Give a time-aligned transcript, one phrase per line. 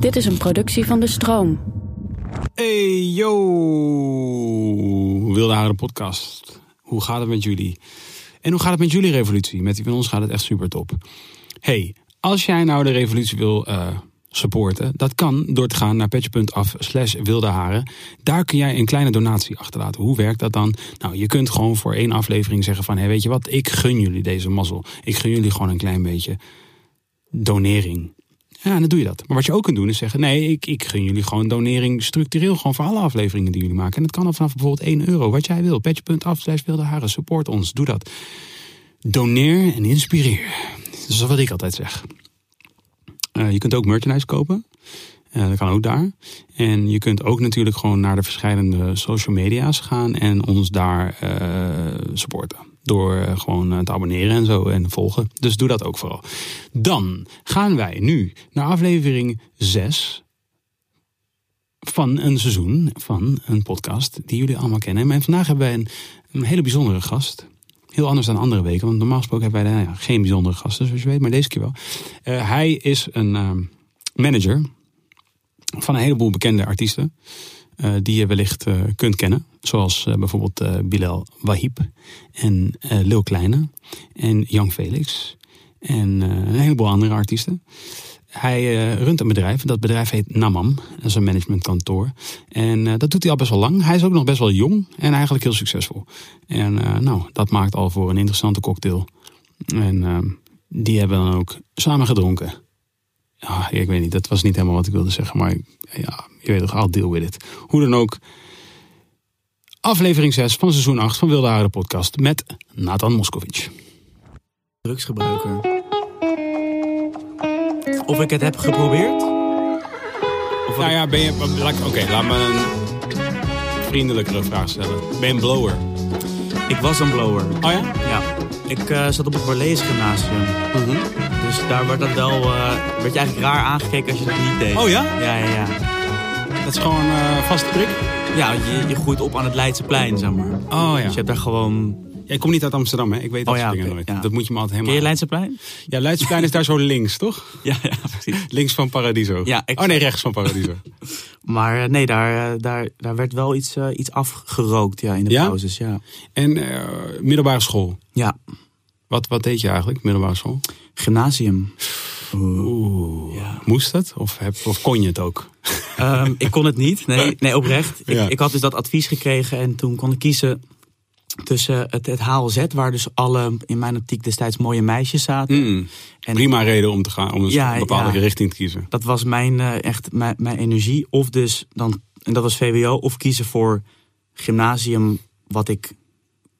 [0.00, 1.60] Dit is een productie van De Stroom.
[2.54, 3.34] Hey yo,
[5.32, 6.60] Wilde Haren podcast.
[6.80, 7.78] Hoe gaat het met jullie?
[8.40, 9.62] En hoe gaat het met jullie revolutie?
[9.62, 10.90] Met die van ons gaat het echt super top.
[11.60, 13.88] Hey, als jij nou de revolutie wil uh,
[14.28, 17.90] supporten, dat kan door te gaan naar petje.af slash wildeharen.
[18.22, 20.02] Daar kun jij een kleine donatie achterlaten.
[20.02, 20.74] Hoe werkt dat dan?
[20.98, 24.00] Nou, je kunt gewoon voor één aflevering zeggen van, hey, weet je wat, ik gun
[24.00, 24.84] jullie deze mazzel.
[25.04, 26.36] Ik gun jullie gewoon een klein beetje
[27.30, 28.12] donering.
[28.62, 29.24] Ja, dan doe je dat.
[29.26, 32.02] Maar wat je ook kunt doen is zeggen: nee, ik, ik gun jullie gewoon donering
[32.02, 33.96] structureel gewoon voor alle afleveringen die jullie maken.
[33.96, 35.80] En dat kan al vanaf bijvoorbeeld 1 euro, wat jij wil.
[36.36, 37.08] Slash wilde haren.
[37.08, 37.72] Support ons.
[37.72, 38.10] Doe dat.
[39.00, 40.54] Doneer en inspireer.
[40.90, 42.04] Dat is wat ik altijd zeg.
[43.32, 44.64] Uh, je kunt ook merchandise kopen.
[45.32, 46.10] Uh, dat kan ook daar.
[46.56, 51.18] En je kunt ook natuurlijk gewoon naar de verschillende social media's gaan en ons daar
[51.22, 52.71] uh, supporten.
[52.82, 55.28] Door uh, gewoon te abonneren en zo en volgen.
[55.40, 56.20] Dus doe dat ook vooral.
[56.72, 60.24] Dan gaan wij nu naar aflevering 6
[61.80, 65.10] van een seizoen van een podcast die jullie allemaal kennen.
[65.10, 65.86] En vandaag hebben wij
[66.32, 67.46] een, hele bijzondere gast.
[67.88, 70.86] Heel anders dan andere weken, want normaal gesproken hebben wij nou ja, geen bijzondere gasten,
[70.86, 71.72] zoals je weet, maar deze keer wel.
[72.24, 73.68] Uh, hij is een
[74.14, 74.62] manager
[75.78, 77.14] van een heleboel bekende artiesten.
[77.84, 79.44] Uh, die je wellicht uh, kunt kennen.
[79.60, 81.78] Zoals uh, bijvoorbeeld Bilal Wahib
[82.32, 83.68] en Lil Kleine
[84.12, 85.36] en Young Felix.
[85.78, 87.62] En een heleboel andere artiesten.
[88.26, 89.62] Hij runt een bedrijf.
[89.62, 90.74] Dat bedrijf heet Namam.
[90.74, 92.12] Dat is een managementkantoor.
[92.48, 93.82] En dat doet hij al best wel lang.
[93.84, 96.04] Hij is ook nog best wel jong en eigenlijk heel succesvol.
[96.46, 99.08] En nou, dat maakt al voor een interessante cocktail.
[99.74, 100.38] En
[100.68, 102.54] die hebben dan ook samen gedronken.
[103.46, 105.38] Ah, ik weet niet, dat was niet helemaal wat ik wilde zeggen.
[105.38, 105.56] Maar
[105.92, 107.44] ja, je weet toch, I'll deal with it.
[107.66, 108.18] Hoe dan ook.
[109.80, 112.44] Aflevering 6 van seizoen 8 van Wilde Haren podcast met
[112.74, 113.70] Nathan Moskovic.
[114.80, 115.80] Drugsgebruiker.
[118.06, 119.22] Of ik het heb geprobeerd?
[120.68, 121.32] Of nou ja, ben je...
[121.32, 125.00] Oké, okay, laat me een vriendelijkere vraag stellen.
[125.20, 125.76] Ben je een blower?
[126.68, 127.44] Ik was een blower.
[127.60, 127.92] Oh ja?
[128.08, 128.36] Ja.
[128.66, 130.44] Ik uh, zat op het Barlees Gymnasium.
[130.72, 131.21] -huh.
[131.56, 134.58] Dus daar werd, dat wel, uh, werd je eigenlijk raar aangekeken als je dat niet
[134.58, 134.76] deed.
[134.76, 135.02] Oh ja?
[135.20, 135.66] Ja, ja, ja.
[136.64, 137.88] Dat is gewoon uh, vaste prik?
[138.36, 140.46] Ja, je, je groeit op aan het Leidseplein, zeg maar.
[140.70, 141.02] Oh ja.
[141.02, 141.96] Dus je hebt daar gewoon...
[142.24, 143.18] Ja, ik kom niet uit Amsterdam, hè.
[143.18, 144.22] Ik weet dat oh, ja, soort dingen okay, nooit.
[144.22, 144.94] Dat moet je me altijd helemaal...
[144.94, 145.58] Ken je Leidseplein?
[145.86, 147.44] Ja, Leidseplein is daar zo links, toch?
[147.62, 148.44] Ja, ja, precies.
[148.48, 149.42] Links van Paradiso.
[149.44, 150.72] Ja, oh nee, rechts van Paradiso.
[151.42, 155.46] maar nee, daar, daar, daar werd wel iets, uh, iets afgerookt ja, in de ja?
[155.46, 155.76] pauzes.
[155.76, 156.00] Ja.
[156.32, 156.58] En
[157.20, 157.98] middelbare school?
[158.12, 158.36] Ja.
[159.12, 160.60] Wat, wat deed je eigenlijk, middelbare school?
[160.94, 161.74] Gymnasium.
[162.34, 163.34] Oeh.
[163.34, 163.60] Ja.
[163.64, 164.12] Moest het?
[164.16, 165.50] Of, heb, of kon je het ook?
[166.00, 167.06] Um, ik kon het niet.
[167.06, 168.02] Nee, nee oprecht.
[168.04, 168.24] Ja.
[168.24, 170.62] Ik, ik, had dus dat advies gekregen en toen kon ik kiezen
[171.44, 175.56] tussen het, het HLZ, waar dus alle in mijn optiek destijds mooie meisjes zaten.
[175.56, 175.88] Mm.
[176.20, 178.86] En, Prima reden om te gaan, om een ja, bepaalde richting te kiezen.
[178.88, 181.06] Dat was mijn, uh, echt mijn, mijn energie.
[181.10, 183.82] Of dus dan, en dat was VWO, of kiezen voor
[184.34, 185.92] gymnasium wat ik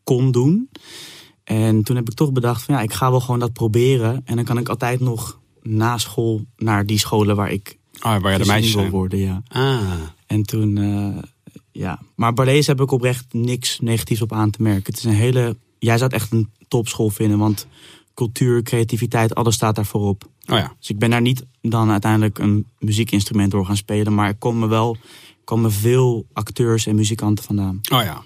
[0.05, 0.69] kon doen.
[1.45, 4.23] En toen heb ik toch bedacht van ja, ik ga wel gewoon dat proberen.
[4.25, 8.33] En dan kan ik altijd nog na school naar die scholen waar ik ah, waar
[8.33, 9.19] je de meisjes wil worden.
[9.19, 9.43] Ja.
[9.49, 9.83] Ah.
[10.27, 11.17] En toen, uh,
[11.73, 12.01] ja.
[12.15, 14.83] Maar Barlees heb ik oprecht niks negatiefs op aan te merken.
[14.85, 17.67] Het is een hele, jij zou het echt een topschool vinden, want
[18.15, 20.25] cultuur, creativiteit, alles staat daar voorop.
[20.47, 20.75] Oh ja.
[20.79, 24.59] Dus ik ben daar niet dan uiteindelijk een muziekinstrument door gaan spelen, maar ik kom
[24.59, 24.97] me wel,
[25.45, 27.81] komen veel acteurs en muzikanten vandaan.
[27.93, 28.23] Oh ja.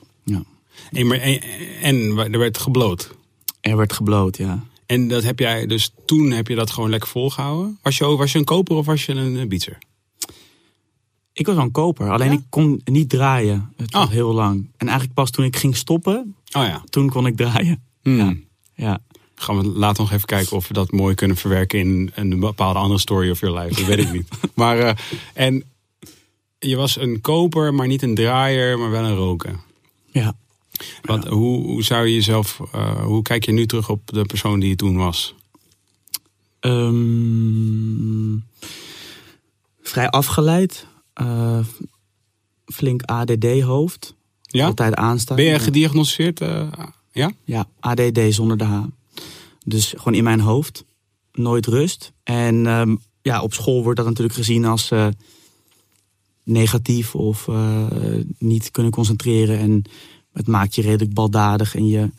[0.90, 0.98] Ja.
[1.00, 1.40] En, maar, en,
[1.82, 3.14] en er werd gebloot.
[3.60, 4.64] Er werd gebloot, ja.
[4.86, 7.78] En dat heb jij dus toen heb je dat gewoon lekker volgehouden?
[7.82, 9.78] Was je, was je een koper of was je een, bietser?
[11.32, 12.34] Ik was wel een koper, alleen Ja?
[12.34, 13.72] ik kon niet draaien.
[13.76, 14.10] Het was Oh.
[14.10, 14.70] heel lang.
[14.76, 16.82] En eigenlijk pas toen ik ging stoppen, Oh ja.
[16.90, 17.82] toen kon ik draaien.
[18.02, 18.44] Hmm.
[18.74, 18.98] Ja.
[19.34, 22.78] Gaan we later nog even kijken of we dat mooi kunnen verwerken in een bepaalde
[22.78, 23.74] andere story of your life.
[23.74, 24.28] Dat weet ik niet.
[24.54, 24.94] Maar, eh,
[25.34, 25.64] en
[26.58, 29.56] je was een koper, maar niet een draaier, maar wel een roker.
[30.10, 30.36] Ja.
[31.02, 34.60] Want hoe, hoe zou je jezelf, eh, hoe kijk je nu terug op de persoon
[34.60, 35.34] die je toen was?
[36.60, 38.36] Ehm,
[39.82, 40.86] vrij afgeleid.
[41.12, 41.58] Eh,
[42.66, 44.14] flink ADD-hoofd.
[44.42, 44.66] Ja?
[44.66, 45.36] Altijd aanstaan.
[45.36, 46.40] Ben je gediagnosticeerd?
[46.40, 46.68] eh,
[47.12, 47.32] ja?
[47.44, 48.84] Ja, ADD zonder de H.
[49.64, 50.84] Dus gewoon in mijn hoofd.
[51.32, 52.12] Nooit rust.
[52.22, 54.90] En ehm, ja, op school wordt dat natuurlijk gezien als
[56.42, 57.48] negatief of
[58.38, 59.58] niet kunnen concentreren.
[59.58, 59.84] En
[60.36, 62.10] het maakt je redelijk baldadig en je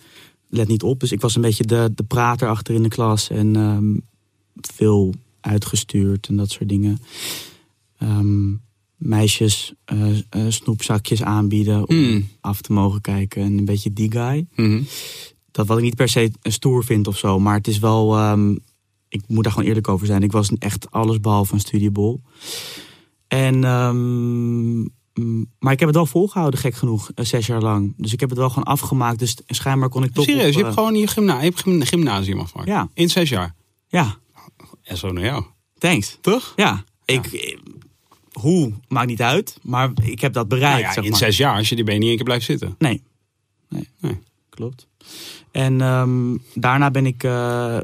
[0.49, 0.99] let niet op.
[0.99, 3.29] Dus ik was een beetje de, de prater achter in de klas.
[3.29, 3.95] En ehm,
[4.73, 6.99] veel uitgestuurd en dat soort dingen.
[7.97, 8.53] Ehm,
[8.95, 12.27] meisjes eh, eh, snoepzakjes aanbieden om Hmm.
[12.41, 13.43] af te mogen kijken.
[13.43, 14.81] En een beetje die guy Mhm.
[15.51, 17.39] dat wat ik niet per se stoer vind of zo.
[17.39, 18.15] Maar het is wel.
[18.15, 18.55] ehm,
[19.09, 20.23] ik moet daar gewoon eerlijk over zijn.
[20.23, 22.21] Ik was echt alles behalve een studiebol.
[23.27, 23.63] En.
[25.59, 27.93] Maar ik heb het wel volgehouden, gek genoeg, eh, zes jaar lang.
[27.97, 29.19] Dus ik heb het wel gewoon afgemaakt.
[29.19, 30.23] Dus schijnbaar kon ik toch.
[30.25, 32.69] Serieus, op, je hebt eh, gewoon je, gymna je hebt gym- gymnasium afgemaakt.
[32.69, 32.89] Ja.
[32.93, 33.55] In zes jaar.
[33.87, 34.15] Ja,
[34.83, 35.43] En zo naar jou.
[35.77, 36.17] thanks.
[36.21, 36.53] Toch?
[36.55, 37.25] Ja, ik.
[37.25, 37.57] eh,
[38.31, 39.57] Hoe, maakt niet uit.
[39.63, 40.73] Maar ik heb dat bereikt.
[40.75, 41.19] Nou ja, zeg in maar.
[41.19, 42.75] zes jaar, als je die ben je niet één keer blijft zitten.
[42.77, 43.01] Nee.
[43.69, 43.87] nee.
[43.99, 44.17] Nee.
[44.49, 44.87] Klopt.
[45.51, 47.23] En ehm, daarna ben ik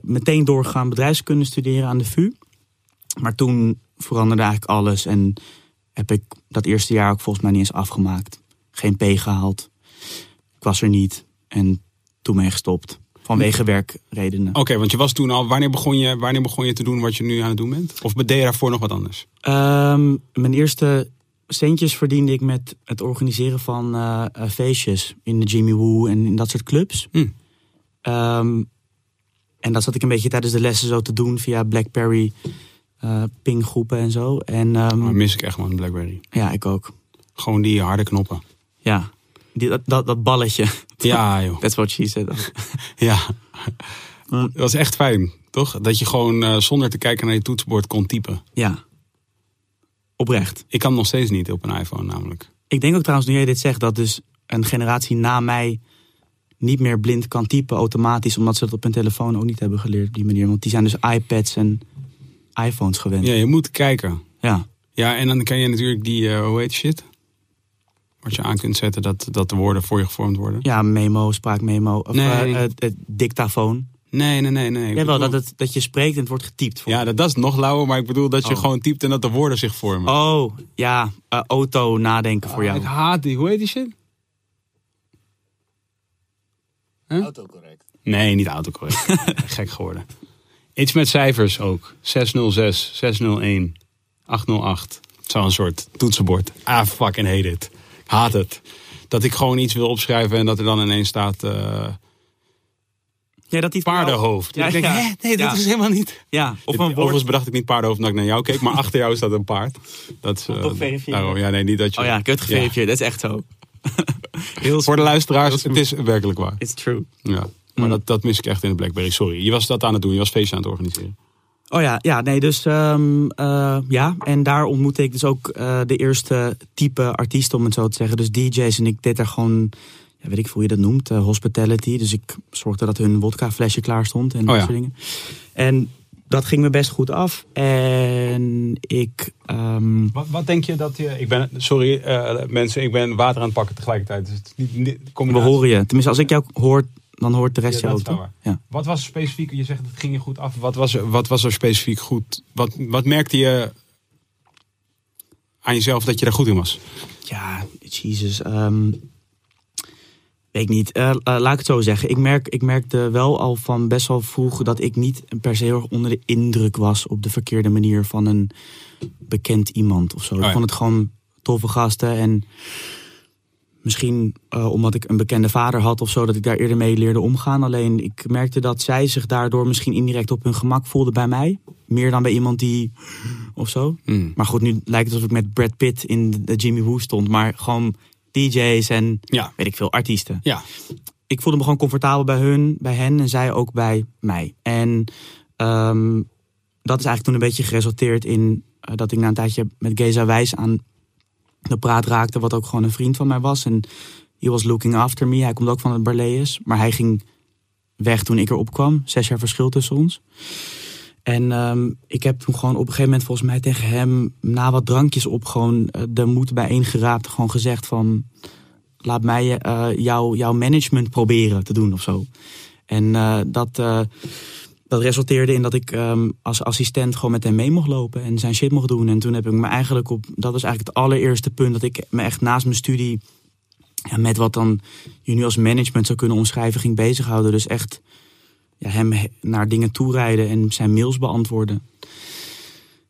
[0.02, 2.32] meteen doorgegaan bedrijfskunde studeren aan de VU.
[3.22, 5.06] Maar toen veranderde eigenlijk alles.
[5.06, 5.34] En
[5.94, 8.42] heb ik dat eerste jaar ook volgens mij niet eens afgemaakt.
[8.72, 9.70] Geen P gehaald.
[10.58, 11.26] Ik was er niet.
[11.48, 11.82] En
[12.22, 13.00] toen ben ik gestopt.
[13.22, 14.56] Vanwege werkredenen.
[14.56, 17.16] Oké, want je was toen al, wanneer begon, je, wanneer begon je te doen wat
[17.16, 18.02] je nu aan het doen bent?
[18.02, 19.28] Of deed je daarvoor nog wat anders?
[19.40, 21.10] Ehm, mijn eerste
[21.48, 26.26] centjes verdiende ik met het organiseren van eh, eh, feestjes in de Jimmy Woo en
[26.26, 27.08] in dat soort clubs.
[27.12, 27.28] Hm.
[28.02, 28.64] Ehm,
[29.60, 32.32] en dat zat ik een beetje tijdens de lessen zo te doen via Blackberry
[33.42, 34.38] pinggroepen en zo.
[34.38, 36.20] En ehm, Maar mis ik echt man, Blackberry.
[36.32, 36.92] ja, ik ook.
[37.34, 38.42] Gewoon die harde knoppen.
[38.78, 39.10] Ja,
[39.54, 40.66] Die, dat, dat, dat balletje.
[40.98, 41.60] Ja, joh.
[41.60, 42.52] That's what she said.
[42.96, 43.18] Ja.
[44.30, 45.80] Dat was echt fijn, toch?
[45.82, 48.42] Dat je gewoon eh, zonder te kijken naar je toetsenbord kon typen.
[48.54, 48.84] ja.
[50.16, 50.66] Oprecht.
[50.68, 52.50] Ik kan nog steeds niet op een iPhone namelijk.
[52.68, 55.80] Ik denk ook trouwens, nu jij dit zegt, dat dus een generatie na mij
[56.58, 59.80] niet meer blind kan typen automatisch, omdat ze dat op hun telefoon ook niet hebben
[59.80, 60.48] geleerd op die manier.
[60.48, 61.80] Want die zijn dus iPads en
[62.54, 63.28] iPhones gewend.
[63.28, 64.22] Ja, je moet kijken.
[64.40, 67.04] Ja, Ja, en dan kan je natuurlijk die, eh, hoe heet die shit?
[68.20, 70.60] Wat je aan kunt zetten dat, dat de woorden voor je gevormd worden.
[70.64, 72.56] ja memo, spraakmemo, of Nee.
[72.56, 73.88] eh, dictafoon.
[74.10, 75.06] Nee, nee, nee, nee.
[75.06, 76.82] Dat, het, dat je spreekt en het wordt getypt.
[76.82, 78.60] voor Ja, dat, dat is nog lauwer, maar ik bedoel dat je Oh.
[78.60, 80.14] gewoon typt en dat de woorden zich vormen.
[80.14, 82.78] Oh, ja, eh, auto nadenken voor Ah, jou.
[82.78, 83.96] Ik haat die, hoe heet die shit?
[87.08, 87.84] Autocorrect.
[88.04, 89.06] Nee, niet autocorrect.
[89.56, 90.06] Gek geworden.
[90.74, 91.94] Iets met cijfers ook.
[92.02, 93.74] 606, 601,
[94.26, 95.00] 808.
[95.28, 96.52] Zo'n soort toetsenbord.
[96.64, 97.70] Ah, fucking hate it.
[98.04, 98.62] Ik haat het.
[99.08, 101.88] Dat ik gewoon iets wil opschrijven en dat er dan ineens staat eh,
[103.48, 104.56] Ja, dat die paardenhoofd.
[104.56, 104.92] Ja, ik denk, ja.
[104.94, 105.12] hè?
[105.22, 105.54] Nee, dat Ja.
[105.58, 106.26] is helemaal niet.
[106.30, 106.86] Ja, of een.
[106.92, 109.44] Overigens bedacht ik niet paardenhoofd omdat ik naar jou keek, maar achter jou staat een
[109.44, 109.78] paard.
[110.22, 112.00] Dat is, eh, toch daarom, ja, nee, niet dat je.
[112.00, 112.88] Oh ja, kut geverifieerd.
[112.88, 113.44] Dat is echt zo.
[114.62, 116.56] Heel Voor de luisteraars, het is werkelijk waar.
[116.58, 117.06] It's true.
[117.22, 117.48] Ja.
[117.76, 117.92] Maar Mm.
[117.92, 119.10] dat, dat mis ik echt in de Blackberry.
[119.10, 120.12] Sorry, je was dat aan het doen.
[120.12, 121.16] Je was feestje aan het organiseren.
[121.70, 124.16] Oh ja, ja, nee, dus ehm, eh, ja.
[124.20, 127.96] En daar ontmoette ik dus ook eh, de eerste type artiesten, om het zo te
[127.96, 128.18] zeggen.
[128.18, 129.70] Dus DJ's en ik deed daar gewoon,
[130.22, 131.98] ja, weet ik veel hoe je dat noemt, eh, hospitality.
[131.98, 134.62] Dus ik zorgde dat hun wodka flesje klaar stond en Oh dat ja.
[134.62, 134.96] soort dingen.
[135.54, 135.90] En
[136.28, 137.46] dat ging me best goed af.
[137.54, 141.16] En ik, ehm, Wat, wat denk je dat je...
[141.20, 142.02] Ik ben, sorry
[142.48, 144.26] mensen, ik ben water aan het pakken tegelijkertijd.
[144.26, 145.76] Dus het is niet, niet, we horen je.
[145.76, 146.84] Tenminste, als ik jou hoor,
[147.24, 148.06] dan hoort de rest Ja, jou ook.
[148.06, 148.30] toch?
[148.42, 148.62] Ja.
[148.70, 150.56] Wat was specifiek, je zegt het ging je goed af.
[150.56, 152.44] Wat was, er- wat was er specifiek goed?
[152.52, 153.72] Wat, wat merkte je
[155.62, 156.80] aan jezelf dat je daar goed in was?
[157.24, 158.42] Ja, Jesus.
[158.42, 158.92] ehm,
[160.52, 160.92] weet ik niet.
[160.92, 162.10] Eh, eh, laat ik het zo zeggen.
[162.10, 165.64] Ik, merk, ik merkte wel al van best wel vroeg dat ik niet per se
[165.64, 168.50] heel erg onder de indruk was op de verkeerde manier van een
[169.20, 170.34] bekend iemand of zo.
[170.36, 170.46] Oh ja.
[170.46, 171.12] Ik vond het gewoon
[171.42, 172.44] toffe gasten en
[173.84, 176.98] misschien eh, omdat ik een bekende vader had of zo, dat ik daar eerder mee
[176.98, 177.64] leerde omgaan.
[177.64, 181.60] Alleen ik merkte dat zij zich daardoor misschien indirect op hun gemak voelden bij mij.
[181.86, 182.92] Meer dan bij iemand die
[183.54, 183.98] of zo.
[184.04, 184.32] Hmm.
[184.36, 187.28] Maar goed, nu lijkt het alsof ik met Brad Pitt in de Jimmy Woo stond.
[187.28, 187.96] Maar gewoon
[188.32, 190.40] DJ's en Ja, weet ik veel, artiesten.
[190.44, 190.62] ja.
[191.28, 194.56] Ik voelde me gewoon comfortabel bij hun, bij hen en zij ook bij mij.
[194.62, 195.06] En
[195.56, 196.22] ehm,
[196.82, 199.92] dat is eigenlijk toen een beetje geresulteerd in eh, dat ik na een tijdje met
[199.96, 200.78] Geza Wijs aan
[201.70, 202.40] de praat raakte.
[202.40, 203.66] Wat ook gewoon een vriend van mij was.
[203.66, 203.84] En
[204.40, 205.44] he was looking after me.
[205.44, 206.60] Hij komt ook van het Barlees.
[206.64, 207.24] Maar hij ging
[207.96, 209.02] weg toen ik erop kwam.
[209.06, 210.22] Zes jaar verschil tussen ons.
[211.24, 214.34] En ehm, ik heb toen gewoon op een gegeven moment volgens mij tegen hem...
[214.42, 217.28] na wat drankjes op gewoon eh, de moed bijeengeraapt.
[217.28, 218.24] Gewoon gezegd van...
[218.98, 222.26] laat mij eh, jou, jouw management proberen te doen of zo.
[222.86, 223.82] En eh, dat,
[224.94, 228.24] dat resulteerde in dat ik ehm, als assistent gewoon met hem mee mocht lopen.
[228.24, 229.08] En zijn shit mocht doen.
[229.10, 230.26] En toen heb ik me eigenlijk op...
[230.36, 233.20] Dat was eigenlijk het allereerste punt dat ik me echt naast mijn studie...
[234.10, 234.80] Ja, met wat dan
[235.22, 237.52] je nu als management zou kunnen omschrijven, ging bezighouden.
[237.52, 238.02] Dus echt
[238.78, 241.82] ja, hem he- naar dingen toerijden en zijn mails beantwoorden.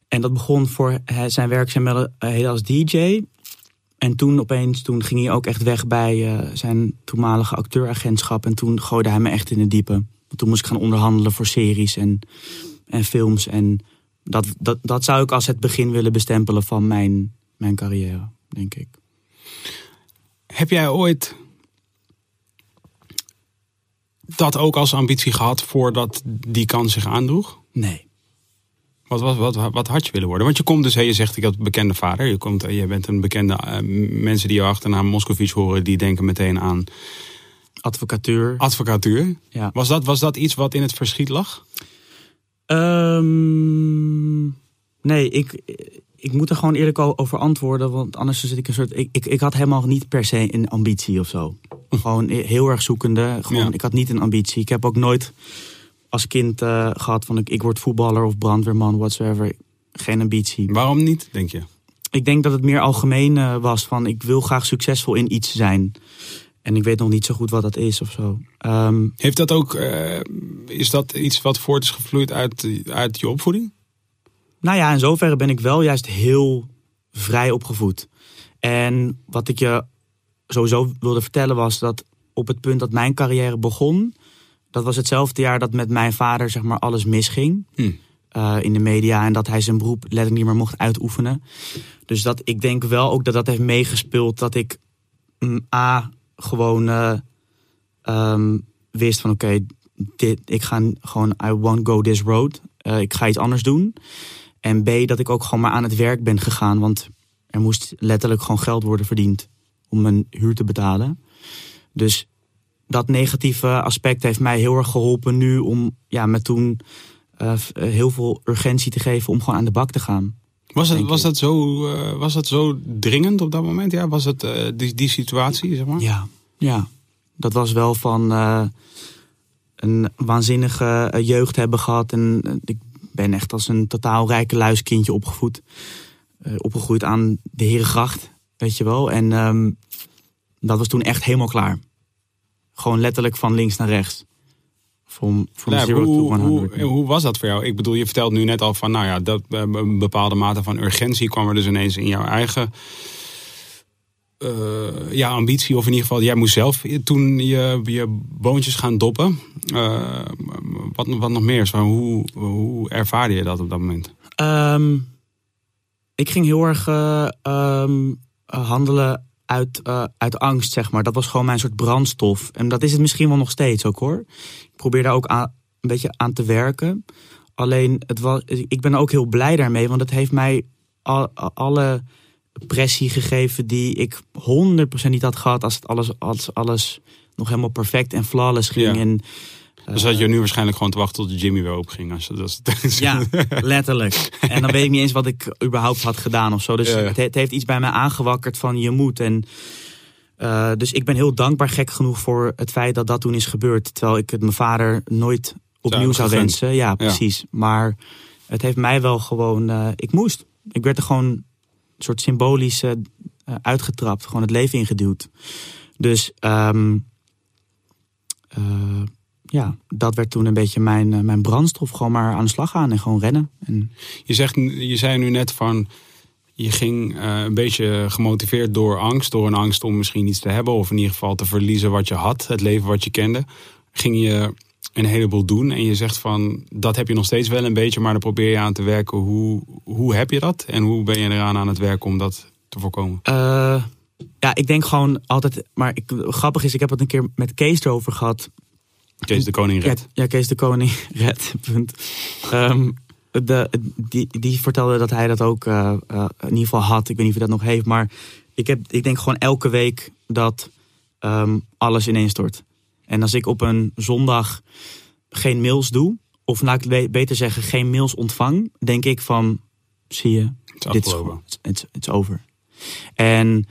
[0.08, 3.22] En dat begon voor zijn werkzaamheden als DJ.
[3.98, 8.46] En toen opeens toen ging hij ook echt weg bij eh, zijn toenmalige acteuragentschap.
[8.46, 10.04] En toen gooide hij me echt in het diepe.
[10.36, 12.20] Toen moest ik gaan onderhandelen voor series en,
[12.86, 13.48] en films.
[13.48, 13.80] En
[14.24, 18.76] dat, dat, dat zou ik als het begin willen bestempelen van mijn, mijn carrière, denk
[18.76, 18.88] ik.
[20.46, 21.36] Heb jij ooit
[24.22, 27.60] dat ook als ambitie gehad voordat die kans zich aandroeg?
[27.72, 28.08] Nee.
[29.08, 30.46] Wat, wat, wat, wat had je willen worden?
[30.46, 32.26] Want je komt dus, je zegt ik een bekende vader.
[32.26, 33.78] Je, komt, je bent een bekende, eh,
[34.22, 36.84] mensen die je achternaam Moscovici horen, die denken meteen aan
[37.84, 38.56] Advocatuur.
[38.58, 39.36] advocatuur.
[39.50, 39.70] Ja.
[39.74, 41.66] Was dat, was dat iets wat in het verschiet lag?
[42.66, 44.44] Ehm,
[45.02, 45.62] nee, ik,
[46.16, 47.92] ik moet er gewoon eerlijk over antwoorden.
[47.92, 48.98] Want anders zit ik een soort.
[48.98, 51.58] Ik, ik, ik had helemaal niet per se een ambitie of zo.
[51.90, 53.40] Gewoon heel erg zoekende.
[53.42, 53.72] Gewoon, Ja.
[53.72, 54.62] Ik had niet een ambitie.
[54.62, 55.34] Ik heb ook nooit
[56.10, 59.52] als kind eh, gehad van ik, ik word voetballer of brandweerman, whatsoever.
[59.94, 60.70] Geen ambitie.
[60.72, 61.62] Waarom niet, denk je?
[62.12, 65.56] Ik denk dat het meer algemeen eh, was van ik wil graag succesvol in iets
[65.56, 65.92] zijn.
[66.64, 68.40] En ik weet nog niet zo goed wat dat is of zo.
[68.58, 70.20] Ehm, Heeft dat ook, eh,
[70.66, 73.74] is dat iets wat voort is gevloeid uit, uit je opvoeding?
[74.60, 76.68] Nou ja, in zoverre ben ik wel juist heel
[77.12, 78.08] vrij opgevoed.
[78.60, 79.84] En wat ik je
[80.48, 82.04] sowieso wilde vertellen was dat
[82.34, 84.16] op het punt dat mijn carrière begon,
[84.72, 87.92] dat was hetzelfde jaar dat met mijn vader zeg maar alles misging Hm.
[88.30, 91.44] eh, in de media en dat hij zijn beroep letterlijk niet meer mocht uitoefenen.
[92.06, 94.78] Dus dat ik denk wel ook dat dat heeft meegespeeld dat ik
[95.40, 96.10] mm, a
[96.44, 97.14] gewoon eh,
[98.02, 98.58] ehm,
[98.92, 99.66] wist van oké,
[100.16, 102.62] dit ik ga gewoon I won't go this road.
[102.78, 103.96] Eh, ik ga iets anders doen.
[104.60, 106.80] En B, dat ik ook gewoon maar aan het werk ben gegaan.
[106.80, 107.10] Want
[107.48, 109.50] er moest letterlijk gewoon geld worden verdiend
[109.90, 111.20] om mijn huur te betalen.
[111.94, 112.28] Dus
[112.88, 116.80] dat negatieve aspect heeft mij heel erg geholpen nu om ja, me toen
[117.34, 120.36] eh, heel veel urgentie te geven om gewoon aan de bak te gaan.
[120.68, 123.92] Was, Denk was, dat zo, eh, was dat zo dringend op dat moment?
[123.92, 126.00] Ja, was het eh, die, die situatie, zeg maar?
[126.00, 126.28] Ja,
[126.58, 126.88] ja.
[127.36, 128.64] Dat was wel van eh,
[129.76, 132.12] een waanzinnige jeugd hebben gehad.
[132.12, 132.78] En ik
[133.12, 135.62] ben echt als een totaal rijke luiskindje opgevoed.
[136.58, 139.12] Opgegroeid aan de Herengracht, weet je wel.
[139.12, 139.72] En ehm,
[140.60, 141.80] dat was toen echt helemaal klaar.
[142.74, 144.26] Gewoon letterlijk van links naar rechts.
[145.14, 146.82] From, from Ja, zero to hoe, 100.
[146.82, 147.66] hoe, hoe was dat voor jou?
[147.66, 150.64] Ik bedoel, je vertelt nu net al van, nou ja, dat eh, een bepaalde mate
[150.64, 152.74] van urgentie kwam er dus ineens in jouw eigen
[154.44, 155.78] eh, ja, ambitie.
[155.78, 159.40] Of in ieder geval, jij moest zelf toen je, je boontjes gaan doppen.
[159.74, 160.26] Eh,
[160.94, 161.66] wat, wat nog meer?
[161.66, 164.14] Zo, hoe, hoe ervaarde je dat op dat moment?
[164.36, 164.98] Ehm,
[166.16, 168.14] ik ging heel erg eh, ehm,
[168.46, 169.82] handelen uit,
[170.18, 171.04] uit angst, zeg maar.
[171.04, 172.50] Dat was gewoon mijn soort brandstof.
[172.54, 174.26] En dat is het misschien wel nog steeds ook hoor.
[174.84, 177.06] Probeer daar ook aan, een beetje aan te werken.
[177.56, 180.66] Alleen, het was, ik ben ook heel blij daarmee, want het heeft mij
[181.02, 182.04] al, alle
[182.68, 184.20] pressie gegeven die ik
[185.06, 187.00] 100% niet had gehad als het alles, als alles
[187.36, 188.96] nog helemaal perfect en flawless ging.
[188.96, 189.02] Ja.
[189.02, 189.20] En,
[189.86, 192.12] Dus zat je nu waarschijnlijk gewoon te wachten tot de Jimmy weer opging.
[192.12, 192.62] Als,
[193.00, 194.38] ja, letterlijk.
[194.42, 196.76] En dan weet ik niet eens wat ik überhaupt had gedaan of zo.
[196.76, 197.12] Dus Ja, ja.
[197.16, 199.20] Het heeft iets bij mij aangewakkerd van je moet.
[199.20, 199.44] En,
[200.44, 203.46] eh, dus ik ben heel dankbaar gek genoeg voor het feit dat dat toen is
[203.46, 203.94] gebeurd.
[203.94, 206.74] Terwijl ik het mijn vader nooit opnieuw zou wensen.
[206.74, 207.46] Ja, precies.
[207.50, 207.96] Maar
[208.46, 209.70] het heeft mij wel gewoon...
[209.70, 210.46] eh, ik moest.
[210.72, 211.44] Ik werd er gewoon een
[211.98, 212.92] soort symbolisch eh,
[213.62, 214.26] uitgetrapt.
[214.26, 215.30] Gewoon het leven ingeduwd.
[215.98, 216.98] Dus ehm,
[218.48, 219.02] eh,
[219.46, 221.90] ja, dat werd toen een beetje mijn, mijn brandstof.
[221.90, 223.50] Gewoon maar aan de slag gaan en gewoon rennen.
[223.66, 223.92] En,
[224.24, 225.88] Je, zegt, je zei nu net van,
[226.54, 229.32] je ging eh, een beetje gemotiveerd door angst.
[229.32, 230.74] Door een angst om misschien iets te hebben.
[230.74, 232.48] Of in ieder geval te verliezen wat je had.
[232.48, 233.46] Het leven wat je kende.
[233.92, 234.54] Ging je
[234.94, 235.72] een heleboel doen.
[235.72, 238.00] En je zegt van, dat heb je nog steeds wel een beetje.
[238.00, 239.18] Maar dan probeer je aan te werken.
[239.18, 240.66] Hoe, hoe heb je dat?
[240.68, 243.20] En hoe ben je eraan aan het werken om dat te voorkomen?
[243.24, 243.84] Eh,
[244.40, 245.64] ja, ik denk gewoon altijd.
[245.74, 248.50] Maar ik, grappig is, ik heb het een keer met Kees erover gehad.
[249.20, 250.08] Kees de Koning Red.
[250.14, 250.92] ja, Kees de Koning,
[251.26, 251.94] red, punt.
[252.52, 252.90] Ehm,
[253.44, 257.10] de, die, die vertelde dat hij dat ook eh, eh, in ieder geval had.
[257.10, 257.86] Ik weet niet of hij dat nog heeft.
[257.86, 258.12] Maar
[258.54, 260.70] ik, heb, ik denk gewoon elke week dat
[261.20, 262.64] ehm, alles ineenstort.
[263.06, 264.62] En als ik op een zondag
[265.30, 269.60] geen mails doe, of laat ik beter zeggen, geen mails ontvang, denk ik van,
[270.08, 272.42] zie je, Het dit is gewoon- het is- het is over.
[273.16, 273.66] En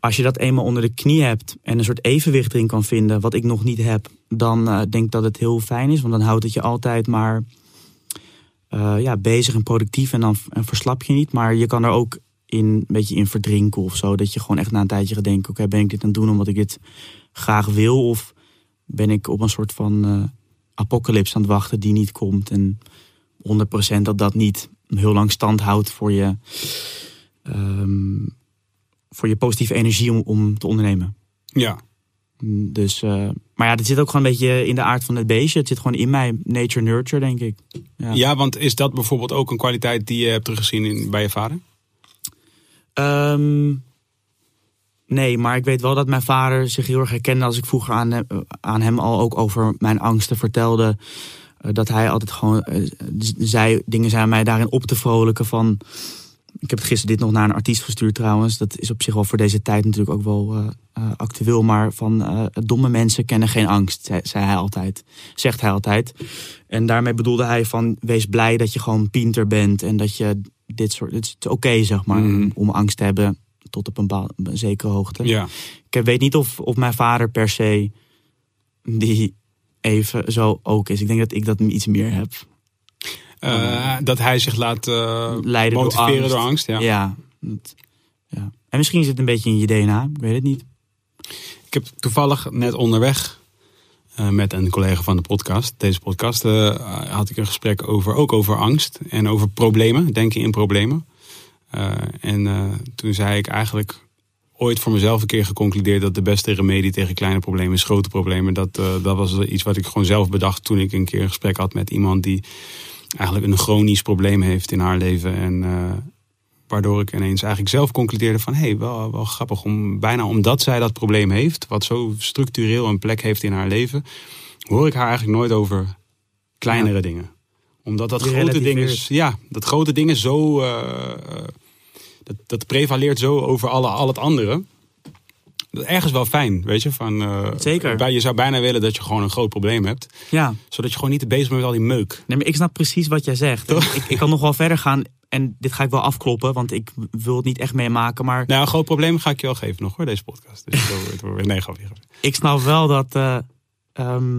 [0.00, 3.20] als je dat eenmaal onder de knie hebt en een soort evenwicht erin kan vinden,
[3.20, 6.00] wat ik nog niet heb, dan eh, denk ik dat het heel fijn is.
[6.00, 7.42] Want dan houdt het je altijd maar
[8.72, 11.32] eh, ja, bezig en productief en dan verslap je niet.
[11.32, 14.16] Maar je kan er ook in, een beetje in verdrinken of zo.
[14.16, 16.18] Dat je gewoon echt na een tijdje gaat denken, oké, ben ik dit aan het
[16.18, 16.78] doen omdat ik dit
[17.32, 18.08] graag wil?
[18.08, 18.34] Of
[18.84, 20.22] ben ik op een soort van eh
[20.74, 22.50] apocalypse aan het wachten die niet komt?
[22.50, 22.78] En
[23.98, 26.36] 100% dat dat niet heel lang stand houdt voor je,
[27.42, 28.26] ehm,
[29.10, 31.16] voor je positieve energie om, om te ondernemen.
[31.44, 31.78] Ja,
[32.44, 35.26] Dus, eh, maar ja, dit zit ook gewoon een beetje in de aard van het
[35.26, 35.58] beestje.
[35.58, 37.58] Het zit gewoon in mij, nature nurture, denk ik.
[37.96, 38.12] Ja.
[38.12, 41.30] ja, want is dat bijvoorbeeld ook een kwaliteit die je hebt teruggezien in, bij je
[41.30, 41.58] vader?
[42.92, 43.74] Ehm,
[45.06, 47.94] nee, maar ik weet wel dat mijn vader zich heel erg herkende als ik vroeger
[47.94, 48.26] aan hem,
[48.60, 50.96] aan hem al ook over mijn angsten vertelde.
[51.58, 52.90] Eh, dat hij altijd gewoon eh,
[53.38, 55.78] zei, dingen zei aan mij daarin op te vrolijken van...
[56.62, 58.58] Ik heb het gisteren dit nog naar een artiest gestuurd trouwens.
[58.58, 61.62] Dat is op zich wel voor deze tijd natuurlijk ook wel eh, eh, actueel.
[61.62, 65.04] Maar van eh, domme mensen kennen geen angst, zei, zei hij altijd.
[65.34, 66.14] Zegt hij altijd.
[66.66, 69.82] En daarmee bedoelde hij van wees blij dat je gewoon pinter bent.
[69.82, 71.12] En dat je dit soort...
[71.12, 72.50] Het is oké zeg maar Mhm.
[72.54, 73.38] om, angst te hebben
[73.70, 75.24] tot op een zekere hoogte.
[75.24, 75.48] Ja.
[75.90, 77.90] Ik weet niet of, of mijn vader per se
[78.82, 79.34] die
[79.80, 81.00] even zo ook is.
[81.00, 82.32] Ik denk dat ik dat iets meer heb.
[83.42, 86.30] Eh, dat hij zich laat eh, Leiden door motiveren angst.
[86.30, 86.66] door angst.
[86.66, 86.80] Ja.
[86.80, 87.14] Ja.
[87.40, 87.74] dat-
[88.28, 88.50] ja.
[88.68, 90.02] En misschien is het een beetje in je DNA.
[90.14, 90.64] Ik weet het niet.
[91.66, 93.40] Ik heb toevallig net onderweg
[94.14, 96.42] eh, met een collega van de podcast, deze podcast,
[97.08, 101.06] had ik een gesprek over, ook over angst en over problemen, denken in problemen.
[102.20, 103.94] En toen zei ik eigenlijk
[104.56, 108.08] ooit voor mezelf een keer geconcludeerd dat de beste remedie tegen kleine problemen is grote
[108.08, 108.54] problemen.
[108.54, 111.56] Dat, dat was iets wat ik gewoon zelf bedacht toen ik een keer een gesprek
[111.56, 112.44] had met iemand die
[113.16, 115.34] eigenlijk een chronisch probleem heeft in haar leven.
[115.34, 115.92] En eh,
[116.66, 118.54] waardoor ik ineens eigenlijk zelf concludeerde van...
[118.54, 121.66] hé, hey, wel, wel grappig, om, bijna omdat zij dat probleem heeft...
[121.68, 124.04] wat zo structureel een plek heeft in haar leven...
[124.58, 125.96] hoor ik haar eigenlijk nooit over
[126.58, 127.30] kleinere dingen.
[127.84, 128.96] Omdat dat grote dingen...
[129.08, 130.60] Ja, dat grote dingen zo...
[130.60, 130.80] eh,
[131.12, 131.44] eh,
[132.22, 134.62] dat, dat prevaleert zo over alle, al het andere...
[135.72, 136.92] Ergens wel fijn, weet je.
[136.92, 137.96] Van, eh, Zeker.
[137.96, 140.06] bij- Je zou bijna willen dat je gewoon een groot probleem hebt.
[140.30, 140.54] Ja.
[140.68, 142.22] Zodat je gewoon niet te bezig bent met al die meuk.
[142.26, 143.70] Nee, maar ik snap precies wat jij zegt.
[143.70, 145.02] Ik, ik kan nog wel verder gaan.
[145.28, 146.52] En dit ga ik wel afkloppen.
[146.52, 148.24] Want ik wil het niet echt meemaken.
[148.24, 150.70] Maar Nou, een groot probleem ga ik je wel geven nog hoor, deze podcast.
[150.70, 151.60] Dus wordt het weer nee,
[152.20, 153.14] ik snap wel dat.
[153.14, 153.38] eh,
[153.92, 154.38] ehm,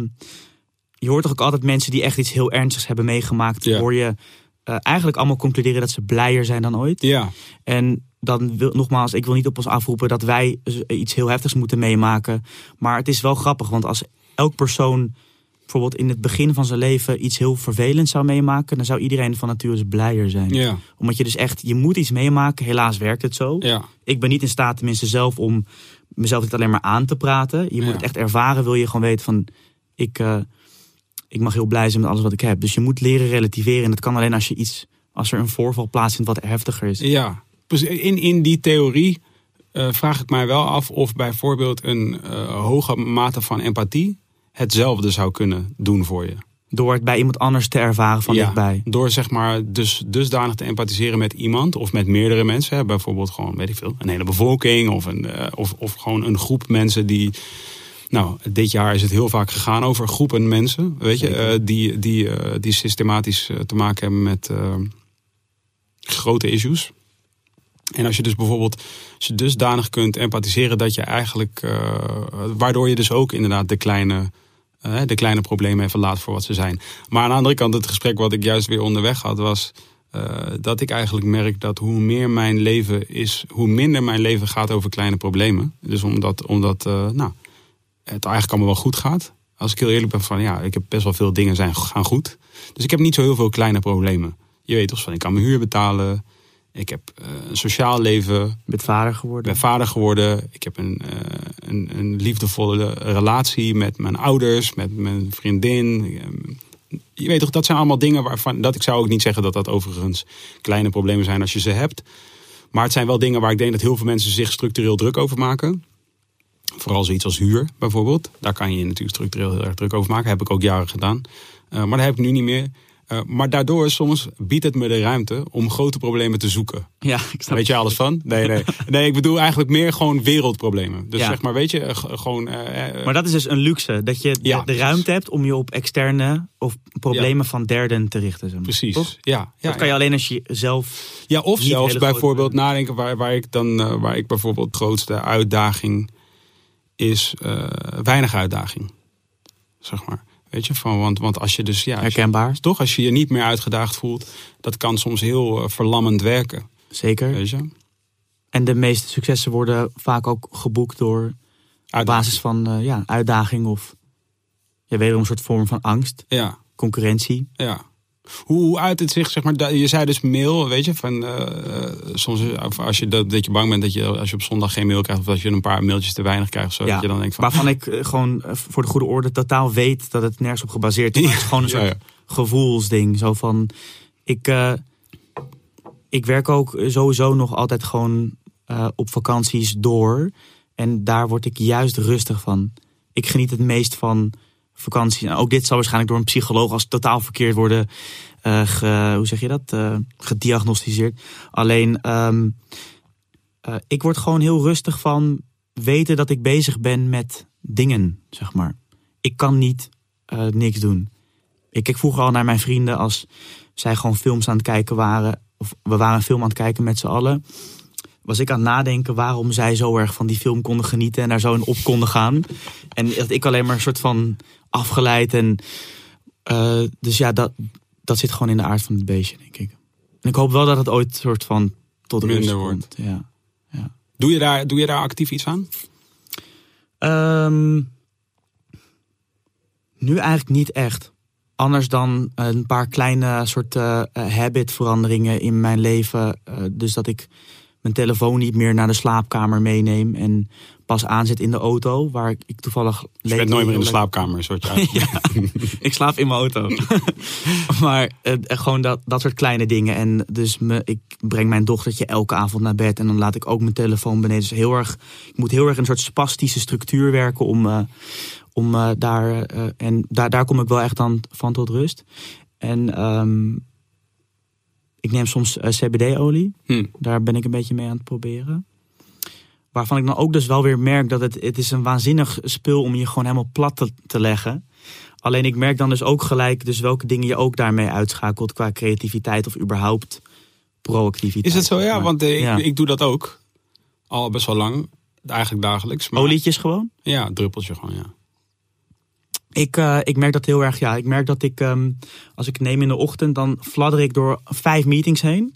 [0.93, 3.63] je hoort toch ook altijd mensen die echt iets heel ernstigs hebben meegemaakt.
[3.63, 3.79] Ja.
[3.79, 4.15] Hoor je
[4.63, 7.02] eh, eigenlijk allemaal concluderen dat ze blijer zijn dan ooit.
[7.02, 7.30] Ja,
[7.63, 11.28] En dan wil, nogmaals, ik wil niet op ons afroepen dat wij z- iets heel
[11.28, 12.43] heftigs moeten meemaken.
[12.78, 14.04] Maar het is wel grappig, want als
[14.36, 15.13] elk persoon
[15.60, 19.36] bijvoorbeeld in het begin van zijn leven iets heel vervelends zou meemaken, dan zou iedereen
[19.36, 20.49] van nature dus blijer zijn.
[20.49, 22.65] ja, Omdat je dus echt, je moet iets meemaken.
[22.65, 23.56] Helaas werkt het zo.
[23.60, 23.86] ja.
[24.04, 25.65] Ik ben niet in staat, tenminste zelf, om
[26.08, 27.63] mezelf niet alleen maar aan te praten.
[27.69, 27.91] Je moet Ja.
[27.91, 29.47] het echt ervaren, wil je gewoon weten van,
[29.95, 30.38] ik, eh,
[31.33, 32.59] ik mag heel blij zijn met alles wat ik heb.
[32.59, 33.83] Dus je moet leren relativeren.
[33.83, 36.99] En dat kan alleen als je iets, als er een voorval plaatsvindt wat heftiger is.
[36.99, 39.21] Ja, in, in die theorie
[39.71, 44.19] eh, vraag ik mij wel af of bijvoorbeeld een eh, hoge mate van empathie
[44.51, 46.35] hetzelfde zou kunnen doen voor je.
[46.69, 48.81] Door het bij iemand anders te ervaren van Ja, dichtbij.
[48.85, 52.77] Door zeg maar dus, dusdanig te empathiseren met iemand of met meerdere mensen.
[52.77, 56.23] Hè, bijvoorbeeld gewoon, weet ik veel, een hele bevolking of, een, eh, of, of gewoon
[56.23, 57.29] een groep mensen die...
[58.13, 61.99] Nou, dit jaar is het heel vaak gegaan over groepen mensen, weet je, eh, die,
[61.99, 64.49] die, eh, die systematisch eh, te maken hebben met
[65.99, 66.91] grote issues.
[67.95, 68.82] En als je dus bijvoorbeeld
[69.15, 71.62] als je dusdanig kunt empathiseren dat je eigenlijk,
[72.58, 74.32] waardoor je dus ook inderdaad de kleine,
[75.06, 76.80] de kleine problemen even laat voor wat ze zijn.
[77.10, 79.71] Maar aan de andere kant, het gesprek wat ik juist weer onderweg had, was
[80.60, 84.71] dat ik eigenlijk merk dat hoe meer mijn leven is, hoe minder mijn leven gaat
[84.71, 85.73] over kleine problemen.
[85.80, 87.32] Dus omdat, omdat nou,
[88.03, 89.33] het eigenlijk allemaal wel goed gaat.
[89.57, 92.05] Als ik heel eerlijk ben van ja, ik heb best wel veel dingen zijn, gaan
[92.05, 92.37] goed.
[92.73, 94.37] Dus ik heb niet zo heel veel kleine problemen.
[94.61, 96.25] Je weet toch van, ik kan mijn huur betalen.
[96.71, 98.61] Ik heb eh, een sociaal leven.
[98.65, 99.51] Bent vader geworden.
[99.51, 100.47] ben vader geworden.
[100.51, 101.19] Ik heb een, eh,
[101.55, 106.19] een, een liefdevolle relatie met mijn ouders, met mijn vriendin.
[107.13, 108.61] Je weet toch, dat zijn allemaal dingen waarvan.
[108.61, 110.25] Dat ik zou ook niet zeggen dat dat overigens
[110.61, 112.03] kleine problemen zijn als je ze hebt.
[112.71, 115.17] Maar het zijn wel dingen waar ik denk dat heel veel mensen zich structureel druk
[115.17, 115.83] over maken.
[116.77, 118.29] Vooral zoiets als huur bijvoorbeeld.
[118.39, 120.29] Daar kan je je natuurlijk structureel heel erg druk over maken.
[120.29, 121.21] Heb ik ook jaren gedaan.
[121.69, 122.67] Eh, maar dat heb ik nu niet meer.
[123.07, 126.88] Eh, maar daardoor soms biedt het me de ruimte om grote problemen te zoeken.
[126.99, 128.21] Ja, ik snap Weet je alles van?
[128.23, 128.63] Nee, nee.
[128.88, 131.09] Nee, ik bedoel eigenlijk meer gewoon wereldproblemen.
[131.09, 131.27] Dus Ja.
[131.27, 132.43] zeg maar, weet je, eh, gewoon...
[133.05, 134.01] Maar dat is dus een luxe.
[134.03, 134.81] Dat je de- Ja, de, precies.
[134.81, 138.62] ruimte hebt om je op externe of problemen van derden te richten.
[138.62, 138.93] precies.
[138.93, 139.15] Toch?
[139.21, 141.12] Ja, dat kan je alleen als je zelf...
[141.27, 146.09] Ja, of zelfs bijvoorbeeld nadenken waar, waar ik dan, waar ik bijvoorbeeld grootste uitdaging
[146.95, 147.67] is eh,
[148.03, 148.91] weinig uitdaging.
[149.79, 150.23] Zeg maar.
[150.49, 152.60] Weet je, van, want, want als je dus, ja, je- Herkenbaar.
[152.60, 156.69] toch, als je je niet meer uitgedaagd voelt, dat kan soms heel eh, verlammend werken.
[156.89, 157.32] Zeker.
[157.32, 157.69] Weet je?
[158.49, 161.34] En de meeste successen worden vaak ook geboekt door op
[161.89, 162.06] Uitdaging.
[162.25, 163.95] basis van eh, ja, uitdaging of
[164.86, 167.49] ja, wederom een soort vorm van angst, Ja, concurrentie.
[167.53, 167.82] ja.
[168.45, 171.93] Hoe, uit het zich, zeg maar, je zei dus mail, weet je, van eh, eh,
[172.13, 172.41] soms
[172.77, 175.01] als je dat, dat je bang bent dat je als je op zondag geen mail
[175.01, 177.19] krijgt of als je een paar mailtjes te weinig krijgt, zo, Ja, dat je dan
[177.19, 180.63] denkt van, Waarvan ik eh, gewoon voor de goede orde totaal weet dat het nergens
[180.63, 181.25] op gebaseerd is.
[181.25, 181.97] Het is gewoon een soort ja.
[182.25, 183.17] gevoelsding.
[183.17, 183.69] Zo van,
[184.23, 184.53] ik,
[186.09, 188.31] ik werk ook sowieso nog altijd gewoon
[188.95, 190.31] op vakanties door.
[190.75, 192.71] En daar word ik juist rustig van.
[193.13, 194.33] Ik geniet het meest van
[194.83, 195.27] vakantie.
[195.27, 197.87] En ook dit zal waarschijnlijk door een psycholoog als totaal verkeerd worden,
[198.41, 201.21] eh, hoe zeg je dat, Eh, gediagnosticeerd.
[201.51, 202.49] Alleen, ehm,
[203.61, 205.41] eh, ik word gewoon heel rustig van
[205.73, 208.75] weten dat ik bezig ben met dingen, zeg maar.
[209.21, 209.89] Ik kan niet
[210.49, 211.09] niks doen.
[211.69, 213.25] Ik keek vroeger al naar mijn vrienden als
[213.73, 215.41] zij gewoon films aan het kijken waren.
[215.57, 217.45] Of we waren een film aan het kijken met z'n allen.
[218.23, 221.29] Was ik aan het nadenken waarom zij zo erg van die film konden genieten en
[221.29, 222.41] daar zo in op konden gaan.
[222.89, 224.38] En dat ik alleen maar een soort van
[224.69, 225.33] afgeleid.
[225.33, 225.57] En,
[226.43, 227.51] eh, dus ja, dat,
[228.01, 229.69] dat zit gewoon in de aard van het beestje, denk ik.
[230.21, 231.73] En ik hoop wel dat het ooit een soort van
[232.07, 232.95] tot rust wordt.
[232.97, 233.31] Ja.
[234.17, 235.67] doe, je daar, doe je daar actief iets aan?
[236.97, 237.75] Ehm,
[239.97, 241.12] nu eigenlijk niet echt.
[241.55, 246.39] Anders dan een paar kleine soort eh, eh, habitveranderingen in mijn leven.
[246.43, 247.27] Eh, dus dat ik
[247.83, 250.49] mijn telefoon niet meer naar de slaapkamer meeneem en
[250.85, 253.05] pas aanzet in de auto, waar ik, ik toevallig.
[253.21, 255.21] Dus je bent nooit meer in de slaapkamer, soort ja,
[255.79, 256.69] ik slaap in mijn auto.
[257.81, 259.95] maar eh, gewoon dat, dat soort kleine dingen.
[259.95, 262.99] En dus me, ik breng mijn dochtertje elke avond naar bed.
[262.99, 264.41] En dan laat ik ook mijn telefoon beneden.
[264.41, 267.79] Dus heel erg, ik moet heel erg een soort spastische structuur werken om, eh,
[268.53, 269.41] om eh, daar.
[269.41, 272.03] eh, en daar, daar kom ik wel echt dan van tot rust.
[272.57, 273.55] En ehm,
[275.03, 276.53] ik neem soms eh, CBD-olie.
[276.65, 276.85] Hm.
[276.99, 278.65] Daar ben ik een beetje mee aan het proberen.
[279.71, 282.81] Waarvan ik dan ook dus wel weer merk dat het, het is een waanzinnig spul
[282.81, 284.65] om je gewoon helemaal plat te, te leggen.
[285.19, 288.71] Alleen ik merk dan dus ook gelijk dus welke dingen je ook daarmee uitschakelt qua
[288.71, 290.21] creativiteit of überhaupt
[290.81, 291.45] proactiviteit.
[291.45, 291.79] Is het zo?
[291.79, 292.57] Ja, Maar- want eh, ja.
[292.57, 293.39] Ik, ik doe dat ook.
[294.07, 294.89] Al best wel lang.
[295.25, 296.09] Eigenlijk dagelijks.
[296.09, 296.89] Maar, Olietjes gewoon?
[297.01, 298.13] Ja, druppeltje gewoon, ja.
[299.53, 300.95] Ik, eh, ik merk dat heel erg, ja.
[300.95, 301.91] Ik merk dat ik, ehm,
[302.35, 305.53] als ik neem in de ochtend, dan fladder ik door vijf meetings heen.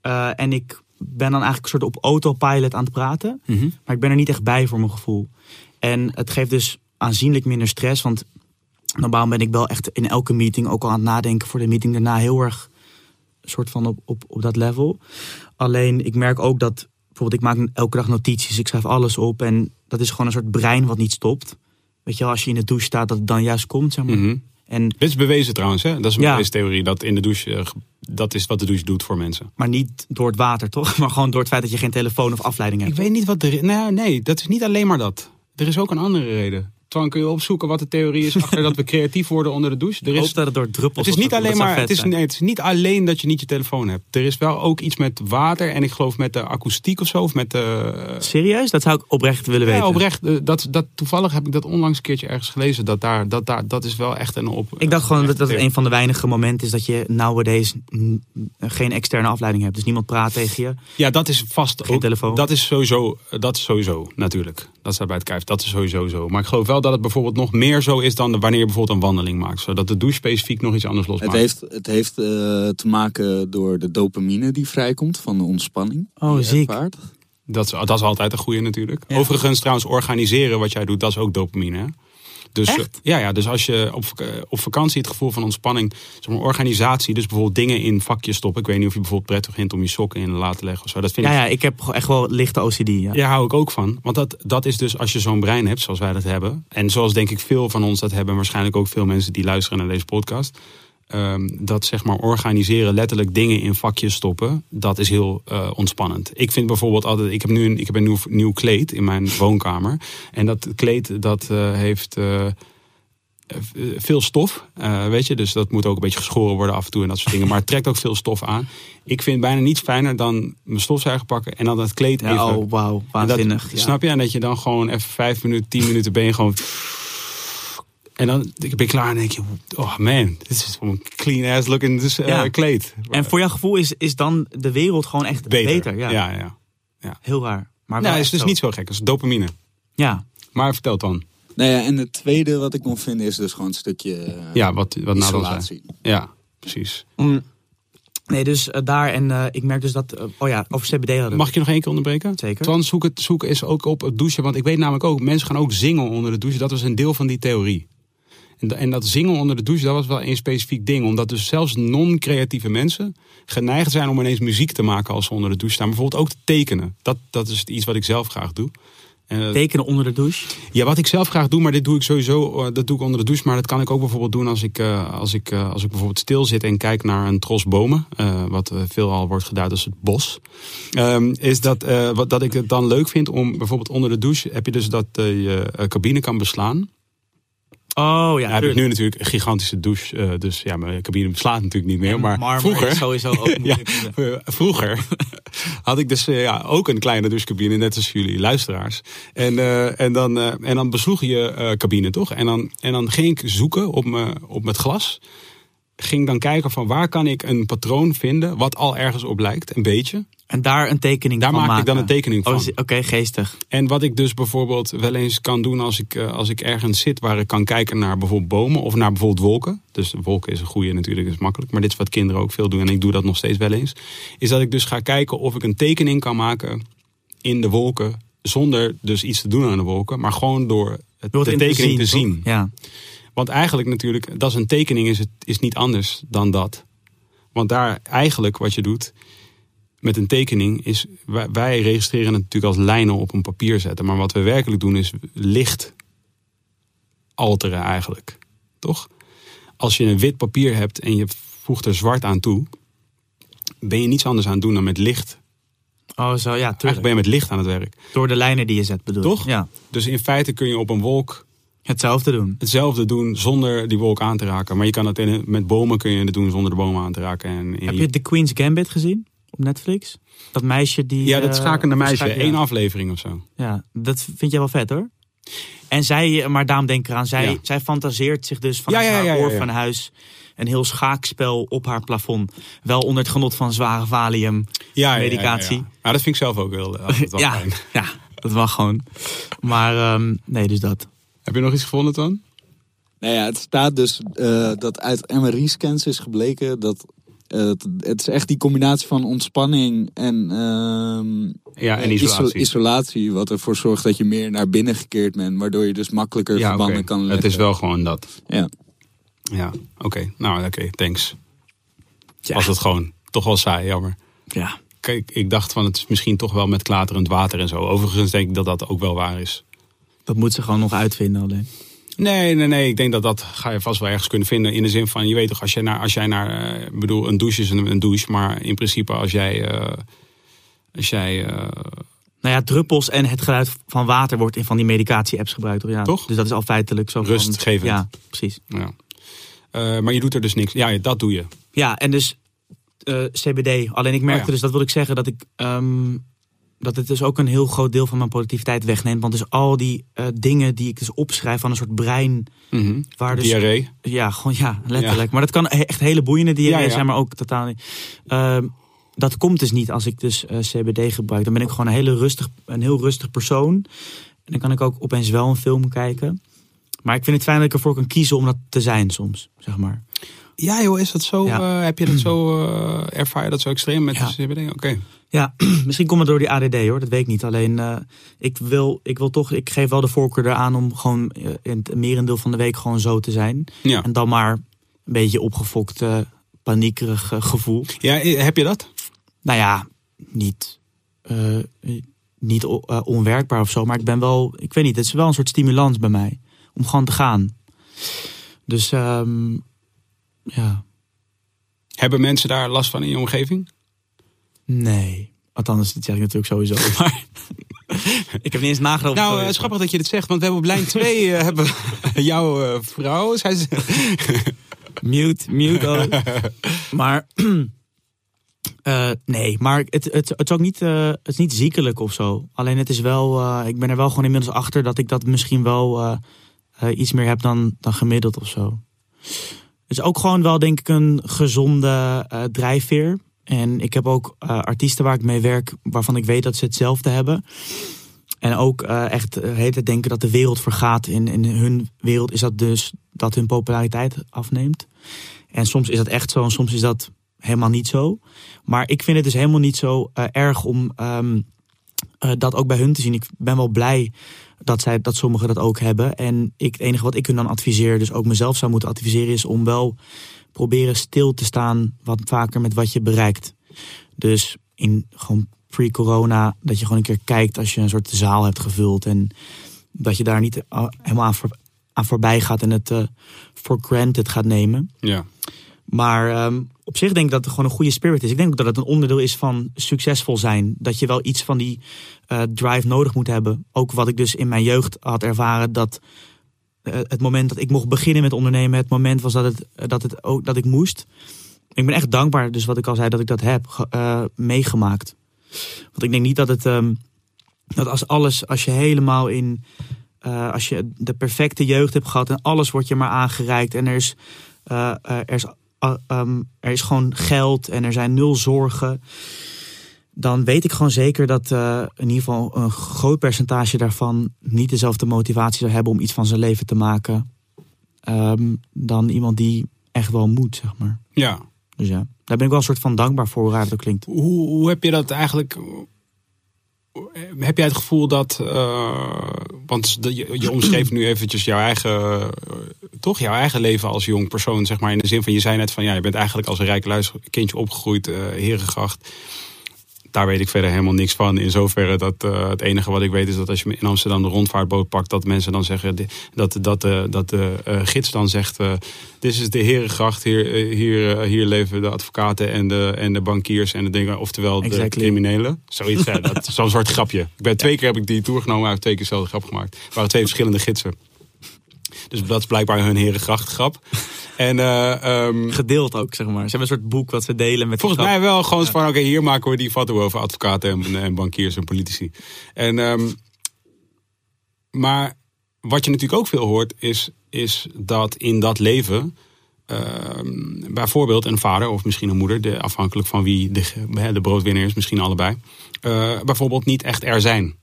[0.00, 3.42] Eh, en ik ben dan eigenlijk een soort op autopilot aan het praten.
[3.46, 3.68] Mhm.
[3.84, 5.28] Maar ik ben er niet echt bij voor mijn gevoel.
[5.78, 8.02] En het geeft dus aanzienlijk minder stress.
[8.02, 8.24] Want
[8.96, 11.66] normaal ben ik wel echt in elke meeting ook al aan het nadenken voor de
[11.66, 12.70] meeting daarna heel erg
[13.50, 14.98] soort van op, op, op dat level.
[15.56, 19.42] Alleen ik merk ook dat bijvoorbeeld ik maak elke dag notities, ik schrijf alles op
[19.42, 21.56] en dat is gewoon een soort brein wat niet stopt.
[22.06, 24.04] Weet je wel, als je in de douche staat, dat het dan juist komt, zeg
[24.04, 24.16] maar.
[24.16, 24.36] Mhm.
[24.66, 26.00] En, Dit is bewezen trouwens, hè?
[26.00, 26.30] Dat is een Ja.
[26.30, 26.82] bewezen theorie.
[26.82, 27.66] Dat in de douche, eh,
[28.00, 29.50] dat is wat de douche doet voor mensen.
[29.56, 30.96] maar niet door het water, toch?
[30.98, 32.94] Maar gewoon door het feit dat je geen telefoon of afleiding hebt.
[32.94, 33.58] Ik weet niet wat de...
[33.62, 35.30] Nou, nee, dat is niet alleen maar dat.
[35.56, 36.72] Er is ook een andere reden.
[36.88, 39.76] Twan, kun je opzoeken wat de theorie is achter dat we creatief worden onder de
[39.76, 40.04] douche?
[40.04, 41.76] Er is dat het door druppels Het is niet alleen maar.
[41.78, 44.16] Het is, nee, het is niet alleen dat je niet je telefoon hebt.
[44.16, 47.22] Er is wel ook iets met water en ik geloof met de akoestiek of zo.
[47.22, 48.16] Of met de.
[48.18, 48.70] Serieus?
[48.70, 49.82] Dat zou ik oprecht willen weten.
[49.82, 50.26] Ja, oprecht.
[50.26, 52.84] eh, Dat, dat, toevallig heb ik dat onlangs een keertje ergens gelezen.
[52.84, 54.68] Dat daar, dat, daar, dat is wel echt een op.
[54.78, 57.74] Ik dacht gewoon dat dat echt- een van de weinige momenten is dat je nowadays
[58.60, 59.74] geen externe afleiding hebt.
[59.76, 60.74] Dus niemand praat tegen je.
[60.96, 62.00] Ja, dat is vast Geen ook.
[62.00, 62.34] telefoon.
[62.34, 63.18] Dat is sowieso.
[63.30, 64.68] Dat is sowieso natuurlijk.
[64.86, 65.44] Dat staat bij het kijf.
[65.44, 66.28] Dat is sowieso zo.
[66.28, 68.98] Maar ik geloof wel dat het bijvoorbeeld nog meer zo is dan wanneer je bijvoorbeeld
[68.98, 69.60] een wandeling maakt.
[69.60, 71.38] Zodat de douche specifiek nog iets anders Het losmaakt.
[71.38, 72.24] heeft, het heeft eh,
[72.68, 76.08] te maken door de dopamine die vrijkomt van de ontspanning.
[76.18, 76.72] Oh, ziek.
[77.46, 79.04] Dat is, dat is altijd een goede natuurlijk.
[79.08, 79.16] Ja.
[79.16, 81.78] Overigens trouwens, organiseren wat jij doet, dat is ook dopamine.
[81.78, 81.84] Hè?
[82.56, 83.00] Dus, Echt?
[83.02, 86.44] Ja, ja, dus als je op, vak- op vakantie het gevoel van ontspanning, zeg maar
[86.44, 88.60] organisatie, dus bijvoorbeeld dingen in vakjes stoppen.
[88.60, 90.84] Ik weet niet of je bijvoorbeeld prettig vindt om je sokken in te laten leggen
[90.84, 91.00] of zo.
[91.00, 92.88] Dat vind Ja, ik, ja, ik heb echt wel lichte OCD.
[92.88, 93.12] Ja.
[93.12, 93.98] ja, hou ik ook van.
[94.02, 96.64] Want dat, dat is dus als je zo'n brein hebt, zoals wij dat hebben.
[96.68, 99.44] En zoals denk ik veel van ons dat hebben, en waarschijnlijk ook veel mensen die
[99.44, 100.58] luisteren naar deze podcast.
[101.06, 106.30] Ehm, dat zeg maar organiseren, letterlijk dingen in vakjes stoppen, dat is heel eh, ontspannend.
[106.34, 109.04] Ik vind bijvoorbeeld altijd, ik heb nu een, ik heb een nieuw, nieuw kleed in
[109.04, 109.96] mijn woonkamer.
[110.32, 112.16] En dat kleed dat eh, heeft.
[112.16, 112.46] eh,
[113.96, 114.64] veel stof,
[115.10, 115.34] weet je.
[115.36, 117.48] Dus dat moet ook een beetje geschoren worden af en toe en dat soort dingen.
[117.48, 118.68] Maar het trekt ook veel stof aan.
[119.04, 122.34] Ik vind bijna niets fijner dan mijn stofzuiger pakken en dan het kleed even...
[122.34, 123.70] Ja, oh, wauw, dat- waanzinnig.
[123.72, 123.78] ja.
[123.78, 124.08] Snap je?
[124.08, 126.54] En dat je dan gewoon even vijf minuten, tien minuten ben je gewoon...
[128.16, 129.42] En dan ben je klaar en denk je,
[129.76, 132.48] oh man, dit is gewoon clean ass looking dus, Ja.
[132.48, 132.94] kleed.
[133.10, 135.74] En voor jouw gevoel is, is dan de wereld gewoon echt beter.
[135.74, 135.98] beter.
[135.98, 136.10] ja.
[136.10, 136.56] ja,
[137.00, 137.18] ja.
[137.20, 137.70] Heel raar.
[137.86, 138.46] Maar Nou, is echt dus zo.
[138.46, 138.86] niet zo gek.
[138.86, 139.46] Dat is dopamine.
[139.94, 141.22] Ja, Maar vertel dan.
[141.54, 144.42] Nou ja, en het tweede wat ik nog vind is dus gewoon een stukje eh,
[144.54, 145.82] Ja, wat, wat isolatie.
[146.02, 147.06] Ja, precies.
[147.16, 147.42] Mm.
[148.26, 150.20] Nee, dus eh, daar en eh, ik merk dus dat.
[150.38, 151.36] oh ja, over CBD hadden we.
[151.36, 152.32] Mag ik je nog één keer onderbreken?
[152.38, 152.64] Zeker.
[152.64, 154.42] Twan, zoek, het, zoek eens ook op het douchen.
[154.42, 156.58] Want ik weet namelijk ook, mensen gaan ook zingen onder de douche.
[156.58, 157.86] Dat was een deel van die theorie.
[158.58, 161.06] En, da- en dat zingen onder de douche, dat was wel een specifiek ding.
[161.06, 163.14] Omdat dus zelfs non-creatieve mensen
[163.46, 165.88] geneigd zijn om ineens muziek te maken als ze onder de douche staan.
[165.88, 166.96] Bijvoorbeeld ook te tekenen.
[167.02, 168.70] Dat, dat is iets wat ik zelf graag doe.
[169.26, 170.46] En, eh, Tekenen onder de douche.
[170.72, 173.02] Ja, wat ik zelf graag doe, maar dit doe ik sowieso, eh, dat doe ik
[173.02, 173.42] onder de douche.
[173.46, 176.18] Maar dat kan ik ook bijvoorbeeld doen als ik, eh, als ik, als ik bijvoorbeeld
[176.18, 178.06] stil zit en kijk naar een tros bomen.
[178.48, 180.38] wat veelal wordt geduid als het bos.
[180.90, 184.50] Ehm, is dat, wat, dat ik het dan leuk vind om bijvoorbeeld onder de douche
[184.52, 186.88] heb je dus dat je cabine kan beslaan.
[187.98, 190.16] Oh ja, Ja, heb ik nu natuurlijk een gigantische douche.
[190.16, 192.12] eh, dus ja, mijn cabine beslaat natuurlijk niet meer.
[192.12, 192.88] En maar marmer vroeger.
[192.88, 193.76] is sowieso ook ja,
[194.14, 194.98] eh, vroeger
[195.82, 199.00] had ik dus eh, ja, ook een kleine douchecabine, net als jullie luisteraars.
[199.32, 199.58] En,
[199.98, 202.32] en, dan, en dan besloeg je cabine, toch?
[202.32, 205.20] En dan, en dan ging ik zoeken op, me, op het glas.
[205.96, 209.76] Ging dan kijken van waar kan ik een patroon vinden wat al ergens op lijkt,
[209.76, 210.24] een beetje.
[210.46, 212.54] En daar een tekening Daar van maak ik dan een tekening van.
[212.54, 213.56] Oh, zi- Oké, geestig.
[213.68, 217.00] En wat ik dus bijvoorbeeld wel eens kan doen als ik, eh, als ik ergens
[217.00, 219.80] zit waar ik kan kijken naar bijvoorbeeld bomen of naar bijvoorbeeld wolken.
[219.92, 221.72] Dus wolken is een goede natuurlijk, is makkelijk.
[221.72, 223.72] Maar dit is wat kinderen ook veel doen en ik doe dat nog steeds wel
[223.72, 223.92] eens.
[224.38, 226.82] Is dat ik dus ga kijken of ik een tekening kan maken
[227.40, 228.20] in de wolken.
[228.42, 231.64] Zonder dus iets te doen aan de wolken, maar gewoon door het, Door het de
[231.64, 232.20] in tekening te toch?
[232.20, 232.40] zien.
[232.44, 232.70] Ja.
[233.36, 236.84] Want eigenlijk natuurlijk, dat is een tekening, is, het, is niet anders dan dat.
[237.52, 239.12] Want daar eigenlijk wat je doet
[240.00, 244.04] met een tekening is, wij, wij registreren het natuurlijk als lijnen op een papier zetten.
[244.04, 245.94] Maar wat we werkelijk doen is licht
[247.34, 248.38] alteren eigenlijk.
[248.78, 249.08] Toch?
[249.76, 251.26] Als je een wit papier hebt en je
[251.62, 252.66] voegt er zwart aan toe,
[253.80, 255.38] ben je niets anders aan het doen dan met licht.
[256.14, 257.02] Oh, zo, ja, Eigenlijk tuurlijk.
[257.02, 257.96] ben je met licht aan het werk.
[258.12, 259.28] Door de lijnen die je zet, bedoel je?
[259.28, 259.46] Toch?
[259.46, 259.68] Ja.
[259.90, 261.46] Dus in feite kun je op een wolk
[261.86, 262.54] Hetzelfde doen.
[262.58, 264.76] hetzelfde doen zonder die wolk aan te raken.
[264.76, 267.12] Maar je kan het in, met bomen kun je het doen zonder de bomen aan
[267.12, 267.50] te raken.
[267.50, 269.26] En in Heb je The Queen's Gambit gezien?
[269.50, 270.16] Op Netflix?
[270.52, 271.24] Dat meisje die...
[271.26, 272.16] ja, dat eh, schakende meisje.
[272.16, 272.34] schak- ja.
[272.34, 273.40] één aflevering of zo.
[273.56, 275.08] Ja, dat vind jij wel vet hoor.
[275.88, 277.56] En zij, maar daarom denk ik eraan, zij, Ja.
[277.62, 279.58] zij fantaseert zich dus van Ja, ja, haar ja, ja, oor ja.
[279.58, 280.12] van huis
[280.56, 282.52] een heel schaakspel op haar plafond.
[282.82, 284.64] Wel onder het genot van zware valium.
[284.92, 285.76] Ja, ja, Medicatie.
[285.76, 285.98] Ja, ja.
[286.02, 286.98] Maar dat vind ik zelf ook wel,
[287.36, 287.72] Ja, fijn.
[287.92, 289.00] ja, dat mag gewoon.
[289.60, 291.08] Maar ehm, nee, dus dat.
[291.46, 292.40] Heb je nog iets gevonden dan?
[293.18, 297.04] Nou ja, het staat dus eh, dat uit MRI-scans is gebleken dat
[297.46, 301.44] eh, het, het is echt die combinatie van ontspanning en, ehm,
[301.84, 302.44] Ja, en eh, isolatie.
[302.46, 306.10] iso- isolatie, wat ervoor zorgt dat je meer naar binnen gekeerd bent, waardoor je dus
[306.10, 307.36] makkelijker ja, verbanden kan leggen.
[307.36, 308.26] Het is wel gewoon dat.
[308.46, 308.68] Ja.
[309.42, 310.32] Ja, oké.
[310.38, 311.34] Nou, oké, thanks.
[312.40, 312.54] Ja.
[312.54, 314.16] Was het gewoon toch wel saai, jammer.
[314.44, 314.78] Ja.
[315.00, 317.76] Kijk, ik dacht van het is misschien toch wel met klaterend water en zo.
[317.76, 319.64] Overigens denk ik dat dat ook wel waar is.
[320.26, 321.68] Dat moet ze gewoon nog uitvinden alleen.
[322.16, 322.88] Nee, nee, nee.
[322.88, 324.72] Ik denk dat dat ga je vast wel ergens kunnen vinden.
[324.72, 327.00] In de zin van, je weet toch, als jij naar, als jij naar eh, ik
[327.00, 328.30] bedoel, een douche is een, een douche.
[328.30, 329.92] Maar in principe als jij, eh,
[330.94, 331.56] als jij, eh,
[332.40, 335.84] Nou ja, druppels en het geluid van water wordt in van die medicatie-apps gebruikt.
[335.88, 336.02] Ja.
[336.02, 336.26] Toch?
[336.26, 337.22] Dus dat is al feitelijk zo.
[337.22, 337.82] van- Rustgevend.
[337.90, 338.58] Ja, precies.
[338.68, 338.94] ja.
[340.00, 340.72] Maar je doet er dus niks.
[340.72, 341.44] Ja, dat doe je.
[341.72, 342.38] Ja, en dus
[343.32, 343.90] CBD.
[343.92, 344.52] Alleen ik merkte Oh ja.
[344.52, 345.42] dus, dat wil ik zeggen, dat ik...
[345.56, 346.16] ehm,
[346.78, 349.20] dat het dus ook een heel groot deel van mijn productiviteit wegneemt.
[349.20, 352.46] Want dus al die eh, dingen die ik dus opschrijf van een soort brein...
[352.70, 353.02] Mhm.
[353.16, 353.88] Waar dus, Diarree.
[354.02, 355.30] Ja, gewoon ja, letterlijk.
[355.30, 356.92] Maar dat kan he- echt hele boeiende diarree Ja, ja.
[356.92, 357.82] zijn, maar ook totaal niet.
[358.26, 358.66] Ehm,
[359.14, 361.44] dat komt dus niet als ik dus eh, CBD gebruik.
[361.44, 363.74] Dan ben ik gewoon een, hele rustig, een heel rustig persoon.
[363.74, 363.84] En
[364.52, 366.40] dan kan ik ook opeens wel een film kijken.
[367.02, 369.48] Maar ik vind het fijn dat ik ervoor kan kiezen om dat te zijn soms,
[369.58, 370.02] zeg maar.
[370.56, 371.46] Ja joh, is dat zo?
[371.46, 371.78] Ja.
[371.78, 372.60] eh, heb je dat zo,
[373.12, 374.30] ervaar je dat zo extreem met Ja.
[374.36, 374.72] de CBD?
[374.72, 374.98] Oké.
[375.28, 375.54] Ja,
[375.86, 377.44] misschien komt het door die ADD hoor, dat weet ik niet.
[377.44, 377.96] Alleen eh,
[378.38, 381.78] ik, wil, ik wil toch, ik geef wel de voorkeur eraan om gewoon eh, in
[381.78, 383.64] het merendeel van de week gewoon zo te zijn.
[383.82, 384.02] Ja.
[384.02, 386.18] En dan maar een beetje opgefokt, eh,
[386.62, 387.84] paniekerig gevoel.
[387.98, 388.90] ja, heb je dat?
[389.42, 390.80] Nou ja, niet,
[392.38, 392.64] niet
[393.04, 395.48] onwerkbaar of zo, maar ik ben wel, ik weet niet, het is wel een soort
[395.48, 396.40] stimulans bij mij
[396.74, 397.56] om gewoon te gaan.
[398.64, 399.52] Dus ehm,
[400.42, 400.84] ja,
[401.96, 403.68] Hebben mensen daar last van in je omgeving?
[404.66, 405.34] Nee.
[405.52, 406.74] Althans, dat zeg ik natuurlijk sowieso.
[406.98, 407.24] Maar
[408.42, 409.14] Ik heb niet eens nagedacht.
[409.14, 411.40] Nou, het is grappig dat je dit zegt, want we hebben op lijn 2 uh,
[411.40, 411.66] hebben
[412.14, 413.36] jouw uh, vrouw.
[413.36, 413.68] Zij ze...
[415.02, 415.88] mute, mute.
[415.88, 416.22] Oh.
[416.90, 417.26] maar
[418.82, 422.48] uh, nee, maar het, het, het, is ook niet, het is niet ziekelijk of zo.
[422.52, 425.62] Alleen het is wel, ik ben er wel gewoon inmiddels achter dat ik dat misschien
[425.62, 426.18] wel
[426.90, 428.80] iets meer heb dan, dan gemiddeld of zo.
[429.20, 433.18] Het is ook gewoon wel, denk ik, een gezonde drijfveer.
[433.46, 437.10] En ik heb ook artiesten waar ik mee werk, waarvan ik weet dat ze hetzelfde
[437.10, 437.44] hebben.
[438.38, 441.06] En ook echt de hele tijd denken dat de wereld vergaat.
[441.06, 444.86] In, in hun wereld is dat dus dat hun populariteit afneemt.
[445.50, 448.18] En soms is dat echt zo en soms is dat helemaal niet zo.
[448.64, 452.92] Maar ik vind het dus helemaal niet zo erg om uh, dat ook bij hun
[452.92, 453.14] te zien.
[453.14, 454.12] Ik ben wel blij
[454.58, 456.14] dat, zij, dat sommigen dat ook hebben.
[456.14, 459.32] En ik, het enige wat ik hun dan adviseer, dus ook mezelf zou moeten adviseren,
[459.32, 459.96] is om wel
[460.56, 463.54] proberen stil te staan wat vaker met wat je bereikt.
[464.14, 468.44] Dus in gewoon pre-corona, dat je gewoon een keer kijkt als je een soort zaal
[468.44, 469.06] hebt gevuld.
[469.06, 469.28] En
[469.92, 471.50] dat je daar niet uh, helemaal aan, voor,
[471.92, 472.92] aan voorbij gaat en het
[473.54, 474.90] for granted gaat nemen.
[474.98, 475.24] Ja.
[475.84, 478.30] Maar um, op zich denk ik dat het gewoon een goede spirit is.
[478.30, 480.74] Ik denk ook dat het een onderdeel is van succesvol zijn.
[480.78, 481.80] Dat je wel iets van die
[482.28, 483.66] uh, drive nodig moet hebben.
[483.72, 485.72] Ook wat ik dus in mijn jeugd had ervaren.
[485.72, 486.00] Dat
[486.90, 488.78] het moment dat ik mocht beginnen met ondernemen.
[488.78, 491.06] Het moment was dat, het, dat, het ook, dat ik moest.
[491.72, 495.14] Ik ben echt dankbaar, dus wat ik al zei, dat ik dat heb uh, meegemaakt.
[495.82, 496.64] Want ik denk niet dat het...
[496.64, 496.98] Um,
[497.66, 499.64] dat als alles, als je helemaal in...
[500.52, 503.74] als je de perfecte jeugd hebt gehad en alles wordt je maar aangereikt.
[503.74, 504.14] En er is,
[505.02, 505.46] er is
[506.08, 509.02] um, er is gewoon geld en er zijn nul zorgen.
[510.18, 514.70] Dan weet ik gewoon zeker dat uh, in ieder geval een groot percentage daarvan niet
[514.70, 517.32] dezelfde motivatie zou hebben om iets van zijn leven te maken.
[518.08, 521.00] Um, dan iemand die echt wel moet, zeg maar.
[521.10, 521.40] Ja.
[521.76, 524.04] Dus ja, daar ben ik wel een soort van dankbaar voor, hoe raar dat klinkt.
[524.04, 525.56] Hoe, hoe heb je dat eigenlijk
[527.38, 529.30] heb jij het gevoel dat, uh,
[529.66, 532.26] want je, je omschreef nu eventjes jouw eigen, uh,
[533.00, 535.56] toch jouw eigen leven als jong persoon, zeg maar, in de zin van je zei
[535.56, 539.10] net van ja, je bent eigenlijk als een rijk kindje opgegroeid, uh, Herengracht
[540.16, 541.38] daar weet ik verder helemaal niks van.
[541.38, 544.22] In zoverre dat uh, het enige wat ik weet is dat als je in Amsterdam
[544.22, 545.96] de rondvaartboot pakt, dat mensen dan zeggen
[546.34, 548.56] dat, dat, uh, dat de uh, gids dan zegt:
[549.18, 553.72] Dit is de Herengracht, hier, hier, hier leven de advocaten en de, en de bankiers
[553.72, 555.62] en de dingen, oftewel de criminelen.
[555.68, 557.20] Zoiets, dat zo'n soort grapje.
[557.20, 559.76] Ik ben twee keer heb ik die tour genomen, uit twee keer dezelfde grap gemaakt.
[559.84, 560.94] Het waren twee verschillende gidsen.
[562.08, 563.78] Dus dat is blijkbaar hun Herengracht grap.
[564.36, 566.50] En, uh, um, Gedeeld ook, zeg maar.
[566.50, 567.80] Ze hebben een soort boek wat ze delen met.
[567.80, 568.70] Volgens mij wel gewoon ja.
[568.70, 572.10] van: oké, okay, hier maken we die fatwa over advocaten en, en, bankiers en politici.
[572.54, 573.14] En, um,
[574.70, 575.14] maar
[575.60, 579.16] wat je natuurlijk ook veel hoort, is, is dat in dat leven.
[579.70, 579.78] Uh,
[580.68, 584.74] bijvoorbeeld een vader of misschien een moeder, de, afhankelijk van wie de, de broodwinner is,
[584.74, 585.36] misschien allebei.
[585.82, 587.54] Uh, bijvoorbeeld niet echt er zijn.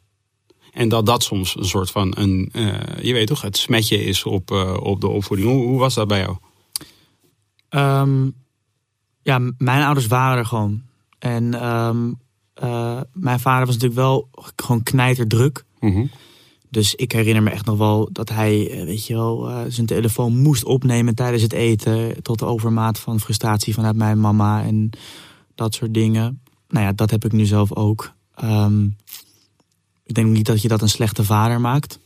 [0.74, 4.24] En dat dat soms een soort van een, uh, je weet toch, het smetje is
[4.24, 5.50] op, uh, op de opvoeding.
[5.50, 6.38] Hoe, hoe, was dat bij jou?
[7.70, 8.34] Um,
[9.22, 10.82] ja, mijn ouders waren er gewoon.
[11.20, 12.20] En um,
[12.64, 15.66] uh, mijn vader was natuurlijk wel gewoon knijterdruk.
[15.80, 16.12] Mm -hmm.
[16.70, 20.64] Dus ik herinner me echt nog wel dat hij, weet je wel, zijn telefoon moest
[20.64, 22.24] opnemen tijdens het eten.
[22.24, 24.90] Tot de overmaat van frustratie vanuit mijn mama en
[25.56, 26.42] dat soort dingen.
[26.68, 28.14] Nou ja, dat heb ik nu zelf ook.
[28.44, 28.96] Um,
[30.06, 32.00] ik denk niet dat je dat een slechte vader maakt.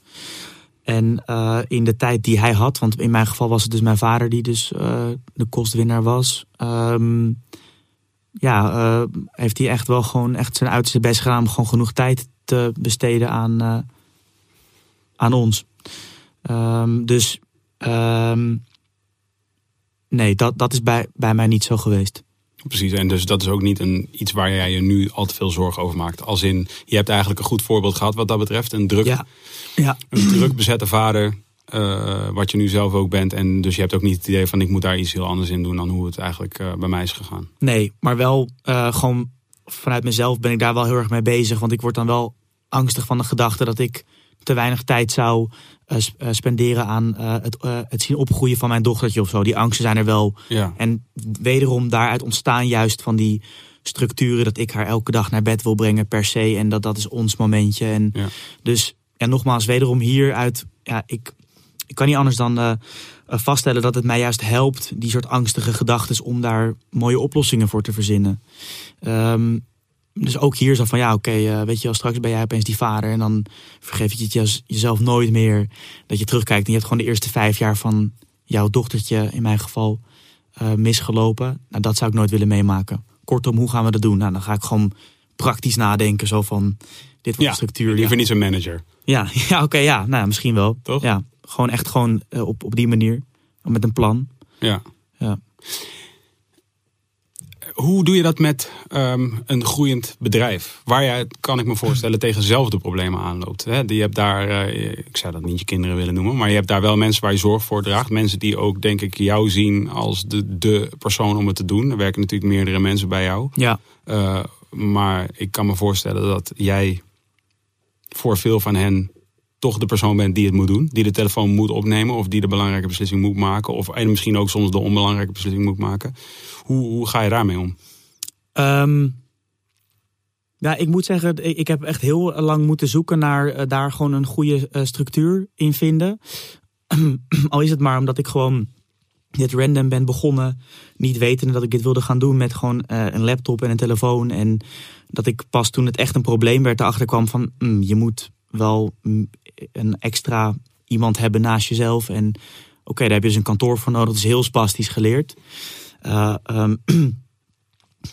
[0.83, 3.81] En uh, in de tijd die hij had, want in mijn geval was het dus
[3.81, 6.45] mijn vader die dus uh, de kostwinnaar was.
[6.57, 7.41] Um,
[8.31, 11.91] ja, uh, heeft hij echt wel gewoon echt zijn uiterste best gedaan om gewoon genoeg
[11.91, 13.85] tijd te besteden aan,
[15.15, 15.65] aan ons.
[16.49, 17.39] Um, dus
[17.77, 18.63] um,
[20.09, 22.23] nee, dat, dat is bij, bij mij niet zo geweest.
[22.67, 25.33] Precies, en dus dat is ook niet een, iets waar jij je nu al te
[25.33, 26.25] veel zorgen over maakt.
[26.25, 28.73] Als in, je hebt eigenlijk een goed voorbeeld gehad wat dat betreft.
[28.73, 29.25] Een druk, ja.
[29.75, 29.97] Ja.
[30.09, 31.37] Een druk bezette vader,
[31.73, 33.33] uh, wat je nu zelf ook bent.
[33.33, 35.49] En dus je hebt ook niet het idee van ik moet daar iets heel anders
[35.49, 37.49] in doen dan hoe het eigenlijk uh, bij mij is gegaan.
[37.59, 39.29] Nee, maar wel uh, gewoon
[39.65, 41.59] vanuit mezelf ben ik daar wel heel erg mee bezig.
[41.59, 42.35] Want ik word dan wel
[42.69, 44.03] angstig van de gedachte dat ik
[44.43, 45.49] te weinig tijd zou
[45.87, 45.97] uh,
[46.31, 49.43] spenderen aan uh, het, uh, het zien opgroeien van mijn dochtertje of zo.
[49.43, 50.35] Die angsten zijn er wel.
[50.47, 50.73] Ja.
[50.77, 51.05] En
[51.41, 53.41] wederom daaruit ontstaan juist van die
[53.81, 56.55] structuren dat ik haar elke dag naar bed wil brengen per se.
[56.57, 57.85] En dat dat is ons momentje.
[57.85, 58.27] En ja.
[58.63, 61.33] dus, en nogmaals, wederom hieruit, ja, ik,
[61.87, 62.79] ik kan niet anders dan
[63.27, 67.81] vaststellen dat het mij juist helpt, die soort angstige gedachten, om daar mooie oplossingen voor
[67.81, 68.41] te verzinnen.
[69.01, 69.65] Um,
[70.19, 72.41] dus ook hier zo van ja, oké, okay, uh, weet je wel, straks ben jij
[72.41, 73.45] opeens die vader en dan
[73.79, 75.67] vergeef je het jezelf nooit meer
[76.05, 78.11] dat je terugkijkt en je hebt gewoon de eerste vijf jaar van
[78.43, 79.99] jouw dochtertje in mijn geval
[80.61, 81.59] uh, misgelopen.
[81.69, 83.05] Nou, dat zou ik nooit willen meemaken.
[83.23, 84.17] Kortom, hoe gaan we dat doen?
[84.17, 84.91] Nou, dan ga ik gewoon
[85.35, 86.27] praktisch nadenken.
[86.27, 86.77] Zo van,
[87.21, 87.93] dit wordt Ja, de structuur.
[87.93, 88.17] liever ja.
[88.17, 88.83] niet zo'n manager.
[89.03, 90.05] Ja, ja oké, ja.
[90.05, 90.77] Nou, misschien wel.
[90.83, 91.01] Toch?
[91.01, 93.21] Ja, gewoon echt gewoon eh, op, op die manier.
[93.61, 94.27] Met een plan.
[94.59, 94.81] Ja.
[95.17, 95.39] Ja.
[97.77, 100.81] Hoe doe je dat met ehm, een groeiend bedrijf?
[100.83, 103.65] Waar jij, kan ik me voorstellen, tegen dezelfde problemen aanloopt.
[103.65, 103.81] Hè?
[103.87, 106.67] Je hebt daar, eh, ik zou dat niet je kinderen willen noemen, maar je hebt
[106.67, 108.09] daar wel mensen waar je zorg voor draagt.
[108.09, 111.91] Mensen die ook, denk ik, jou zien als de, de persoon om het te doen.
[111.91, 113.49] Er werken natuurlijk meerdere mensen bij jou.
[113.53, 117.01] Ja, Eh, maar ik kan me voorstellen dat jij
[118.09, 119.11] voor veel van hen
[119.59, 120.89] toch de persoon bent die het moet doen.
[120.91, 123.73] Die de telefoon moet opnemen of die de belangrijke beslissing moet maken.
[123.73, 126.13] Of en misschien ook soms de onbelangrijke beslissing moet maken.
[126.63, 127.75] Hoe, hoe ga je daarmee om?
[128.53, 129.07] Ehm,
[130.57, 134.13] ja, ik moet zeggen, ik, heb echt heel lang moeten zoeken naar eh, daar gewoon
[134.13, 136.19] een goede eh, structuur in vinden.
[137.49, 138.67] Al is het maar omdat ik gewoon
[139.29, 140.59] dit random ben begonnen,
[140.95, 143.77] niet wetende dat ik dit wilde gaan doen met gewoon eh, een laptop en een
[143.77, 144.31] telefoon.
[144.31, 144.59] En
[145.07, 148.31] dat ik pas toen het echt een probleem werd, erachter kwam van mm, je moet
[148.49, 149.29] wel mm,
[149.71, 150.55] een extra
[150.85, 152.09] iemand hebben naast jezelf.
[152.09, 152.39] En
[152.83, 154.07] oké, daar heb je dus een kantoor voor nodig.
[154.07, 155.35] Dat is heel spastisch geleerd.
[155.99, 156.75] Eh, ehm,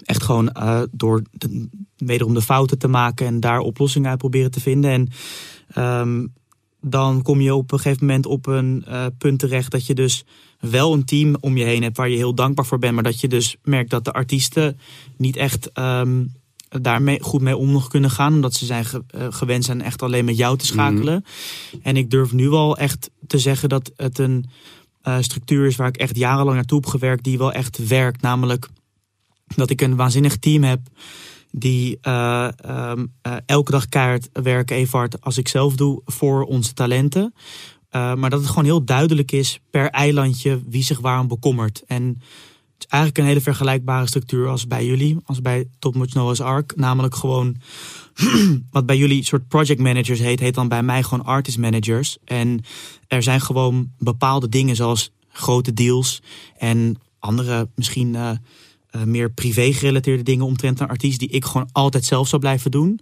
[0.03, 4.51] echt gewoon eh, door de, wederom de fouten te maken en daar oplossingen uit proberen
[4.51, 4.91] te vinden.
[4.91, 5.09] En
[5.69, 6.27] ehm,
[6.81, 10.25] dan kom je op een gegeven moment op een eh, punt terecht dat je dus
[10.61, 12.95] wel een team om je heen hebt waar je heel dankbaar voor bent.
[12.95, 14.79] Maar dat je dus merkt dat de artiesten
[15.17, 16.25] niet echt ehm,
[16.81, 18.33] daarmee goed mee om nog kunnen gaan.
[18.35, 21.25] Omdat ze zijn ge- eh, gewend zijn echt alleen met jou te schakelen.
[21.83, 24.45] En ik durf nu al echt te zeggen dat het een
[25.03, 27.25] eh, structuur is waar ik echt jarenlang naartoe heb gewerkt.
[27.25, 28.21] Die wel echt werkt.
[28.23, 28.69] Namelijk
[29.57, 30.81] dat ik een waanzinnig team heb
[31.51, 36.43] die eh, ehm, eh, elke dag keihard werken, even hard als ik zelf doe, voor
[36.45, 37.35] onze talenten.
[37.91, 41.83] Maar dat het gewoon heel duidelijk is per eilandje wie zich waarom bekommert.
[41.87, 42.21] En
[42.89, 46.77] eigenlijk een hele vergelijkbare structuur als bij jullie, als bij Top Notch Noah's Ark.
[46.77, 47.57] Namelijk gewoon
[48.71, 52.17] wat bij jullie soort project managers heet, heet dan bij mij gewoon artist managers.
[52.25, 52.65] En
[53.09, 56.23] er zijn gewoon bepaalde dingen zoals grote deals
[56.59, 58.31] en andere misschien eh,
[58.91, 62.71] eh, meer privé gerelateerde dingen omtrent een artiest die ik gewoon altijd zelf zou blijven
[62.71, 63.01] doen.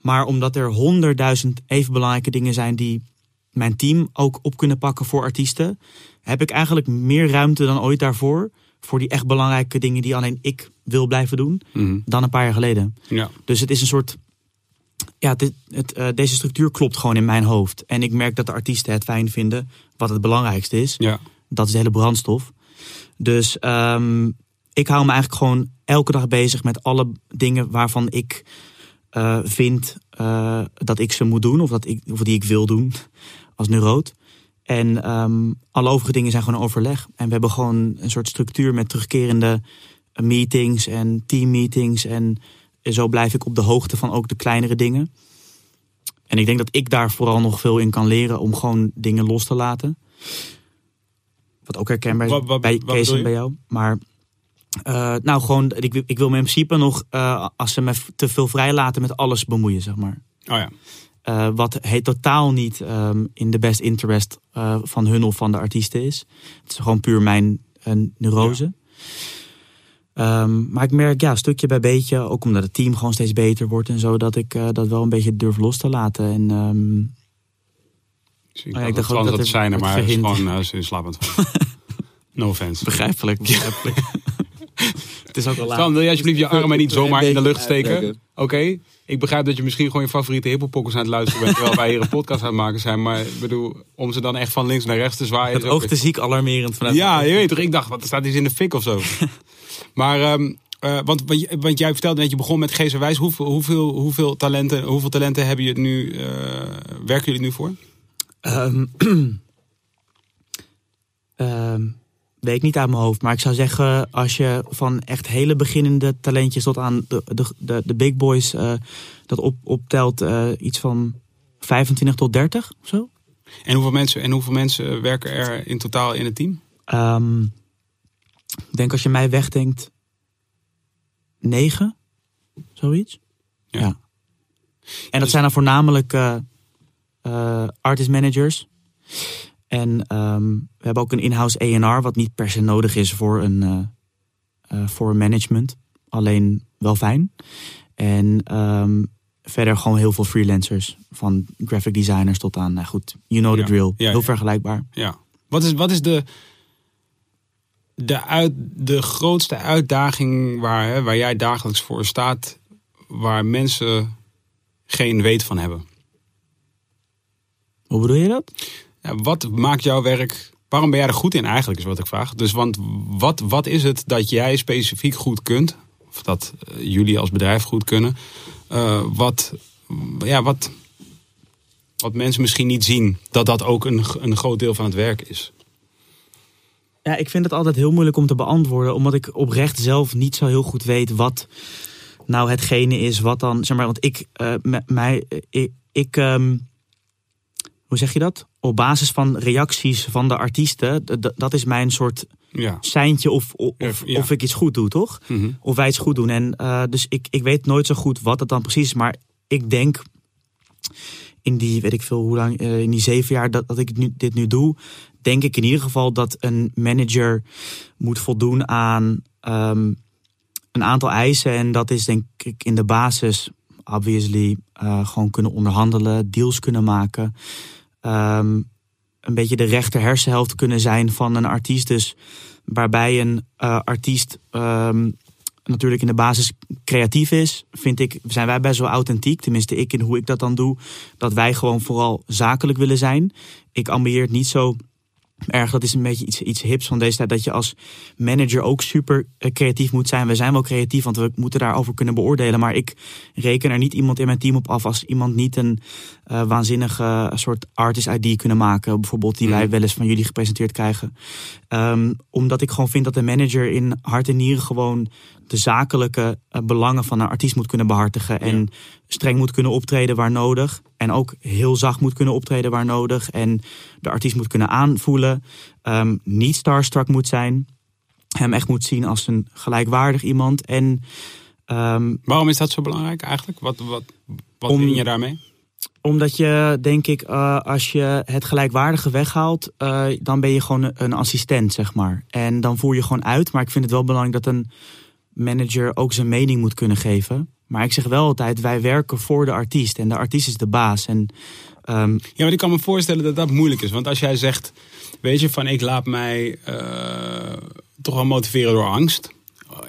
[0.00, 3.02] Maar omdat er honderdduizend even belangrijke dingen zijn die
[3.50, 5.78] mijn team ook op kunnen pakken voor artiesten,
[6.20, 8.50] heb ik eigenlijk meer ruimte dan ooit daarvoor.
[8.86, 11.98] Voor die echt belangrijke dingen die alleen ik wil blijven doen, Mhm.
[12.04, 12.94] dan een paar jaar geleden.
[13.08, 13.30] Ja.
[13.44, 14.16] Dus het is een soort.
[15.18, 17.84] Ja, dit, het, eh, deze structuur klopt gewoon in mijn hoofd.
[17.84, 19.68] En ik merk dat de artiesten het fijn vinden.
[19.96, 20.94] Wat het belangrijkste is.
[20.98, 21.20] Ja.
[21.48, 22.52] Dat is de hele brandstof.
[23.16, 24.26] Dus ehm,
[24.72, 28.44] ik hou me eigenlijk gewoon elke dag bezig met alle dingen waarvan ik
[29.10, 31.60] eh, vind eh, dat ik ze moet doen.
[31.60, 32.92] Of, dat ik, of die ik wil doen
[33.56, 34.14] als neuroot.
[34.66, 37.06] En ehm, alle overige dingen zijn gewoon overleg.
[37.16, 39.60] En we hebben gewoon een soort structuur met terugkerende
[40.22, 42.04] meetings en teammeetings.
[42.04, 42.36] En
[42.82, 45.12] zo blijf ik op de hoogte van ook de kleinere dingen.
[46.26, 49.24] En ik denk dat ik daar vooral nog veel in kan leren om gewoon dingen
[49.26, 49.98] los te laten.
[51.64, 53.52] Wat ook herkenbaar is Wat- wat- bij Kees en bij jou.
[53.68, 53.98] Maar
[54.82, 57.92] eh, nou, gewoon, ik, wil- ik wil me in principe nog, eh, als ze me
[58.16, 60.22] te veel vrijlaten, met alles bemoeien, zeg maar.
[60.44, 60.70] Oh ja.
[61.26, 65.52] Eh, wat heet totaal niet ehm, in de best interest eh, van hun of van
[65.52, 66.24] de artiesten is.
[66.62, 68.72] Het is gewoon puur mijn eh, neurose.
[70.12, 73.68] Ehm, maar ik merk ja, stukje bij beetje, ook omdat het team gewoon steeds beter
[73.68, 76.24] wordt en zo, dat ik dat wel een beetje durf los te laten.
[76.32, 76.98] En ehm,
[78.66, 80.58] Ik, Oh ja, ik ik dacht dat dat het zijn er, maar het is gewoon
[80.58, 81.18] is slapend.
[82.32, 82.84] no offense.
[82.84, 83.38] begrijpelijk.
[83.38, 83.98] begrijpelijk.
[85.36, 85.78] het is ook wel laat.
[85.78, 88.20] Stan, wil je alsjeblieft je armen niet zomaar in de lucht steken?
[88.34, 91.54] Oké, ik begrijp dat je misschien gewoon je favoriete hippelpokkers aan het luisteren bent...
[91.56, 93.02] terwijl wij hier een podcast aan het maken zijn.
[93.02, 95.54] Maar ik bedoel, om ze dan echt van links naar rechts te zwaaien...
[95.54, 96.94] Het is ook oog te ziek alarmerend vanuit.
[96.96, 99.00] Ja, je weet toch, ik dacht, wat staat iets in de fik of zo.
[99.94, 103.00] maar, ehm, eh, want, want je- want jij vertelde net, je begon met Gees en
[103.00, 103.16] Wijs.
[103.16, 106.26] Hoeveel, hoeveel, hoeveel, talenten, hoeveel talenten hebben je nu, eh,
[107.06, 107.72] werken jullie nu voor?
[108.40, 108.84] Ehm,
[111.36, 111.82] ehm,
[112.40, 113.22] weet ik niet uit mijn hoofd.
[113.22, 117.44] Maar ik zou zeggen, als je van echt hele beginnende talentjes tot aan de, de,
[117.58, 118.72] de, de big boys eh,
[119.26, 121.14] dat op, optelt, eh, iets van
[121.58, 123.10] 25 tot 30 of zo.
[123.64, 126.60] En hoeveel mensen, en hoeveel mensen werken er in totaal in het team?
[126.84, 129.90] Ehm, ik denk als je mij wegdenkt,
[131.40, 131.96] 9,
[132.72, 133.18] zoiets.
[133.68, 133.80] Ja.
[133.80, 133.86] Ja.
[133.86, 133.96] En
[135.10, 138.66] dat Dus- zijn dan voornamelijk eh, artist managers.
[139.68, 143.42] En ehm, we hebben ook een in-house A&R, wat niet per se nodig is voor
[143.42, 143.78] een, eh,
[144.80, 145.76] eh, voor management.
[146.08, 147.32] Alleen wel fijn.
[147.94, 149.02] En ehm,
[149.42, 150.96] verder gewoon heel veel freelancers.
[151.10, 153.66] Van graphic designers tot aan, nou goed, you know the Ja.
[153.66, 153.92] drill.
[153.96, 154.24] Ja, heel ja.
[154.24, 154.84] vergelijkbaar.
[154.90, 155.16] Ja.
[155.48, 156.22] Wat is, wat is de,
[157.94, 162.58] de, uit, de grootste uitdaging waar, hè, waar jij dagelijks voor staat
[163.06, 164.16] waar mensen
[164.86, 165.84] geen weet van hebben.
[167.86, 168.52] Hoe bedoel je dat?
[169.14, 170.50] Wat maakt jouw werk...
[170.68, 172.34] Waarom ben jij er goed in eigenlijk, is wat ik vraag.
[172.34, 175.76] Dus want wat, wat is het dat jij specifiek goed kunt?
[176.08, 178.16] Of dat eh, jullie als bedrijf goed kunnen?
[178.68, 179.52] eh, wat,
[180.18, 180.70] ja, wat,
[181.96, 183.16] wat mensen misschien niet zien.
[183.30, 185.52] Dat dat ook een, een groot deel van het werk is.
[187.02, 190.36] Ja, ik vind het altijd heel moeilijk om te beantwoorden, omdat ik oprecht zelf niet
[190.36, 191.46] zo heel goed weet wat
[192.26, 194.26] nou hetgene is wat dan, zeg maar, want ik,
[194.62, 196.56] m- mij, ik, ik ehm,
[197.86, 198.46] hoe zeg je dat?
[198.60, 201.04] Op basis van reacties van de artiesten,
[201.36, 202.76] dat is mijn soort Ja.
[202.80, 204.18] seintje of, of, Ja, ja.
[204.18, 205.18] of ik iets goed doe, toch?
[205.26, 205.50] Mhm.
[205.60, 206.28] Of wij iets goed doen.
[206.28, 209.16] En eh, dus ik, ik weet nooit zo goed wat het dan precies is, maar
[209.46, 210.02] ik denk
[211.42, 213.96] in die, weet ik veel hoe lang, eh, in die zeven jaar dat, dat ik
[213.96, 214.74] nu, dit nu doe,
[215.22, 217.42] denk ik in ieder geval dat een manager
[217.96, 219.92] moet voldoen aan ehm,
[220.72, 221.52] een aantal eisen.
[221.52, 223.50] En dat is denk ik in de basis,
[223.84, 227.34] obviously, eh, gewoon kunnen onderhandelen, deals kunnen maken.
[228.06, 228.60] Ehm,
[229.20, 231.86] een beetje de rechter hersenhelft kunnen zijn van een artiest.
[231.88, 232.16] Dus
[232.64, 235.10] waarbij een eh, artiest ehm,
[235.64, 236.52] natuurlijk in de basis
[236.84, 239.40] creatief is, vind ik, zijn wij best wel authentiek.
[239.40, 240.76] Tenminste, ik in hoe ik dat dan doe.
[241.16, 243.32] Dat wij gewoon vooral zakelijk willen zijn.
[243.72, 244.76] Ik ambieer het niet zo
[245.46, 245.70] erg.
[245.70, 247.28] Dat is een beetje iets, iets hips van deze tijd.
[247.28, 247.76] Dat je als
[248.16, 250.26] manager ook super eh, creatief moet zijn.
[250.26, 252.60] We zijn wel creatief, want we moeten daarover kunnen beoordelen.
[252.60, 252.96] Maar ik
[253.34, 255.78] reken er niet iemand in mijn team op af als iemand niet een
[256.24, 259.00] eh, waanzinnige soort artist ID kunnen maken.
[259.00, 261.16] Bijvoorbeeld die wij wel eens van jullie gepresenteerd krijgen.
[261.68, 265.08] Ehm, omdat ik gewoon vind dat de manager in hart en nieren gewoon
[265.46, 268.40] de zakelijke eh, belangen van een artiest moet kunnen behartigen.
[268.40, 268.68] En
[269.06, 270.82] streng moet kunnen optreden waar nodig.
[270.96, 273.30] En ook heel zacht moet kunnen optreden waar nodig.
[273.30, 273.60] En
[274.00, 275.44] de artiest moet kunnen aanvoelen.
[275.82, 277.66] Ehm, niet starstruck moet zijn.
[278.38, 280.64] Hem echt moet zien als een gelijkwaardig iemand.
[280.66, 281.00] En
[281.64, 283.60] ehm, Waarom is dat zo belangrijk eigenlijk?
[283.60, 284.02] Wat, wat,
[284.58, 285.38] wat Om- win je daarmee?
[286.00, 290.90] omdat je, denk ik, eh, als je het gelijkwaardige weghaalt, eh, dan ben je gewoon
[290.94, 292.24] een assistent, zeg maar.
[292.30, 293.52] En dan voer je gewoon uit.
[293.52, 294.70] Maar ik vind het wel belangrijk dat een
[295.32, 297.55] manager ook zijn mening moet kunnen geven.
[297.66, 299.98] Maar ik zeg wel altijd, wij werken voor de artiest.
[299.98, 301.06] En de artiest is de baas.
[301.06, 301.28] En
[301.84, 303.90] ehm, Ja, maar ik kan me voorstellen dat dat moeilijk is.
[303.90, 304.72] Want als jij zegt,
[305.20, 307.56] weet je, van ik laat mij eh,
[308.02, 309.34] toch wel motiveren door angst.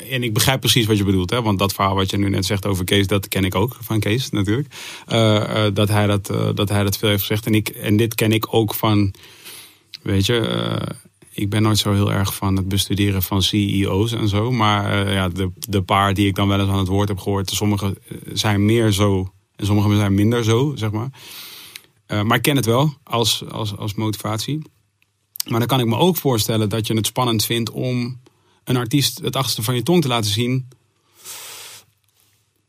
[0.10, 1.30] En ik begrijp precies wat je bedoelt.
[1.30, 1.42] Hè?
[1.42, 4.00] Want dat verhaal wat je nu net zegt over Kees, dat ken ik ook van
[4.00, 4.68] Kees natuurlijk.
[5.06, 6.26] Eh, eh, dat, hij dat,
[6.56, 7.46] dat hij dat veel heeft gezegd.
[7.46, 9.14] En, ik, en dit ken ik ook van,
[10.02, 10.80] weet je,
[11.38, 14.52] ik ben nooit zo heel erg van het bestuderen van CEO's en zo.
[14.52, 17.20] Maar eh, ja, de, de paar die ik dan wel eens aan het woord heb
[17.20, 17.98] gehoord, sommige
[18.34, 21.10] zijn meer zo en sommige zijn minder zo, zeg maar.
[22.08, 24.62] Uh, maar ik ken het wel als, als, als motivatie.
[25.48, 28.22] Maar dan kan ik me ook voorstellen dat je het spannend vindt om
[28.64, 30.68] een artiest het achterste van je tong te laten zien.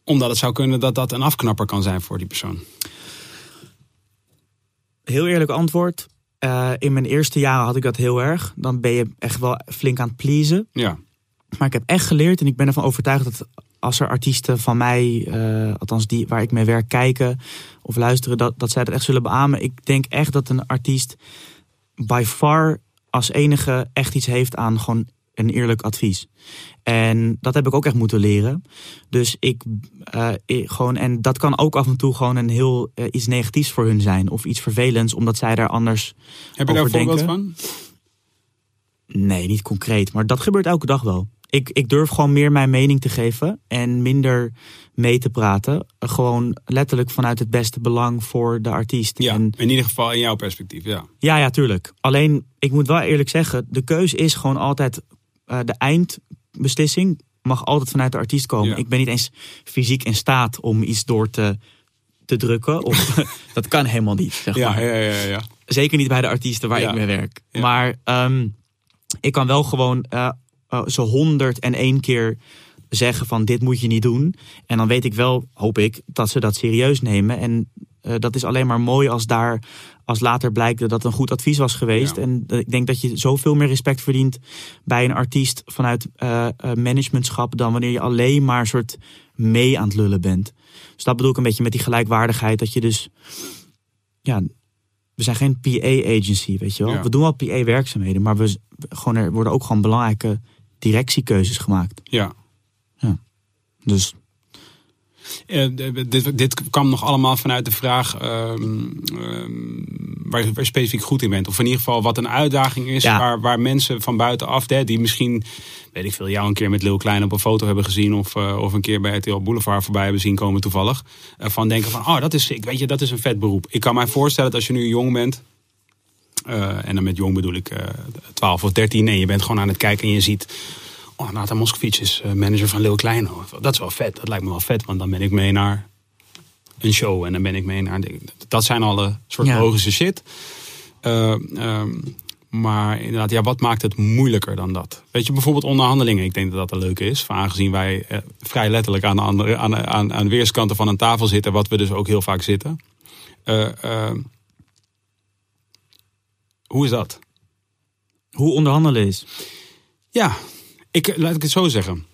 [0.05, 2.59] Omdat het zou kunnen dat dat een afknapper kan zijn voor die persoon.
[5.05, 6.07] Heel eerlijk antwoord.
[6.45, 8.53] Uh, in mijn eerste jaren had ik dat heel erg.
[8.57, 10.69] Dan ben je echt wel flink aan het pleasen.
[10.73, 10.99] Ja.
[11.59, 14.77] Maar ik heb echt geleerd en ik ben ervan overtuigd dat als er artiesten van
[14.77, 17.39] mij, uh, althans die waar ik mee werk, kijken
[17.83, 19.63] of luisteren, dat, dat zij dat echt zullen beamen.
[19.63, 21.17] Ik denk echt dat een artiest
[21.95, 22.81] by far
[23.11, 25.07] als enige echt iets heeft aan gewoon
[25.39, 26.27] een eerlijk advies.
[26.83, 28.63] En dat heb ik ook echt moeten leren.
[29.09, 29.65] Dus ik,
[30.15, 33.27] uh, ik gewoon, en dat kan ook af en toe gewoon een heel uh, iets
[33.27, 34.31] negatiefs voor hun zijn.
[34.31, 36.15] Of iets vervelends, omdat zij daar anders.
[36.55, 37.55] Heb je daar een voorbeeld van?
[39.07, 40.13] Nee, niet concreet.
[40.13, 41.29] Maar dat gebeurt elke dag wel.
[41.51, 44.53] Ik, ik durf gewoon meer mijn mening te geven en minder
[44.95, 45.87] mee te praten.
[45.99, 49.23] Gewoon letterlijk vanuit het beste belang voor de artiest.
[49.23, 51.05] Ja, en, in ieder geval in jouw perspectief, ja.
[51.19, 51.93] Ja, ja, tuurlijk.
[52.01, 55.03] Alleen, ik moet wel eerlijk zeggen, de keuze is gewoon altijd
[55.51, 58.69] uh, de eindbeslissing mag altijd vanuit de artiest komen.
[58.69, 58.77] Ja.
[58.77, 59.31] Ik ben niet eens
[59.65, 61.59] fysiek in staat om iets door te,
[62.25, 62.85] te drukken.
[62.85, 63.15] Of,
[63.55, 64.85] dat kan helemaal niet, zeg ja, maar.
[64.85, 65.43] Ja, ja, ja.
[65.67, 66.89] Zeker niet bij de artiesten waar Ja.
[66.89, 67.41] ik mee werk.
[67.53, 68.57] Maar um,
[69.21, 70.31] ik kan wel gewoon uh,
[70.71, 72.39] uh, zo honderd en één keer
[72.89, 74.35] zeggen van dit moet je niet doen.
[74.67, 77.39] En dan weet ik wel, hoop ik, dat ze dat serieus nemen.
[77.39, 77.71] En
[78.03, 79.63] uh, dat is alleen maar mooi als daar
[80.09, 82.17] als later blijkt dat dat een goed advies was geweest.
[82.17, 82.23] Ja.
[82.23, 84.39] En ik denk dat je zoveel meer respect verdient
[84.85, 88.99] bij een artiest vanuit uh, managementschap dan wanneer je alleen maar soort
[89.35, 90.53] mee aan het lullen bent.
[90.95, 92.59] Dus dat bedoel ik een beetje met die gelijkwaardigheid.
[92.59, 93.09] Dat je dus,
[94.21, 94.43] ja,
[95.15, 96.93] we zijn geen PA-agency, weet je wel.
[96.93, 97.03] Ja.
[97.03, 100.41] We doen wel PA-werkzaamheden, maar we, gewoon, er worden ook gewoon belangrijke
[100.79, 102.01] directiekeuzes gemaakt.
[102.05, 102.33] Ja.
[103.85, 104.21] Dus Uh,
[106.09, 109.85] dit, dit kwam nog allemaal vanuit de vraag: um, um,
[110.25, 111.49] waar, je specifiek goed in bent.
[111.49, 113.19] Of in ieder geval wat een uitdaging is Ja.
[113.19, 115.43] waar, waar mensen van buitenaf, hè, die misschien,
[115.93, 118.15] weet ik veel, jou een keer met Lil Klein op een foto hebben gezien.
[118.15, 121.05] Of, eh, of een keer bij RTL Boulevard voorbij hebben zien komen toevallig.
[121.39, 123.67] eh, van denken van, oh dat is sick, weet je, dat is een vet beroep.
[123.71, 125.43] Ik kan mij voorstellen dat als je nu jong bent.
[126.47, 127.79] eh, en dan met jong bedoel ik eh
[128.33, 129.09] 12 of 13.
[129.09, 130.47] En je bent gewoon aan het kijken en je ziet.
[131.21, 133.31] Oh, Nathan Moskowitz is eh, manager van Lil Klein.
[133.31, 134.17] Oh, Dat is wel vet.
[134.17, 134.85] Dat lijkt me wel vet.
[134.85, 135.89] Want dan ben ik mee naar
[136.79, 137.25] een show.
[137.25, 138.01] En dan ben ik mee naar...
[138.49, 139.59] Dat zijn alle soort Ja.
[139.61, 140.23] logische shit.
[141.01, 141.91] Eh, ehm,
[142.49, 145.03] maar inderdaad, ja, wat maakt het moeilijker dan dat?
[145.11, 146.25] Weet je, bijvoorbeeld onderhandelingen.
[146.25, 147.25] Ik denk dat dat een leuke is.
[147.29, 151.27] Aangezien wij eh, vrij letterlijk aan de, andere, aan, aan, aan weerskanten van een tafel
[151.27, 151.53] zitten.
[151.53, 152.79] Wat we dus ook heel vaak zitten.
[153.45, 154.15] Eh, eh,
[156.67, 157.19] hoe is dat?
[158.31, 159.27] Hoe onderhandelen is.
[160.11, 160.37] Ja,
[160.91, 162.07] ik, laat ik het zo zeggen.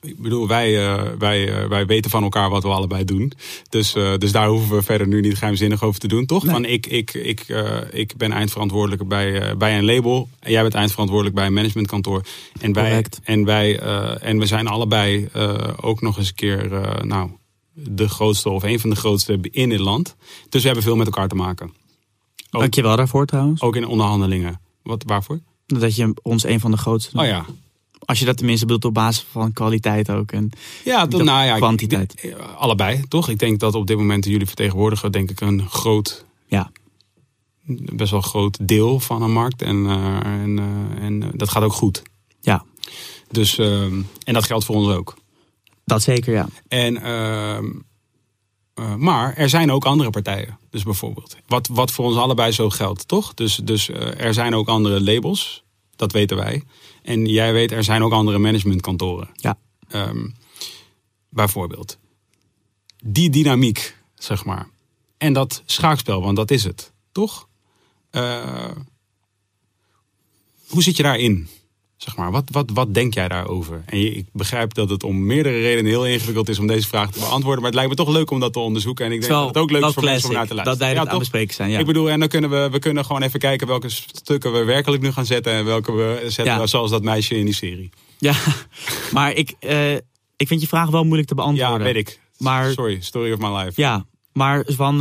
[0.00, 3.32] Ik bedoel, wij, eh, wij, eh, wij weten van elkaar wat we allebei doen.
[3.68, 6.42] Dus, eh, dus daar hoeven we verder nu niet geheimzinnig over te doen, toch?
[6.42, 6.52] Nee.
[6.52, 7.46] Van ik, ik, ik,
[7.90, 10.28] ik ben eindverantwoordelijke bij, bij een label.
[10.38, 12.22] En jij bent eindverantwoordelijk bij een managementkantoor.
[12.60, 13.78] En wij, en wij
[14.20, 15.28] en we zijn allebei
[15.80, 16.68] ook nog eens een keer,
[17.06, 17.30] nou,
[17.74, 20.16] de grootste of een van de grootste in dit land.
[20.48, 21.66] Dus we hebben veel met elkaar te maken.
[22.50, 23.60] Ook- Dank je wel daarvoor trouwens.
[23.60, 24.60] Ook in onderhandelingen.
[24.82, 25.40] Wat, waarvoor?
[25.66, 27.18] Dat je ons een van de grootste...
[27.18, 27.46] Oh ja,
[28.06, 30.32] Als je dat tenminste bedoelt op basis van kwaliteit ook.
[30.32, 30.50] En,
[30.84, 32.14] Ja, Dat nou ja, kwantiteit.
[32.24, 33.28] ik- allebei, toch?
[33.28, 36.70] Ik denk dat op dit moment jullie vertegenwoordigen, denk ik, een groot, ja,
[37.92, 39.62] best wel groot deel van een markt.
[39.62, 42.02] En, eh, en, eh, en eh, dat gaat ook goed.
[42.40, 42.64] ja,
[43.30, 45.14] Dus, ehm, en dat geldt voor ons ook.
[45.84, 46.48] dat zeker ja.
[46.68, 47.64] En, ehm,
[48.74, 50.58] eh, maar er zijn ook andere partijen.
[50.70, 53.34] Dus bijvoorbeeld, wat, wat voor ons allebei zo geldt, toch?
[53.34, 53.88] Dus, dus
[54.18, 55.64] er zijn ook andere labels,
[55.96, 56.62] dat weten wij.
[57.06, 59.28] En jij weet, er zijn ook andere managementkantoren.
[59.34, 59.58] Ja.
[59.88, 60.28] Ehm,
[61.28, 61.98] bijvoorbeeld.
[63.04, 64.68] Die dynamiek, zeg maar.
[65.18, 67.48] En dat schaakspel, want dat is het, toch?
[68.10, 68.70] Eh,
[70.68, 71.48] hoe zit je daarin?
[72.06, 73.82] Zeg maar, wat, wat, wat denk jij daarover?
[73.86, 77.10] En je, ik begrijp dat het om meerdere redenen heel ingewikkeld is om deze vraag
[77.10, 77.56] te beantwoorden.
[77.62, 79.04] Maar het lijkt me toch leuk om dat te onderzoeken.
[79.06, 80.78] En ik denk dat het ook leuk is voor mensen om naar te luisteren.
[80.78, 81.70] Dat wij dat Ja, aan bespreken zijn.
[81.70, 81.78] Ja.
[81.78, 85.02] Ik bedoel, en dan kunnen we, we kunnen gewoon even kijken welke stukken we werkelijk
[85.02, 85.52] nu gaan zetten.
[85.52, 86.66] En welke we zetten, Ja.
[86.66, 87.90] zoals dat meisje in die serie.
[88.18, 88.34] ja,
[89.12, 89.94] maar ik, eh,
[90.36, 91.86] ik vind je vraag wel moeilijk te Ja, beantwoorden.
[91.86, 92.20] weet ik.
[92.38, 93.72] Maar- Sorry, story of my life.
[93.80, 94.96] Ja, maar van,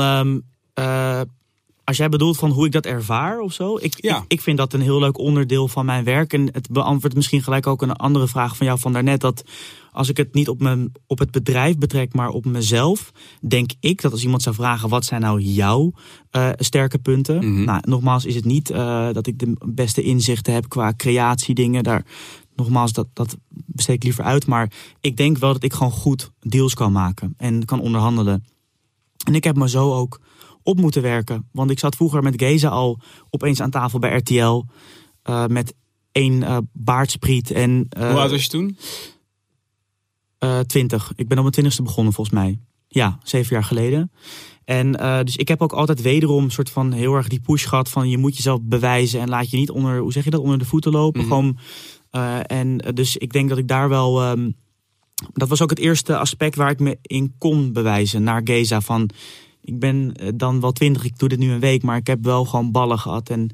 [1.86, 3.78] als jij bedoelt van hoe ik dat ervaar of zo.
[3.82, 4.18] Ik, Ja.
[4.18, 6.34] ik, ik vind dat een heel leuk onderdeel van mijn werk.
[6.34, 9.22] En het beantwoordt misschien gelijk ook een andere vraag van jou van daarnet.
[9.22, 9.44] Dat
[9.92, 13.12] als ik het niet op, mijn, op het bedrijf betrek, maar op mezelf.
[13.42, 15.94] Denk ik dat als iemand zou vragen wat zijn nou jouw
[16.30, 17.38] eh, sterke punten.
[17.38, 17.64] Mhm.
[17.64, 21.84] Nou, nogmaals is het niet eh, dat ik de beste inzichten heb qua creatiedingen.
[21.84, 22.06] Daar,
[22.56, 24.48] nogmaals, dat, dat besteed ik liever uit.
[24.48, 24.72] Maar
[25.02, 28.46] ik denk wel dat ik gewoon goed deals kan maken en kan onderhandelen.
[29.26, 30.20] En ik heb me zo ook
[30.66, 31.50] op moeten werken.
[31.52, 33.00] Want ik zat vroeger met Geza al
[33.30, 34.64] opeens aan tafel bij RTL.
[35.24, 35.74] eh, met
[36.12, 37.86] één eh baardspriet en...
[37.90, 38.78] eh, Hoe oud was je toen?
[40.68, 41.12] 20.
[41.16, 42.60] Ik ben op mijn twintigste begonnen volgens mij.
[42.88, 44.12] Ja, zeven jaar geleden.
[44.66, 44.92] En
[45.26, 48.10] dus ik heb ook altijd wederom een soort van heel erg die push gehad van
[48.10, 50.66] je moet jezelf bewijzen en laat je niet onder, hoe zeg je dat, onder de
[50.66, 51.22] voeten lopen.
[51.22, 51.30] Mhm.
[51.30, 51.58] Gewoon,
[52.48, 54.52] en dus ik denk dat ik daar wel, ehm,
[55.34, 59.10] dat was ook het eerste aspect waar ik me in kon bewijzen naar Geza van
[59.66, 62.24] ik ben eh, dan wel twintig, ik doe dit nu een week, maar ik heb
[62.24, 63.50] wel gewoon ballen gehad en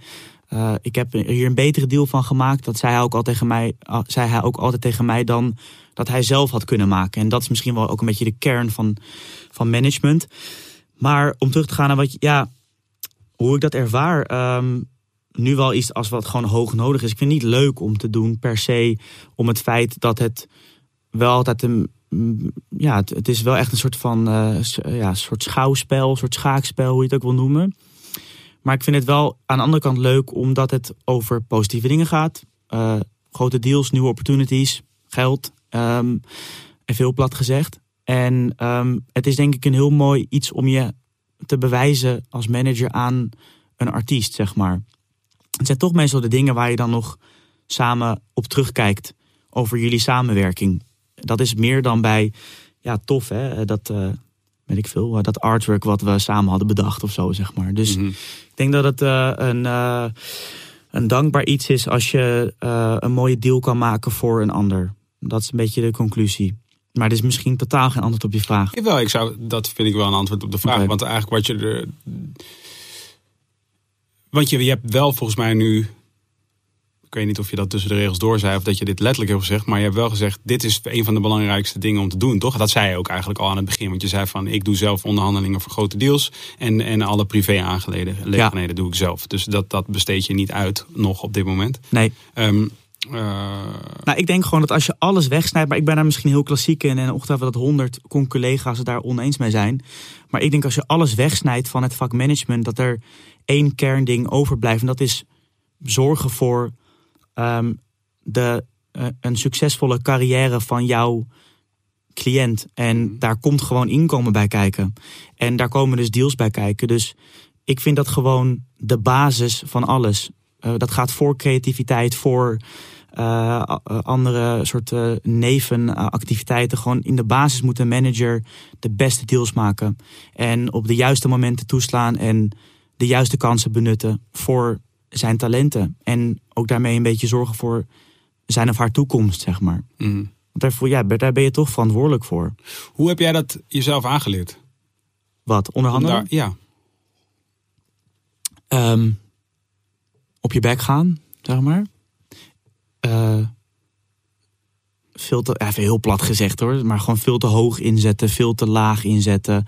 [0.48, 2.66] eh, ik heb er hier een betere deal van gemaakt.
[2.66, 5.58] Dat zei hij ook al tegen mij, ah, zei hij ook altijd tegen mij dan
[5.94, 7.22] dat hij zelf had kunnen maken.
[7.22, 8.98] En dat is misschien wel ook een beetje de kern van,
[9.52, 10.28] van management.
[10.98, 12.50] Maar om terug te gaan naar wat ja,
[13.32, 14.22] hoe ik dat ervaar.
[14.22, 14.80] ehm,
[15.32, 17.12] nu wel iets als wat gewoon hoog nodig is.
[17.12, 18.98] Ik vind het niet leuk om te doen per se
[19.36, 20.48] om het feit dat het
[21.10, 21.92] wel altijd een.
[22.78, 24.28] Ja, het, is wel echt een soort van
[24.64, 27.76] s- ja, soort schouwspel, soort schaakspel, hoe je het ook wil noemen.
[28.62, 32.06] Maar ik vind het wel aan de andere kant leuk omdat het over positieve dingen
[32.08, 32.44] gaat.
[32.68, 33.00] Eh,
[33.32, 35.52] grote deals, nieuwe opportunities, geld.
[35.70, 36.18] ehm,
[36.86, 37.80] en veel plat gezegd.
[38.04, 40.94] En ehm, het is denk ik een heel mooi iets om je
[41.46, 43.30] te bewijzen als manager aan
[43.76, 44.82] een artiest, zeg maar.
[45.58, 47.18] Het zijn toch meestal de dingen waar je dan nog
[47.68, 49.14] samen op terugkijkt
[49.50, 50.84] over jullie samenwerking.
[51.22, 52.34] Dat is meer dan bij,
[52.80, 54.08] ja, tof hè, dat, eh,
[54.66, 57.74] weet ik veel, dat artwork wat we samen hadden bedacht of zo, zeg maar.
[57.74, 58.08] Dus Mhm.
[58.08, 60.06] ik denk dat het eh, een, eh,
[60.92, 62.54] een dankbaar iets is als je
[63.00, 64.94] een mooie deal kan maken voor een ander.
[65.20, 66.60] Dat is een beetje de conclusie.
[66.92, 68.76] Maar dit is misschien totaal geen antwoord op je vraag.
[68.76, 70.86] Jawel, ik zou, dat vind ik wel een antwoord op de vraag.
[70.86, 71.86] Want eigenlijk wat je er.
[74.30, 75.88] Want je, je hebt wel volgens mij nu.
[77.12, 79.00] Ik weet niet of je dat tussen de regels door zei of dat je dit
[79.00, 79.66] letterlijk hebt gezegd.
[79.66, 82.40] Maar je hebt wel gezegd, dit is een van de belangrijkste dingen om te doen,
[82.40, 82.58] toch?
[82.58, 83.90] Dat zei je ook eigenlijk al aan het begin.
[83.90, 86.32] Want je zei van, ik doe zelf onderhandelingen voor grote deals.
[86.58, 89.28] En, en alle privé aangelegenheden doe ik zelf.
[89.28, 91.80] Dus dat, dat besteed je niet uit nog op dit moment.
[91.90, 92.14] Nee.
[92.34, 92.68] Ehm,
[93.12, 93.14] eh,
[94.04, 96.44] Nou, ik denk gewoon dat als je alles wegsnijdt, maar ik ben daar misschien heel
[96.44, 99.84] klassiek in en ongetwijfeld dat honderd collega's het daar oneens mee zijn.
[100.30, 103.00] Maar ik denk als je alles wegsnijdt van het vak management, dat er
[103.46, 104.82] één kernding overblijft.
[104.82, 105.24] En dat is
[105.80, 106.72] zorgen voor
[107.34, 107.74] ehm,
[108.20, 111.28] de, eh, een succesvolle carrière van jouw
[112.14, 112.66] cliënt.
[112.74, 114.94] En daar komt gewoon inkomen bij kijken.
[115.36, 116.88] En daar komen dus deals bij kijken.
[116.88, 117.16] Dus
[117.64, 120.30] ik vind dat gewoon de basis van alles.
[120.60, 122.58] Eh, dat gaat voor creativiteit, voor
[123.12, 126.78] eh, andere soorten nevenactiviteiten.
[126.78, 128.44] Gewoon in de basis moet een manager
[128.80, 129.96] de beste deals maken.
[130.34, 132.58] En op de juiste momenten toeslaan en
[132.98, 134.80] de juiste kansen benutten voor
[135.12, 135.98] zijn talenten.
[136.04, 137.86] En ook daarmee een beetje zorgen voor
[138.46, 139.84] zijn of haar toekomst, zeg maar.
[139.98, 140.16] mm.
[140.52, 142.54] Want daarvoor, ja, daar ben je toch verantwoordelijk voor.
[142.94, 144.60] Hoe heb jij dat jezelf aangeleerd?
[145.44, 145.68] Wat?
[145.68, 146.16] Om Onderhandelen?
[146.16, 146.56] daar- ja.
[148.68, 149.12] Ehm,
[150.42, 151.86] op je bek gaan, zeg maar.
[153.00, 153.46] Eh,
[155.14, 158.68] veel te, even heel plat gezegd hoor, maar gewoon veel te hoog inzetten, veel te
[158.68, 159.66] laag inzetten.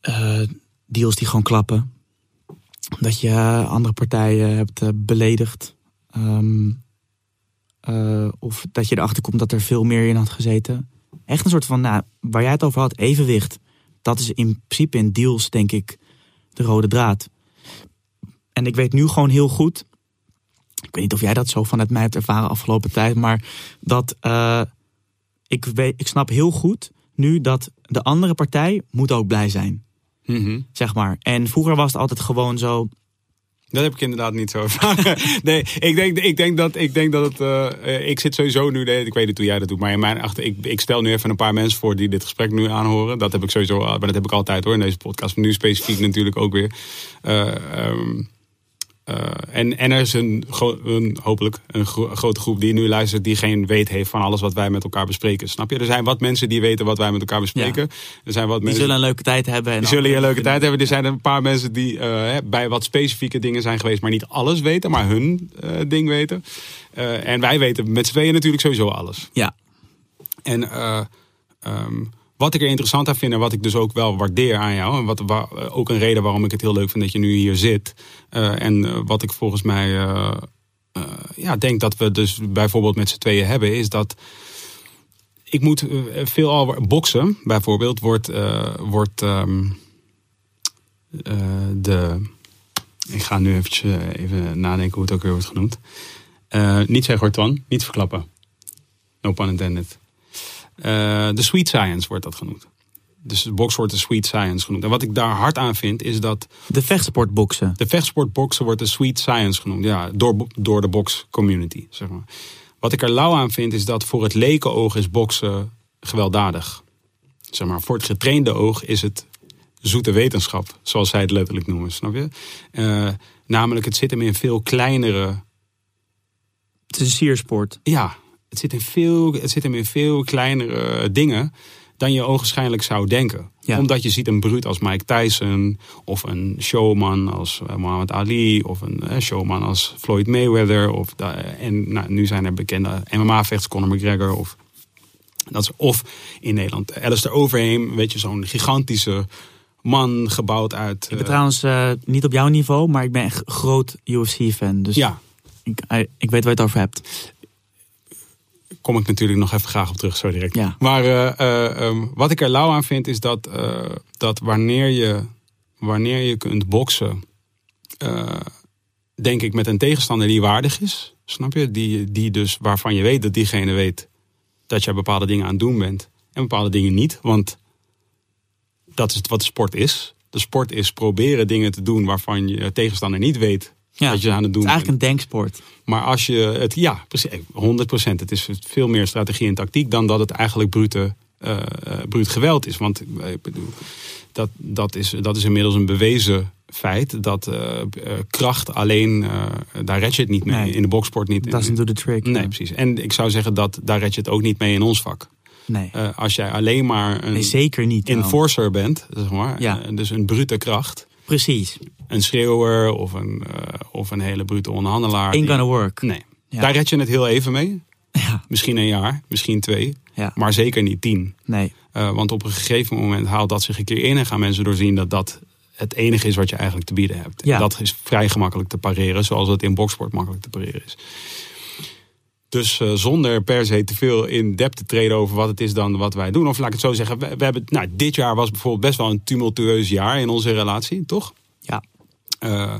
[0.00, 0.40] Eh,
[0.86, 1.92] deals die gewoon klappen.
[3.00, 5.76] Dat je andere partijen hebt eh, beledigd.
[6.10, 6.72] Ehm,
[7.80, 10.88] eh, of dat je erachter komt dat er veel meer in had gezeten.
[11.24, 13.58] Echt een soort van, nou, waar jij het over had, evenwicht.
[14.02, 15.98] Dat is in principe in deals, denk ik,
[16.52, 17.28] de rode draad.
[18.52, 19.84] En ik weet nu gewoon heel goed.
[20.74, 23.14] Ik weet niet of jij dat zo vanuit mij hebt ervaren afgelopen tijd.
[23.14, 23.44] Maar
[23.80, 24.62] dat eh,
[25.46, 29.84] ik, weet, ik snap heel goed nu dat de andere partij moet ook blij zijn.
[30.24, 30.60] Mhm.
[30.72, 31.16] Zeg maar.
[31.22, 32.88] En vroeger was het altijd gewoon zo.
[33.68, 35.18] Dat heb ik inderdaad niet zo ervaren.
[35.42, 37.40] nee, ik denk, ik denk dat, ik denk dat het.
[37.80, 38.84] eh, ik zit sowieso nu.
[38.84, 39.78] nee, Ik weet niet hoe jij dat doet.
[39.78, 42.22] Maar in mijn achter, ik, ik stel nu even een paar mensen voor die dit
[42.22, 43.18] gesprek nu aanhoren.
[43.18, 43.78] Dat heb ik sowieso.
[43.78, 45.36] Maar dat heb ik altijd hoor in deze podcast.
[45.36, 46.72] Nu specifiek natuurlijk ook weer.
[47.22, 48.22] Ehm,
[49.04, 49.16] eh,
[49.50, 50.44] en, en er is een,
[50.84, 54.40] een hopelijk een gro- grote groep die nu luistert, die geen weet heeft van alles
[54.40, 55.48] wat wij met elkaar bespreken.
[55.48, 55.78] Snap je?
[55.78, 57.88] Er zijn wat mensen die weten wat wij met elkaar bespreken.
[58.24, 59.72] Er zijn wat Die mensen zullen een leuke tijd hebben.
[59.72, 60.80] En die zullen je een leuke tijd hebben.
[60.80, 64.26] Er zijn een paar mensen die eh, bij wat specifieke dingen zijn geweest, maar niet
[64.26, 66.44] alles weten, maar hun eh, ding weten.
[67.24, 69.28] En wij weten met z'n tweeën natuurlijk sowieso alles.
[69.32, 69.54] Ja,
[70.42, 71.00] En eh,
[71.62, 72.04] ehm,
[72.44, 74.98] wat ik er interessant aan vind en wat ik dus ook wel waardeer aan jou,
[74.98, 77.18] en wat wa- eh, ook een reden waarom ik het heel leuk vind dat je
[77.18, 77.94] nu hier zit.
[78.28, 79.88] eh, en eh, wat ik volgens mij
[81.36, 84.14] ja, denk dat we dus bijvoorbeeld met z'n tweeën hebben, is dat
[85.44, 88.30] ik moet eh, veel al boksen, bijvoorbeeld, wordt,
[88.78, 89.64] wordt ehm,
[91.22, 91.36] eh,
[91.74, 92.20] de.
[93.08, 95.78] Ik ga nu eventjes, even nadenken hoe het ook weer wordt genoemd.
[96.88, 97.64] Niet zeggen hoor, Twan.
[97.68, 98.24] Niet verklappen.
[99.20, 99.98] No pun intended.
[100.76, 102.66] Eh, de sweet science wordt dat genoemd.
[103.22, 104.84] Dus de box wordt de sweet science genoemd.
[104.84, 107.72] En wat ik daar hard aan vind, is dat de vechtsportboksen.
[107.76, 109.84] de vechtsportboksen wordt de sweet science genoemd.
[109.84, 112.24] Ja, door, door de box community, zeg maar.
[112.78, 116.82] Wat ik er lauw aan vind, is dat voor het lekenoog is boksen gewelddadig.
[117.40, 119.26] Zeg maar, voor het getrainde oog is het
[119.80, 122.28] zoete wetenschap, zoals zij het letterlijk noemen, snap je?
[122.70, 123.08] Eh,
[123.46, 125.26] namelijk, het zit hem in veel kleinere
[126.86, 127.80] Het is een siersport.
[127.82, 128.16] ja,
[128.54, 131.52] het zit, in veel, het zit hem in veel kleinere dingen
[131.96, 133.50] dan je ogenschijnlijk zou denken.
[133.60, 133.78] Ja.
[133.78, 138.62] Omdat je ziet een bruut als Mike Tyson, of een showman als eh, Muhammad Ali,
[138.62, 140.90] of een eh, showman als Floyd Mayweather.
[140.90, 144.34] Of da- en nou, nu zijn er bekende MMA-vechters, Conor McGregor.
[144.34, 144.56] Of,
[145.50, 146.02] dat is, of
[146.40, 149.26] in Nederland Alistair Overeem, weet je, zo'n gigantische
[149.82, 151.04] man gebouwd uit.
[151.04, 154.82] Ik ben eh, trouwens eh, niet op jouw niveau, maar ik ben echt groot UFC-fan.
[154.82, 155.18] Dus ja,
[155.62, 157.00] ik, eh, ik weet waar je het over hebt.
[158.80, 160.54] Kom ik natuurlijk nog even graag op terug, zo direct.
[160.54, 160.76] Ja.
[160.78, 164.88] Maar eh, eh, ehm, wat ik er lauw aan vind, is dat, eh, dat wanneer,
[164.88, 165.24] je,
[165.78, 167.22] wanneer je kunt boksen,
[169.14, 171.70] denk ik met een tegenstander die waardig is, snap je?
[171.70, 174.08] Die, die dus waarvan je weet dat diegene weet
[174.66, 177.18] dat jij bepaalde dingen aan het doen bent en bepaalde dingen niet.
[177.22, 177.58] Want
[178.94, 180.14] dat is wat de sport is.
[180.30, 184.10] De sport is proberen dingen te doen waarvan je tegenstander niet weet Ja.
[184.10, 185.02] dat je aan het doen Het is bent.
[185.02, 185.62] eigenlijk een denksport.
[185.84, 188.20] Maar als je het, ja, precies, 100%.
[188.20, 192.28] Het is veel meer strategie en tactiek dan dat het eigenlijk brute, eh eh, bruut
[192.28, 192.76] geweld is.
[192.76, 193.68] Want eh, ik bedoel,
[194.32, 197.86] dat, dat, is, dat is inmiddels een bewezen feit dat eh, eh,
[198.30, 199.42] kracht alleen, eh,
[199.84, 200.56] daar red je het niet mee.
[200.60, 200.72] Nee.
[200.72, 201.50] In de boksport niet.
[201.50, 202.26] Doesn't do the trick.
[202.26, 202.72] Nee, precies.
[202.72, 205.28] En ik zou zeggen dat daar red je het ook niet mee in ons vak.
[205.66, 205.88] Nee.
[205.92, 208.08] Eh, als jij alleen maar een nee, zeker niet.
[208.08, 208.20] nou.
[208.20, 209.82] enforcer bent, zeg maar, Ja.
[209.82, 211.78] eh, dus een brute kracht, Precies.
[212.08, 215.22] Een schreeuwer of een, eh, of een hele brute onderhandelaar.
[215.32, 216.02] Ain't die- gonna work.
[216.02, 216.60] Nee, Ja.
[216.60, 217.82] daar red je het heel even mee.
[218.12, 220.32] Ja, Misschien een jaar, misschien twee, ja.
[220.34, 221.34] maar zeker niet tien.
[221.44, 221.72] Nee.
[221.92, 224.64] Eh, want op een gegeven moment haalt dat zich een keer in en gaan mensen
[224.64, 225.40] doorzien dat dat
[225.74, 227.44] het enige is wat je eigenlijk te bieden hebt.
[227.44, 227.58] Ja.
[227.58, 230.96] Dat is vrij gemakkelijk te pareren, zoals het in boksport makkelijk te pareren is.
[232.54, 235.74] Dus eh, zonder per se te veel in depth te treden over wat het is
[235.74, 236.48] dan wat wij doen.
[236.48, 238.98] Of laat ik het zo zeggen, we, we hebben, nou, dit jaar was bijvoorbeeld best
[238.98, 241.32] wel een tumultueus jaar in onze relatie, toch?
[241.60, 241.82] Ja.
[242.38, 242.74] Eh,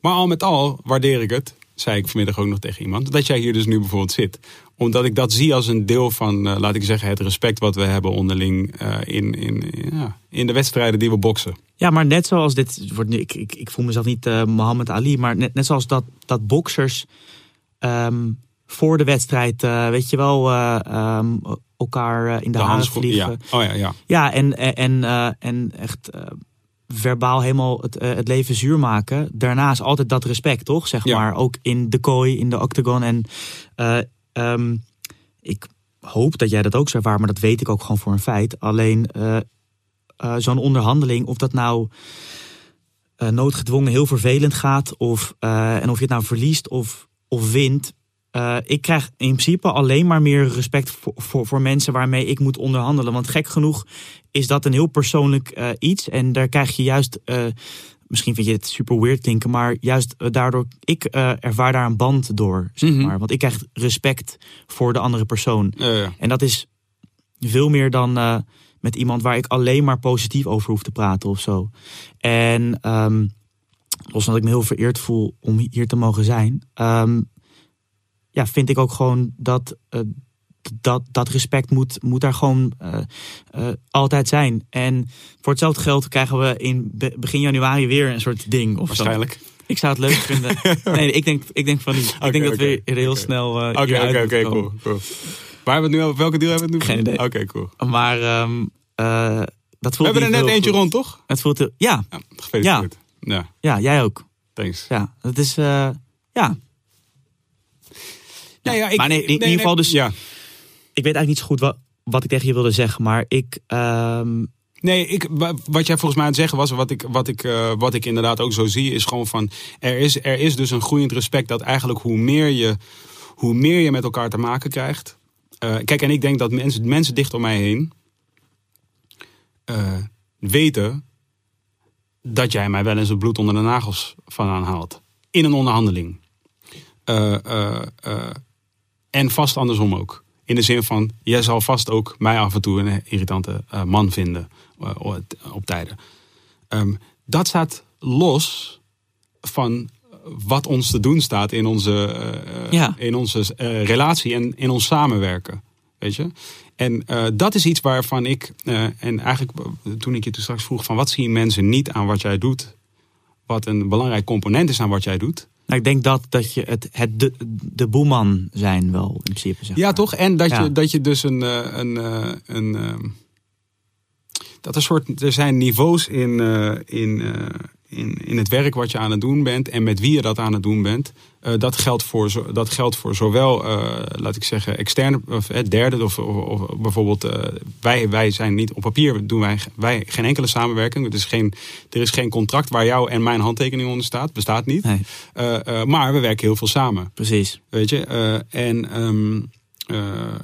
[0.00, 3.26] maar al met al waardeer ik het, zei ik vanmiddag ook nog tegen iemand, dat
[3.26, 4.38] jij hier dus nu bijvoorbeeld zit.
[4.76, 7.74] Omdat ik dat zie als een deel van, eh, laat ik zeggen, het respect wat
[7.74, 11.54] we hebben onderling in, in, ja, in de wedstrijden die we boksen.
[11.76, 12.92] Ja, maar net zoals dit.
[12.94, 16.04] Wordt, nu- ik, ik, ik voel mezelf niet Mohammed Ali, maar net, net zoals dat,
[16.26, 17.04] dat boksers
[17.78, 18.30] ehm,
[18.74, 21.36] voor de wedstrijd, eh, weet je wel, eh, ehm,
[21.76, 23.38] elkaar eh, in de, haren handschoen- vliegen.
[23.50, 23.58] Ja.
[23.58, 23.92] Oh ja, ja.
[24.06, 26.10] Ja, en, en, en, en echt
[26.88, 29.28] verbaal helemaal het, het leven zuur maken.
[29.32, 30.88] Daarnaast altijd dat respect, toch?
[30.88, 31.18] Zeg Ja.
[31.18, 33.02] maar, ook in de kooi, in de octagon.
[33.02, 33.24] En
[33.74, 33.98] eh,
[34.32, 34.76] ehm,
[35.40, 35.66] ik
[36.00, 38.18] hoop dat jij dat ook zo ervaart, maar dat weet ik ook gewoon voor een
[38.18, 38.60] feit.
[38.60, 39.06] Alleen
[40.36, 41.88] zo'n onderhandeling, of dat nou
[43.16, 47.92] noodgedwongen heel vervelend gaat, of, en of je het nou verliest of, of wint.
[48.34, 52.38] Eh, ik krijg in principe alleen maar meer respect voor, voor, voor mensen waarmee ik
[52.38, 53.12] moet onderhandelen.
[53.12, 53.86] Want gek genoeg
[54.30, 56.08] is dat een heel persoonlijk eh, iets.
[56.08, 57.46] En daar krijg je juist, eh,
[58.06, 62.36] misschien vind je het super weird klinken, maar juist daardoor, ik ervaar daar een band
[62.36, 62.70] door.
[62.74, 63.06] Zeg Mhm.
[63.06, 63.18] maar.
[63.18, 65.72] Want ik krijg respect voor de andere persoon.
[65.76, 66.12] Ja.
[66.18, 66.66] En dat is
[67.38, 68.12] veel meer dan
[68.80, 71.70] met iemand waar ik alleen maar positief over hoef te praten of zo.
[72.18, 73.26] En ehm
[74.12, 77.20] los van dat ik me heel vereerd voel om hier te mogen zijn, ehm,
[78.34, 79.76] ja, vind ik ook gewoon dat.
[79.88, 80.00] eh,
[80.80, 82.98] dat, dat respect moet, moet daar gewoon eh,
[83.50, 84.66] eh, altijd zijn.
[84.70, 85.08] En
[85.40, 88.78] voor hetzelfde geld krijgen we in be- begin januari weer een soort ding.
[88.78, 88.94] Of zo.
[88.94, 89.38] Waarschijnlijk.
[89.66, 90.56] Ik zou het leuk vinden.
[90.96, 92.16] Nee, ik denk, ik denk van niet.
[92.20, 93.50] Ik denk dat we heel snel.
[93.68, 94.98] Oké, oké, oké, cool, cool.
[95.64, 96.16] Waar hebben we het nu over?
[96.16, 96.92] Welke deal hebben we het nu?
[96.94, 97.18] Geen idee.
[97.18, 97.68] Oké, cool.
[97.90, 98.64] Maar ehm,
[98.94, 99.36] eh,
[99.80, 100.78] dat We voelt hebben er net eentje goed.
[100.78, 101.22] rond, toch?
[101.26, 102.04] Het voelt ja, Ja,
[102.36, 102.98] gefeliciteerd.
[103.20, 103.50] Ja.
[103.60, 104.24] ja, jij ook.
[104.52, 104.86] thanks.
[104.88, 105.88] Ja, dat is eh,
[108.72, 108.72] ja.
[108.72, 110.06] Ja, ik, Maar nee, in ieder geval dus- Ja.
[110.92, 113.58] Ik weet eigenlijk niet zo goed wat, wat ik tegen je wilde zeggen, maar ik.
[113.66, 114.44] ehm,
[114.80, 117.44] Nee, ik, wa- wat jij volgens mij aan het zeggen was, wat ik, wat, ik,
[117.44, 119.50] eh, wat ik inderdaad ook zo zie, is gewoon van.
[119.78, 122.76] Er is, er is dus een groeiend respect dat eigenlijk hoe meer je,
[123.28, 125.18] hoe meer je met elkaar te maken krijgt.
[125.58, 127.92] eh, kijk, en ik denk dat mensen, mensen dicht om mij heen.
[129.64, 129.96] eh,
[130.38, 131.04] weten.
[132.22, 135.02] dat jij mij wel eens het bloed onder de nagels vandaan haalt.
[135.30, 136.20] In een onderhandeling.
[139.14, 140.24] En vast andersom ook.
[140.44, 143.82] In de zin van, jij zal vast ook mij af en toe een irritante eh,
[143.82, 144.48] man vinden
[144.80, 144.90] eh,
[145.52, 145.96] op- tijden.
[146.68, 146.94] Ehm,
[147.24, 148.80] dat staat los
[149.40, 149.88] van
[150.46, 152.94] wat ons te doen staat in onze, eh, Ja.
[152.98, 153.44] in onze
[153.84, 155.62] relatie en in ons samenwerken.
[155.98, 156.30] Weet je?
[156.76, 157.04] En
[157.36, 158.52] dat is iets waarvan ik,
[158.98, 159.52] en eigenlijk
[159.98, 162.76] toen ik je toen straks vroeg van wat zien mensen niet aan wat jij doet,
[163.46, 165.48] wat een belangrijk component is aan wat jij doet.
[165.66, 169.64] Nou, ik denk dat, dat je het, het de, de boeman zijn wel in principe.
[169.64, 169.94] Zeg Ja, maar.
[169.94, 170.14] toch?
[170.14, 170.62] En dat, Ja.
[170.62, 171.42] je, dat je dus een.
[171.42, 173.00] eh, een, eh, een ehm,
[174.60, 177.22] dat er, soort, er zijn niveaus in, eh, in,
[177.96, 180.38] in, in het werk wat je aan het doen bent en met wie je dat
[180.38, 181.12] aan het doen bent.
[181.40, 185.50] Eh, dat, geldt voor, zo- dat geldt voor zowel, eh, laat ik zeggen, externe, of
[185.50, 187.26] eh, derde, of, of, of bijvoorbeeld,
[187.80, 191.06] wij, wij zijn niet op papier, doen wij, wij geen enkele samenwerking.
[191.06, 191.52] Er is geen,
[191.90, 194.84] er is geen contract waar jou en mijn handtekening onder staat, bestaat niet.
[194.84, 195.00] Nee,
[195.86, 197.10] maar we werken heel veel samen.
[197.14, 197.60] precies.
[197.68, 197.98] Weet je,
[198.50, 199.36] en, ehm,
[199.86, 200.34] eh,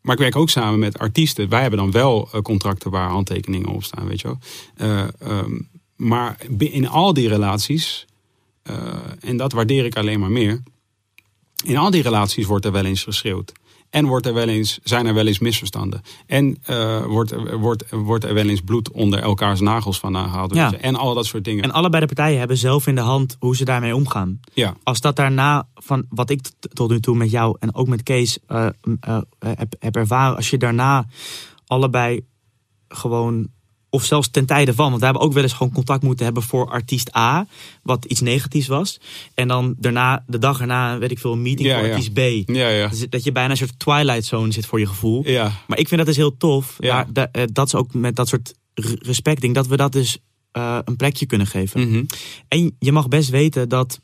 [0.00, 1.48] maar ik werk ook samen met artiesten.
[1.48, 4.38] Wij hebben dan wel contracten waar handtekeningen op staan, weet je wel.
[5.18, 5.58] Ehm,
[6.00, 8.06] maar in al die relaties,
[8.62, 8.76] eh,
[9.20, 10.62] en dat waardeer ik alleen maar meer.
[11.64, 13.52] In al die relaties wordt er wel eens geschreeuwd.
[13.90, 16.00] En wordt er wel eens, zijn er wel eens misverstanden.
[16.26, 20.54] En eh, wordt, er- wordt, wordt er wel eens bloed onder elkaars nagels vandaan gehaald.
[20.54, 20.72] Ja.
[20.76, 21.64] En al dat soort dingen.
[21.64, 24.40] En allebei de partijen hebben zelf in de hand hoe ze daarmee omgaan.
[24.54, 24.76] ja.
[24.82, 26.40] Als dat daarna, van wat ik
[26.72, 28.66] tot nu toe met jou en ook met Kees eh,
[29.38, 31.06] heb, heb ervaren, als je daarna
[31.66, 32.20] allebei
[32.88, 33.48] gewoon,
[33.90, 36.42] of zelfs ten tijde van, want we hebben ook wel eens gewoon contact moeten hebben
[36.42, 37.46] voor artiest A,
[37.82, 39.00] wat iets negatiefs was.
[39.34, 41.94] En dan daarna, de dag erna, weet ik veel, een meeting Ja, voor ja.
[41.94, 42.48] artiest B.
[42.54, 42.88] Ja, ja.
[42.88, 45.28] Dus Dat je bijna een soort Twilight Zone zit voor je gevoel.
[45.28, 45.52] Ja.
[45.66, 46.76] Maar ik vind dat dus heel tof.
[46.78, 46.88] Ja.
[47.04, 50.18] Daar- da- eh, dat is ook met dat soort re- respectding, dat we dat dus
[50.52, 51.88] eh, een plekje kunnen geven.
[51.88, 52.04] Mhm.
[52.48, 54.00] En je mag best weten dat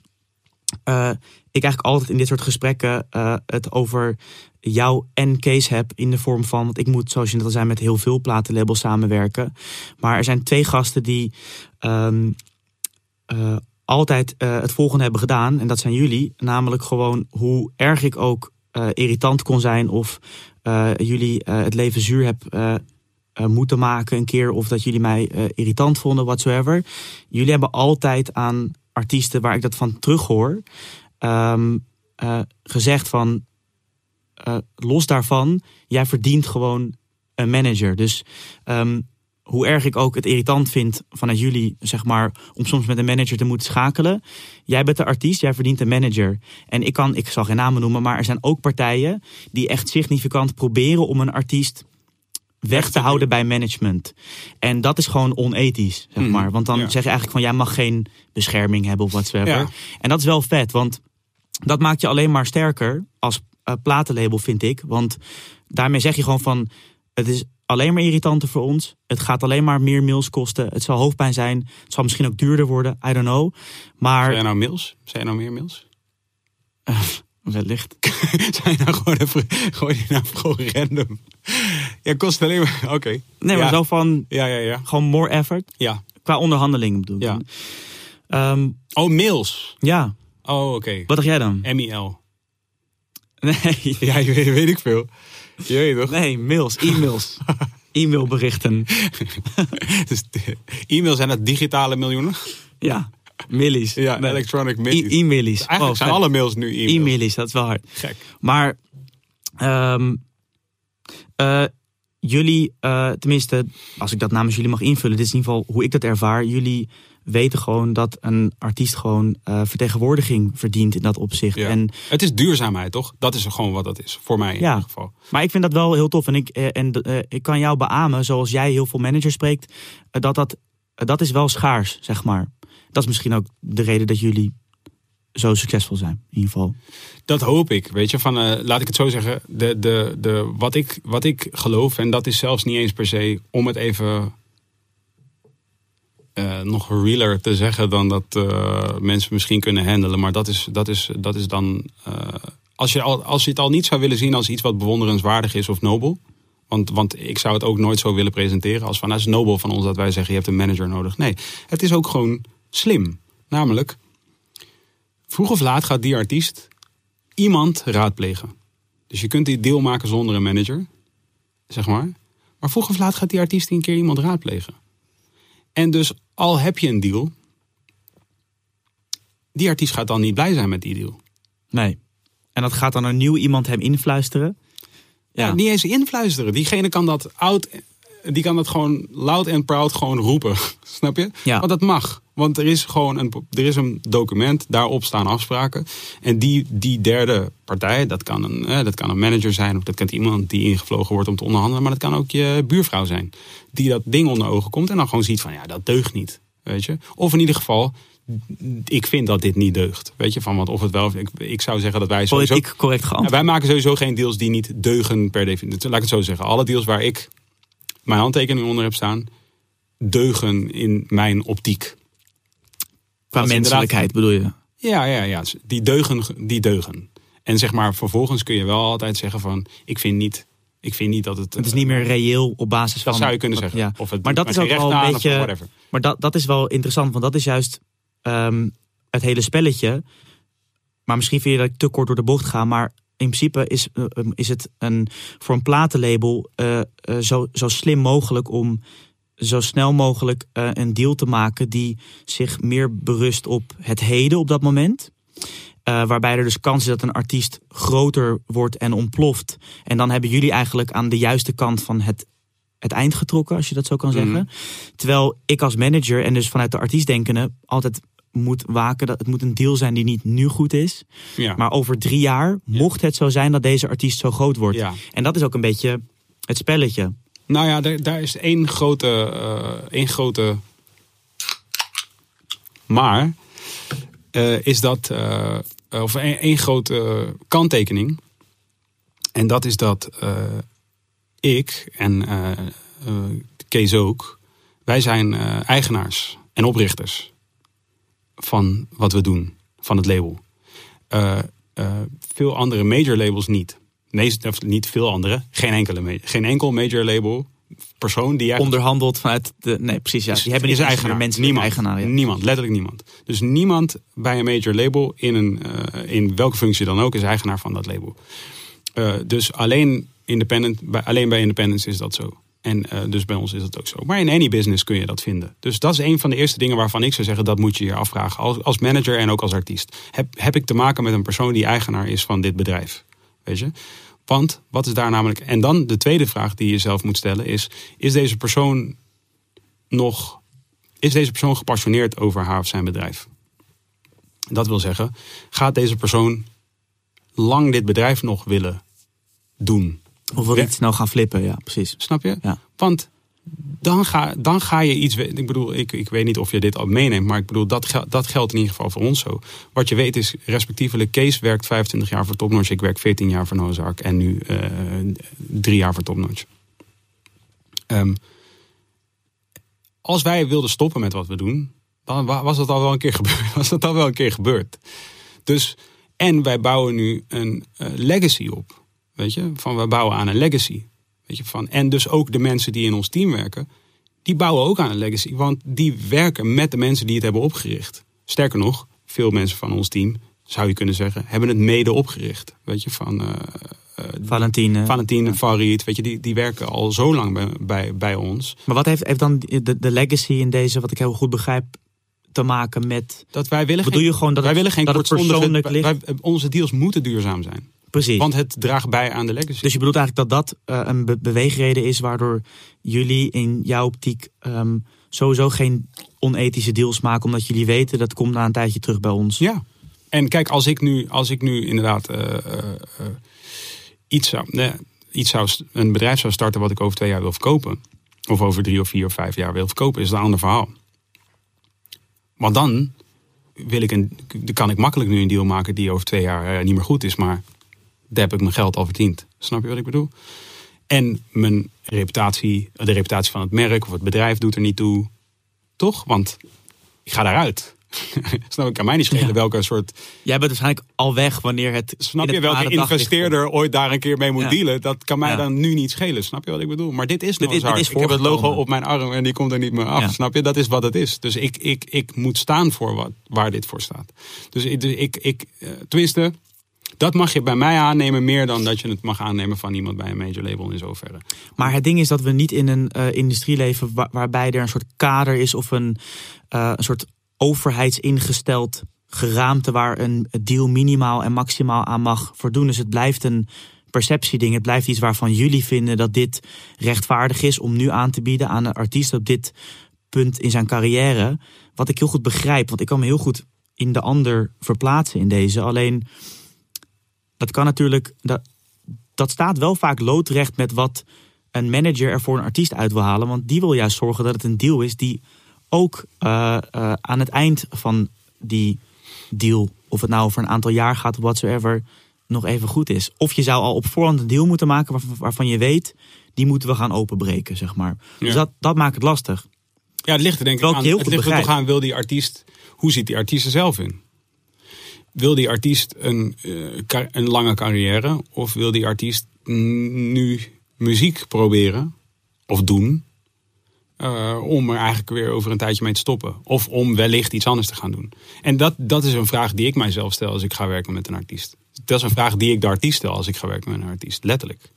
[0.85, 1.11] eh,
[1.57, 4.17] ik eigenlijk altijd in dit soort gesprekken eh, het over
[4.61, 7.51] jou en Kees heb in de vorm van, want ik moet, zoals je net al
[7.51, 9.53] zei, met heel veel platenlabels samenwerken.
[9.99, 11.33] Maar er zijn twee gasten die,
[11.79, 12.31] ehm,
[13.27, 15.61] eh, altijd eh, het volgende hebben gedaan.
[15.61, 16.35] En dat zijn jullie.
[16.37, 18.55] Namelijk gewoon hoe erg ik ook
[18.93, 19.89] irritant kon zijn.
[19.89, 20.19] Of
[20.97, 22.43] jullie het leven zuur heb
[23.47, 24.51] moeten maken een keer.
[24.51, 26.85] Of dat jullie mij irritant vonden, whatsoever.
[27.29, 30.63] Jullie hebben altijd aan artiesten waar ik dat van terughoor.
[31.19, 31.79] Ehm,
[32.17, 33.45] eh, gezegd van...
[34.35, 36.95] eh, los daarvan, jij verdient gewoon
[37.35, 37.97] een manager.
[37.97, 38.25] Dus
[38.65, 39.01] ehm,
[39.43, 43.05] hoe erg ik ook het irritant vind vanuit jullie, zeg maar, om soms met een
[43.05, 44.23] manager te moeten schakelen.
[44.65, 46.39] Jij bent de artiest, jij verdient een manager.
[46.69, 49.89] En ik kan, ik zal geen namen noemen, maar er zijn ook partijen die echt
[49.89, 51.85] significant proberen om een artiest
[52.61, 54.13] weg te houden bij management.
[54.59, 56.51] En dat is gewoon onethisch, zeg Mhm, maar.
[56.51, 56.89] Want dan ja.
[56.89, 59.49] zeg je eigenlijk van, jij mag geen bescherming hebben of whatsoever.
[59.59, 59.67] Ja.
[60.01, 61.01] En dat is wel vet, want
[61.51, 64.83] dat maakt je alleen maar sterker als eh, platenlabel, vind ik.
[64.87, 65.17] Want
[65.69, 66.69] daarmee zeg je gewoon van,
[67.15, 68.95] het is alleen maar irritanter voor ons.
[69.07, 70.67] Het gaat alleen maar meer mails kosten.
[70.73, 71.59] Het zal hoofdpijn zijn.
[71.85, 72.99] Het zal misschien ook duurder worden.
[73.09, 73.55] I don't know.
[73.97, 74.97] Maar Zijn er nou mails?
[75.05, 75.87] Zijn er nou meer mails?
[77.53, 77.97] wellicht.
[78.63, 81.19] Zijn nou gewoon even, gooi die nou gewoon random?
[82.03, 83.09] Ja, kost alleen maar, oké.
[83.39, 83.69] Nee, maar ja.
[83.71, 84.81] zo van Ja, ja, ja.
[84.85, 85.73] gewoon more effort.
[85.77, 86.03] Ja.
[86.23, 87.23] Qua onderhandelingen bedoel ik.
[87.23, 87.39] Ja.
[88.29, 89.77] Ehm, Oh, mails.
[89.79, 90.15] ja.
[90.43, 90.97] Oh, oké.
[91.07, 91.59] Wat dacht jij dan?
[91.63, 92.21] M-I-L.
[93.39, 93.57] Nee.
[94.01, 95.07] Ja, je weet, weet ik veel.
[95.67, 96.11] Je weet toch?
[96.11, 97.37] Nee, mails, e-mails.
[97.93, 98.85] E-mailberichten.
[100.09, 100.23] Dus
[100.87, 102.35] e-mails zijn dat digitale miljoenen?
[102.79, 103.11] Ja,
[103.49, 103.95] millies.
[103.95, 104.31] Ja, Nee.
[104.31, 105.01] electronic E- mails.
[105.13, 105.59] E-mailies.
[105.67, 107.35] Eigenlijk Oh, zijn alle mails nu e-mails.
[107.35, 107.85] Dat is wel hard.
[107.89, 108.17] Gek.
[108.41, 108.79] Maar
[109.57, 110.15] ehm,
[111.37, 111.65] eh,
[112.19, 113.67] jullie, eh, tenminste,
[113.99, 116.05] als ik dat namens jullie mag invullen, dit is in ieder geval hoe ik dat
[116.05, 116.45] ervaar.
[116.45, 116.89] Jullie
[117.25, 121.57] weten gewoon dat een artiest gewoon eh, vertegenwoordiging verdient in dat opzicht.
[121.57, 121.69] Ja.
[121.69, 123.13] En, Het is duurzaamheid, toch?
[123.19, 124.19] Dat is gewoon wat dat is.
[124.23, 124.69] Voor mij in Ja.
[124.75, 125.13] ieder geval.
[125.31, 126.27] maar ik vind dat wel heel tof.
[126.27, 126.91] En ik, en,
[127.29, 129.73] ik kan jou beamen, zoals jij heel veel managers spreekt,
[130.11, 130.57] dat dat,
[130.95, 132.47] dat is wel schaars, zeg maar.
[132.97, 134.53] Dat is misschien ook de reden dat jullie
[135.33, 136.75] zo succesvol zijn, in ieder geval.
[137.25, 138.19] Dat hoop ik, weet je.
[138.19, 139.43] Van, eh, laat ik het zo zeggen.
[139.47, 143.07] De, de, de, wat, ik, wat ik geloof, en dat is zelfs niet eens per
[143.07, 144.35] se om het even
[146.33, 150.21] eh, nog realer te zeggen dan dat eh, mensen misschien kunnen handelen.
[150.21, 151.85] Maar dat is, dat is, dat is dan.
[152.75, 155.55] als, je al, als je het al niet zou willen zien als iets wat bewonderenswaardig
[155.55, 156.19] is of nobel.
[156.69, 159.35] Want, want ik zou het ook nooit zo willen presenteren als van nou, het is
[159.37, 161.19] nobel van ons dat wij zeggen je hebt een manager nodig.
[161.19, 161.35] Nee,
[161.67, 162.45] het is ook gewoon
[162.77, 163.21] slim.
[163.49, 163.97] Namelijk,
[165.27, 166.69] vroeg of laat gaat die artiest
[167.35, 168.55] iemand raadplegen.
[169.07, 170.87] Dus je kunt die deal maken zonder een manager,
[171.69, 172.13] zeg maar.
[172.61, 174.75] Maar vroeg of laat gaat die artiest een keer iemand raadplegen.
[175.73, 177.31] En dus al heb je een deal,
[179.53, 181.21] die artiest gaat dan niet blij zijn met die deal.
[181.71, 181.99] Nee.
[182.53, 184.59] En dat gaat dan een nieuw iemand hem influisteren.
[185.33, 185.47] Ja.
[185.47, 185.55] Ja.
[185.55, 186.53] niet eens influisteren.
[186.53, 187.69] Diegene kan dat oud,
[188.31, 190.57] die kan dat gewoon loud en proud gewoon roepen.
[190.99, 191.31] Snap je?
[191.45, 191.59] Ja.
[191.59, 192.23] Want dat mag.
[192.35, 195.85] Want er is gewoon een, er is een document, daarop staan afspraken.
[196.23, 199.95] En die, die derde partij, dat kan, een, dat kan een manager zijn, of dat
[199.95, 203.31] kan iemand die ingevlogen wordt om te onderhandelen, maar dat kan ook je buurvrouw zijn.
[203.71, 206.41] Die dat ding onder ogen komt en dan gewoon ziet van ja, dat deugt niet.
[206.63, 206.99] Weet je?
[207.15, 207.93] Of in ieder geval,
[208.85, 210.13] ik vind dat dit niet deugt.
[210.17, 211.11] Weet je, van wat of het wel.
[211.17, 212.55] Ik, ik zou zeggen dat wij sowieso.
[212.55, 213.31] Politiek correct geantwoord.
[213.31, 215.89] wij maken sowieso geen deals die niet deugen per definitie.
[215.89, 216.45] Laat ik het zo zeggen.
[216.45, 217.29] Alle deals waar ik
[218.07, 219.25] mijn handtekening onder heb staan,
[219.99, 221.95] deugen in mijn optiek.
[223.29, 224.53] Qua menselijkheid bedoel je?
[224.77, 225.43] Ja, ja, ja.
[225.65, 227.11] Die deugen, die deugen.
[227.43, 230.47] En zeg maar, vervolgens kun je wel altijd zeggen van, ik vind niet,
[230.81, 231.55] ik vind niet dat het...
[231.55, 233.13] Het is niet meer reëel op basis van...
[233.13, 233.79] Dat zou je kunnen zeggen.
[233.79, 233.93] Ja.
[233.97, 235.57] Of het Maar dat is ook wel een beetje-.
[235.91, 237.81] Maar dat, dat is wel interessant, want dat is juist
[238.23, 238.69] ehm,
[239.11, 240.03] het hele spelletje.
[241.05, 242.65] Maar misschien vind je dat ik te kort door de bocht ga.
[242.65, 245.09] Maar in principe is, eh, um, is het een,
[245.39, 246.85] voor een platenlabel eh, eh,
[247.21, 248.81] zo, zo slim mogelijk om
[249.35, 254.49] zo snel mogelijk een deal te maken die zich meer berust op het heden op
[254.49, 255.11] dat moment.
[255.83, 259.57] Waarbij er dus kans is dat een artiest groter wordt en ontploft.
[259.85, 262.27] En dan hebben jullie eigenlijk aan de juiste kant van het,
[262.79, 264.31] het eind getrokken, als je dat zo kan zeggen.
[264.31, 264.45] Mhm.
[264.97, 268.01] Terwijl ik als manager en dus vanuit de artiest denkende altijd
[268.37, 271.05] moet waken dat het moet een deal zijn die niet nu goed is.
[271.37, 271.55] Ja.
[271.57, 274.85] Maar over drie jaar, mocht het zo zijn dat deze artiest zo groot wordt.
[275.13, 276.01] En dat is ook een beetje
[276.41, 277.13] het spelletje.
[277.47, 280.57] Nou ja, daar, daar is één grote, eh, één grote.
[282.87, 283.33] Maar
[284.31, 285.59] eh, is dat uh,
[285.91, 288.21] of één, grote kanttekening.
[289.33, 290.37] En dat is dat uh,
[291.41, 292.51] ik en uh,
[293.69, 294.39] Kees ook,
[294.85, 295.35] wij zijn
[295.65, 297.33] eigenaars en oprichters
[298.37, 300.39] van wat we doen, van het label.
[301.15, 301.39] Uh,
[302.35, 303.79] veel andere major labels niet.
[304.11, 305.43] Nee, niet veel andere.
[305.51, 307.47] Geen, enkele, geen enkel major label
[307.99, 309.77] persoon die jij Onderhandeld vanuit de.
[309.81, 310.25] Nee, precies.
[310.25, 310.35] Ja.
[310.35, 311.17] Die hebben niet eigenaar.
[311.17, 312.01] mensen niemand, eigenaar.
[312.01, 312.07] Ja.
[312.07, 313.03] niemand, letterlijk niemand.
[313.25, 317.23] Dus niemand bij een major label in, een, eh, in welke functie dan ook is
[317.23, 318.17] eigenaar van dat label.
[318.95, 322.37] Eh, dus alleen, independent, bij, alleen bij independence is dat zo.
[322.67, 323.97] En eh, dus bij ons is dat ook zo.
[324.07, 325.57] Maar in any business kun je dat vinden.
[325.61, 327.45] Dus dat is een van de eerste dingen waarvan ik zou zeggen...
[327.45, 329.97] dat moet je je afvragen als, als manager en ook als artiest.
[330.11, 333.05] Heb, heb ik te maken met een persoon die eigenaar is van dit bedrijf?
[333.45, 333.71] Weet je?
[334.25, 335.41] Want wat is daar namelijk...
[335.41, 337.71] En dan de tweede vraag die je zelf moet stellen is...
[337.97, 338.97] is deze persoon
[339.89, 340.41] nog...
[340.99, 343.29] is deze persoon gepassioneerd over haar of zijn bedrijf?
[344.51, 345.15] Dat wil zeggen,
[345.51, 346.45] gaat deze persoon
[347.35, 348.83] lang dit bedrijf nog willen
[349.59, 350.01] doen?
[350.35, 350.63] Of wil Ja.
[350.63, 351.95] niet snel gaan flippen, ja, precies.
[351.99, 352.37] Snap je?
[352.43, 352.59] Ja.
[352.77, 353.09] Want
[353.81, 355.15] dan ga, dan ga je iets.
[355.15, 357.67] we- Ik bedoel, ik, ik weet niet of je dit al meeneemt, maar ik bedoel,
[357.67, 359.39] dat, dat geldt in ieder geval voor ons zo.
[359.73, 363.47] Wat je weet is, respectievelijk, Kees werkt 25 jaar voor Topnotch, ik werk 14 jaar
[363.47, 364.59] voor Nozark en nu eh,
[365.37, 366.45] drie jaar voor Topnotch.
[367.87, 368.15] Ehm,
[370.01, 371.73] als wij wilden stoppen met wat we doen,
[372.05, 373.53] dan wa- was dat al wel een keer gebeurd.
[373.55, 374.79] Was dat al wel een keer gebeurd.
[375.45, 375.77] Dus,
[376.17, 378.85] en wij bouwen nu een eh, legacy op.
[379.17, 380.85] Weet je, van we bouwen aan een legacy.
[381.27, 383.69] Weet je, van, en dus ook de mensen die in ons team werken,
[384.23, 385.35] die bouwen ook aan een legacy.
[385.35, 388.05] Want die werken met de mensen die het hebben opgericht.
[388.25, 392.55] Sterker nog, veel mensen van ons team, zou je kunnen zeggen, hebben het mede opgericht.
[392.65, 393.33] Weet je, van eh
[394.23, 394.87] Valentine.
[394.87, 398.57] Valentine, Farid, weet je, die, die werken al zo lang bij, bij, bij ons.
[398.65, 401.65] Maar wat heeft, heeft dan de, de legacy in deze, wat ik heel goed begrijp,
[402.33, 403.27] te maken met.
[403.31, 405.51] Dat wij willen Bedoel geen, je gewoon dat wij het- willen geen dat het kortstondige-
[405.51, 406.05] persoonlijk ligt?
[406.07, 407.71] wij- onze deals moeten duurzaam zijn.
[407.91, 408.19] Precies.
[408.19, 409.61] Want het draagt bij aan de legacy.
[409.61, 412.41] Dus je bedoelt eigenlijk dat dat eh, een be- beweegreden is waardoor
[412.81, 414.79] jullie in jouw optiek ehm,
[415.09, 419.11] sowieso geen onethische deals maken, omdat jullie weten dat komt na een tijdje terug bij
[419.11, 419.39] ons.
[419.39, 419.65] Ja.
[420.09, 423.07] En kijk, als ik nu, als ik nu inderdaad eh, eh,
[424.09, 424.73] iets, zou, nee,
[425.11, 427.81] iets zou, een bedrijf zou starten wat ik over twee jaar wil verkopen,
[428.29, 430.69] of over drie of vier of vijf jaar wil verkopen, is dat een ander verhaal.
[432.37, 432.93] Want dan
[433.55, 436.65] wil ik een, dan kan ik makkelijk nu een deal maken die over twee jaar
[436.65, 437.43] niet meer goed is, maar
[438.09, 439.27] daar heb ik mijn geld al verdiend.
[439.39, 440.09] Snap je wat ik bedoel?
[440.87, 445.07] En mijn reputatie, de reputatie van het merk of het bedrijf doet er niet toe.
[445.77, 446.05] Toch?
[446.05, 446.37] Want
[447.03, 447.75] ik ga daaruit.
[448.49, 449.33] Snap ik, kan mij niet schelen Ja.
[449.33, 449.93] welke soort.
[450.23, 451.95] Jij bent waarschijnlijk al weg wanneer het.
[451.99, 454.49] Snap je het welke investeerder ooit daar een keer mee moet Ja.
[454.49, 454.81] dealen?
[454.81, 455.37] Dat kan mij Ja.
[455.37, 456.25] dan nu niet schelen.
[456.25, 456.93] Snap je wat ik bedoel?
[456.93, 459.13] Maar dit is Dit nog is- dit is Ik heb het logo op mijn arm
[459.13, 460.13] en die komt er niet meer af.
[460.15, 460.43] Snap je?
[460.43, 461.19] Dat is wat het is.
[461.21, 464.13] Dus ik, ik, ik moet staan voor wat, waar dit voor staat.
[464.51, 466.33] Dus ik, dus ik, ik eh, tenminste,
[466.97, 469.97] dat mag je bij mij aannemen meer dan dat je het mag aannemen van iemand
[469.97, 471.21] bij een major label in zoverre.
[471.55, 474.61] Maar het ding is dat we niet in een eh, industrie leven wa- waarbij er
[474.61, 475.97] een soort kader is of een,
[476.49, 482.67] eh, een soort overheidsingesteld geraamte waar een deal minimaal en maximaal aan mag voldoen.
[482.67, 483.49] Dus het blijft een
[483.91, 484.55] perceptieding.
[484.55, 486.41] Het blijft iets waarvan jullie vinden dat dit
[486.79, 489.53] rechtvaardig is om nu aan te bieden aan een artiest op dit
[490.09, 491.39] punt in zijn carrière.
[491.75, 493.45] Wat ik heel goed begrijp, want ik kan me heel goed
[493.75, 495.61] in de ander verplaatsen in deze.
[495.61, 496.03] Alleen
[497.37, 498.13] dat kan natuurlijk.
[498.21, 498.41] Dat,
[499.15, 501.05] dat staat wel vaak loodrecht met wat
[501.51, 503.29] een manager er voor een artiest uit wil halen.
[503.29, 505.21] Want die wil juist zorgen dat het een deal is die
[505.69, 508.09] ook eh, eh, aan het eind van
[508.39, 508.79] die
[509.31, 511.83] deal, of het nou over een aantal jaar gaat of whatsoever,
[512.27, 513.11] nog even goed is.
[513.17, 515.95] Of je zou al op voorhand een deal moeten maken waarvan, waarvan je weet,
[516.35, 517.97] die moeten we gaan openbreken, zeg maar.
[518.19, 518.35] Dus Ja.
[518.35, 519.47] dat, dat maakt het lastig.
[519.95, 520.75] Ja, het ligt er denk ik aan.
[520.75, 524.01] Het ligt er toch aan, wil die artiest, hoe ziet die artiest er zelf in?
[525.17, 528.23] Wil die artiest een, eh, een lange carrière?
[528.31, 530.41] Of wil die artiest nu
[530.77, 531.95] muziek proberen?
[532.47, 533.05] Of doen?
[533.97, 536.37] eh, om er eigenlijk weer over een tijdje mee te stoppen.
[536.43, 538.13] Of om wellicht iets anders te gaan doen.
[538.43, 541.09] En dat, dat is een vraag die ik mijzelf stel als ik ga werken met
[541.09, 541.57] een artiest.
[541.85, 543.89] Dat is een vraag die ik de artiest stel als ik ga werken met een
[543.89, 544.25] artiest.
[544.25, 544.71] Letterlijk.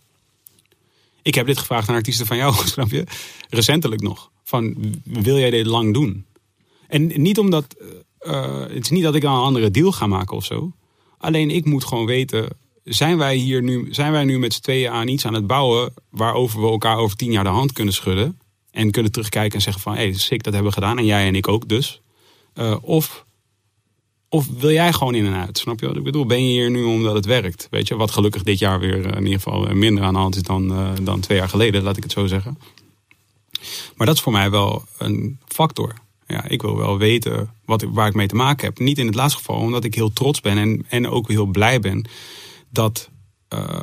[1.22, 3.04] Ik heb dit gevraagd aan artiesten van jou, snap je?
[3.50, 4.32] Recentelijk nog.
[4.44, 6.26] Van, wil jij dit lang doen?
[6.88, 7.76] En niet omdat...
[8.20, 10.72] eh, het is niet dat ik dan een andere deal ga maken of zo.
[11.18, 12.48] Alleen ik moet gewoon weten...
[12.84, 15.94] Zijn wij hier nu, zijn wij nu met z'n tweeën aan iets aan het bouwen...
[16.10, 18.40] waarover we elkaar over tien jaar de hand kunnen schudden...
[18.72, 19.94] en kunnen terugkijken en zeggen van...
[19.94, 20.98] hé, hey, sick, dat hebben we gedaan.
[20.98, 22.02] En jij en ik ook dus.
[22.54, 23.26] Eh, of,
[24.30, 25.58] of wil jij gewoon in en uit?
[25.58, 26.26] Snap je wat ik bedoel?
[26.26, 27.68] Ben je hier nu omdat het werkt?
[27.72, 30.36] Weet je, wat gelukkig dit jaar weer eh, in ieder geval minder aan de hand
[30.36, 32.58] is dan, dan twee jaar geleden, laat ik het zo zeggen.
[33.96, 35.94] Maar dat is voor mij wel een factor.
[36.30, 38.80] Ja, ik wil wel weten wat, waar ik mee te maken heb.
[38.80, 41.80] Niet in het laatste geval, omdat ik heel trots ben en, en ook heel blij
[41.80, 42.06] ben
[42.70, 43.10] dat
[43.48, 43.80] eh,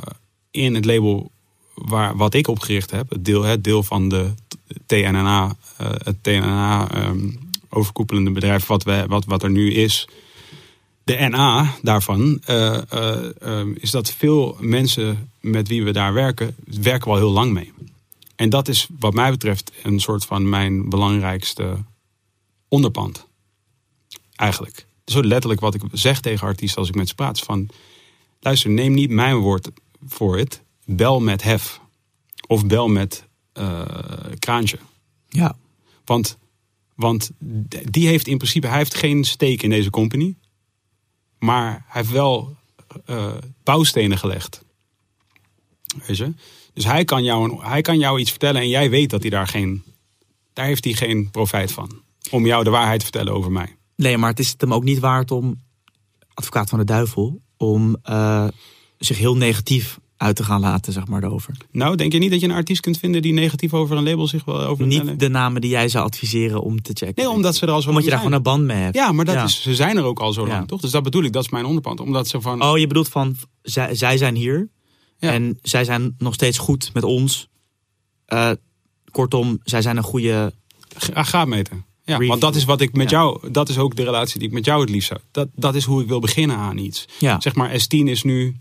[0.51, 1.31] in het label
[1.73, 4.33] waar, wat ik opgericht heb, het deel, het deel van de
[4.85, 7.29] TNNA, eh, het TNNA ehm,
[7.69, 10.07] overkoepelende bedrijf wat, we, wat, wat er nu is,
[11.03, 16.55] de NA daarvan, eh, eh, ehm, is dat veel mensen met wie we daar werken,
[16.81, 17.73] werken we al heel lang mee.
[18.35, 21.77] En dat is wat mij betreft een soort van mijn belangrijkste
[22.67, 23.27] onderpand.
[24.35, 24.87] Eigenlijk.
[25.05, 27.39] Zo letterlijk wat ik zeg tegen artiesten als ik met ze praat.
[27.39, 27.69] Van,
[28.39, 29.69] luister, neem niet mijn woord
[30.07, 30.61] voor het.
[30.85, 31.81] Bel met hef.
[32.47, 33.85] Of bel met eh,
[34.39, 34.79] kraantje.
[35.29, 35.57] Ja.
[36.05, 36.37] Want,
[36.95, 37.31] want
[37.83, 40.35] die heeft in principe, hij heeft geen steek in deze company.
[41.39, 42.55] Maar hij heeft wel
[43.05, 43.33] eh,
[43.63, 44.65] bouwstenen gelegd.
[46.05, 46.33] Weet je?
[46.73, 49.29] Dus hij kan, jou een, hij kan jou iets vertellen en jij weet dat hij
[49.29, 49.83] daar geen,
[50.53, 52.01] daar heeft hij geen profijt van.
[52.31, 53.75] Om jou de waarheid te vertellen over mij.
[53.95, 55.61] Nee, maar het is het hem ook niet waard om,
[56.33, 58.47] advocaat van de duivel, om eh,
[58.97, 61.57] zich heel negatief uit te gaan laten, zeg maar, erover.
[61.71, 64.27] Nou, denk je niet dat je een artiest kunt vinden die negatief over een label
[64.27, 67.23] zich wel over Niet de namen die jij zou adviseren om te checken.
[67.23, 68.95] Nee, omdat ze er al zo Omdat je daar gewoon een band mee hebt.
[68.95, 69.43] Ja, maar dat Ja.
[69.43, 70.65] Is, ze zijn er ook al zo lang, Ja.
[70.65, 70.81] toch?
[70.81, 71.99] Dus dat bedoel ik, dat is mijn onderpand.
[71.99, 74.69] Omdat ze van, Oh, je bedoelt van, zij, zij zijn hier.
[75.17, 75.31] Ja.
[75.31, 77.47] En zij zijn nog steeds goed met ons.
[78.25, 78.51] Eh,
[79.11, 80.53] kortom, zij zijn een goede...
[80.97, 81.83] Graadmeter.
[82.07, 83.17] Ja, want dat is wat ik met Ja.
[83.19, 85.19] jou, dat is ook de relatie die ik met jou het liefst zou.
[85.31, 87.05] Dat, dat is hoe ik wil beginnen aan iets.
[87.19, 87.39] Ja.
[87.41, 88.55] Zeg maar, S10 is nu.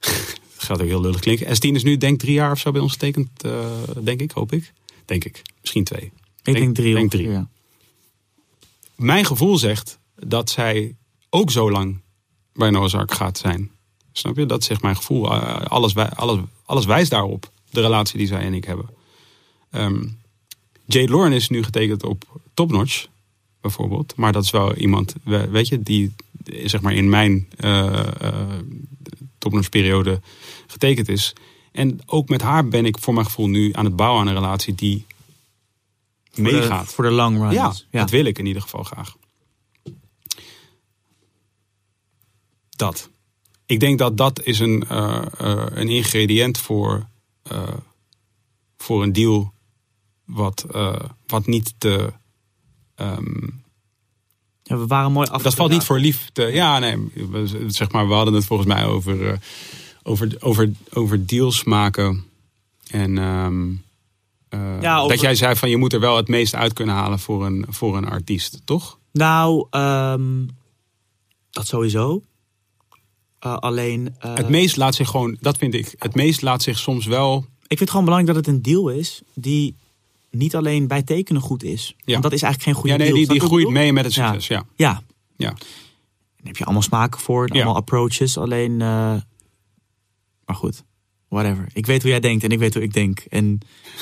[0.56, 1.46] Gaat ook heel lullig klinken.
[1.46, 3.42] S10 is nu, denk ik, drie jaar of zo bij ons getekend.
[3.42, 3.70] eh,
[4.02, 4.72] denk ik, hoop ik.
[5.04, 5.42] Denk ik.
[5.60, 6.12] Misschien twee.
[6.42, 6.94] Ik denk, drie.
[6.94, 7.28] denk drie.
[7.28, 7.48] ja.
[8.96, 10.96] Mijn gevoel zegt dat zij
[11.30, 12.00] ook zo lang
[12.52, 13.70] bij Noah's Ark gaat zijn.
[14.12, 14.46] Snap je?
[14.46, 15.32] Dat zegt mijn gevoel.
[15.32, 17.50] Eh, alles, wij- alles, alles wijst daarop.
[17.70, 18.88] De relatie die zij en ik hebben.
[19.70, 20.04] Ehm
[20.86, 23.06] Jade Lauren is nu getekend op Topnotch,
[23.60, 24.16] bijvoorbeeld.
[24.16, 26.14] Maar dat is wel iemand, we- weet je, die
[26.64, 28.48] zeg maar in mijn eh eh,
[29.38, 30.20] Topnotch-periode
[30.66, 31.32] getekend is.
[31.72, 34.34] En ook met haar ben ik voor mijn gevoel nu aan het bouwen aan een
[34.34, 35.06] relatie die
[36.30, 36.86] Voor de- meegaat.
[36.94, 37.52] Voor de long run.
[37.52, 38.00] Ja, ja.
[38.00, 39.16] dat wil ik in ieder geval graag.
[42.70, 43.10] Dat.
[43.66, 45.22] Ik denk dat dat is een, eh,
[45.68, 47.06] een ingrediënt voor,
[48.76, 49.52] voor een deal
[50.26, 52.12] wat, eh, wat niet te...
[52.94, 53.46] ehm,
[54.62, 55.42] Ja, we waren mooi af.
[55.42, 56.42] dat valt niet voor lief te...
[56.42, 56.96] Ja, nee,
[57.30, 59.38] we- zeg maar, we hadden het volgens mij over, eh,
[60.02, 62.24] over, over, over deals maken.
[62.90, 63.70] En ehm,
[64.48, 66.94] eh, Ja, over- dat jij zei van je moet er wel het meeste uit kunnen
[66.94, 68.98] halen voor een, voor een artiest, toch?
[69.12, 70.46] Nou, ehm,
[71.50, 72.22] dat sowieso.
[73.38, 77.36] Alleen, Het meest laat zich gewoon, dat vind ik, het meest laat zich soms wel.
[77.38, 79.76] ik vind het gewoon belangrijk dat het een deal is die
[80.36, 81.94] niet alleen bij tekenen goed is.
[81.96, 82.12] Ja.
[82.12, 83.18] Want dat is eigenlijk geen goede Ja, nee, deal.
[83.18, 84.46] die, die groeit mee met het succes.
[84.46, 84.64] Ja.
[84.76, 85.02] Ja,
[85.36, 85.48] Ja.
[85.50, 85.56] daar
[86.42, 87.54] heb je allemaal smaken voor, Ja.
[87.54, 88.38] allemaal approaches.
[88.38, 89.14] Alleen, eh,
[90.44, 90.84] maar goed,
[91.28, 91.66] whatever.
[91.72, 93.18] Ik weet hoe jij denkt en ik weet hoe ik denk.
[93.18, 93.44] En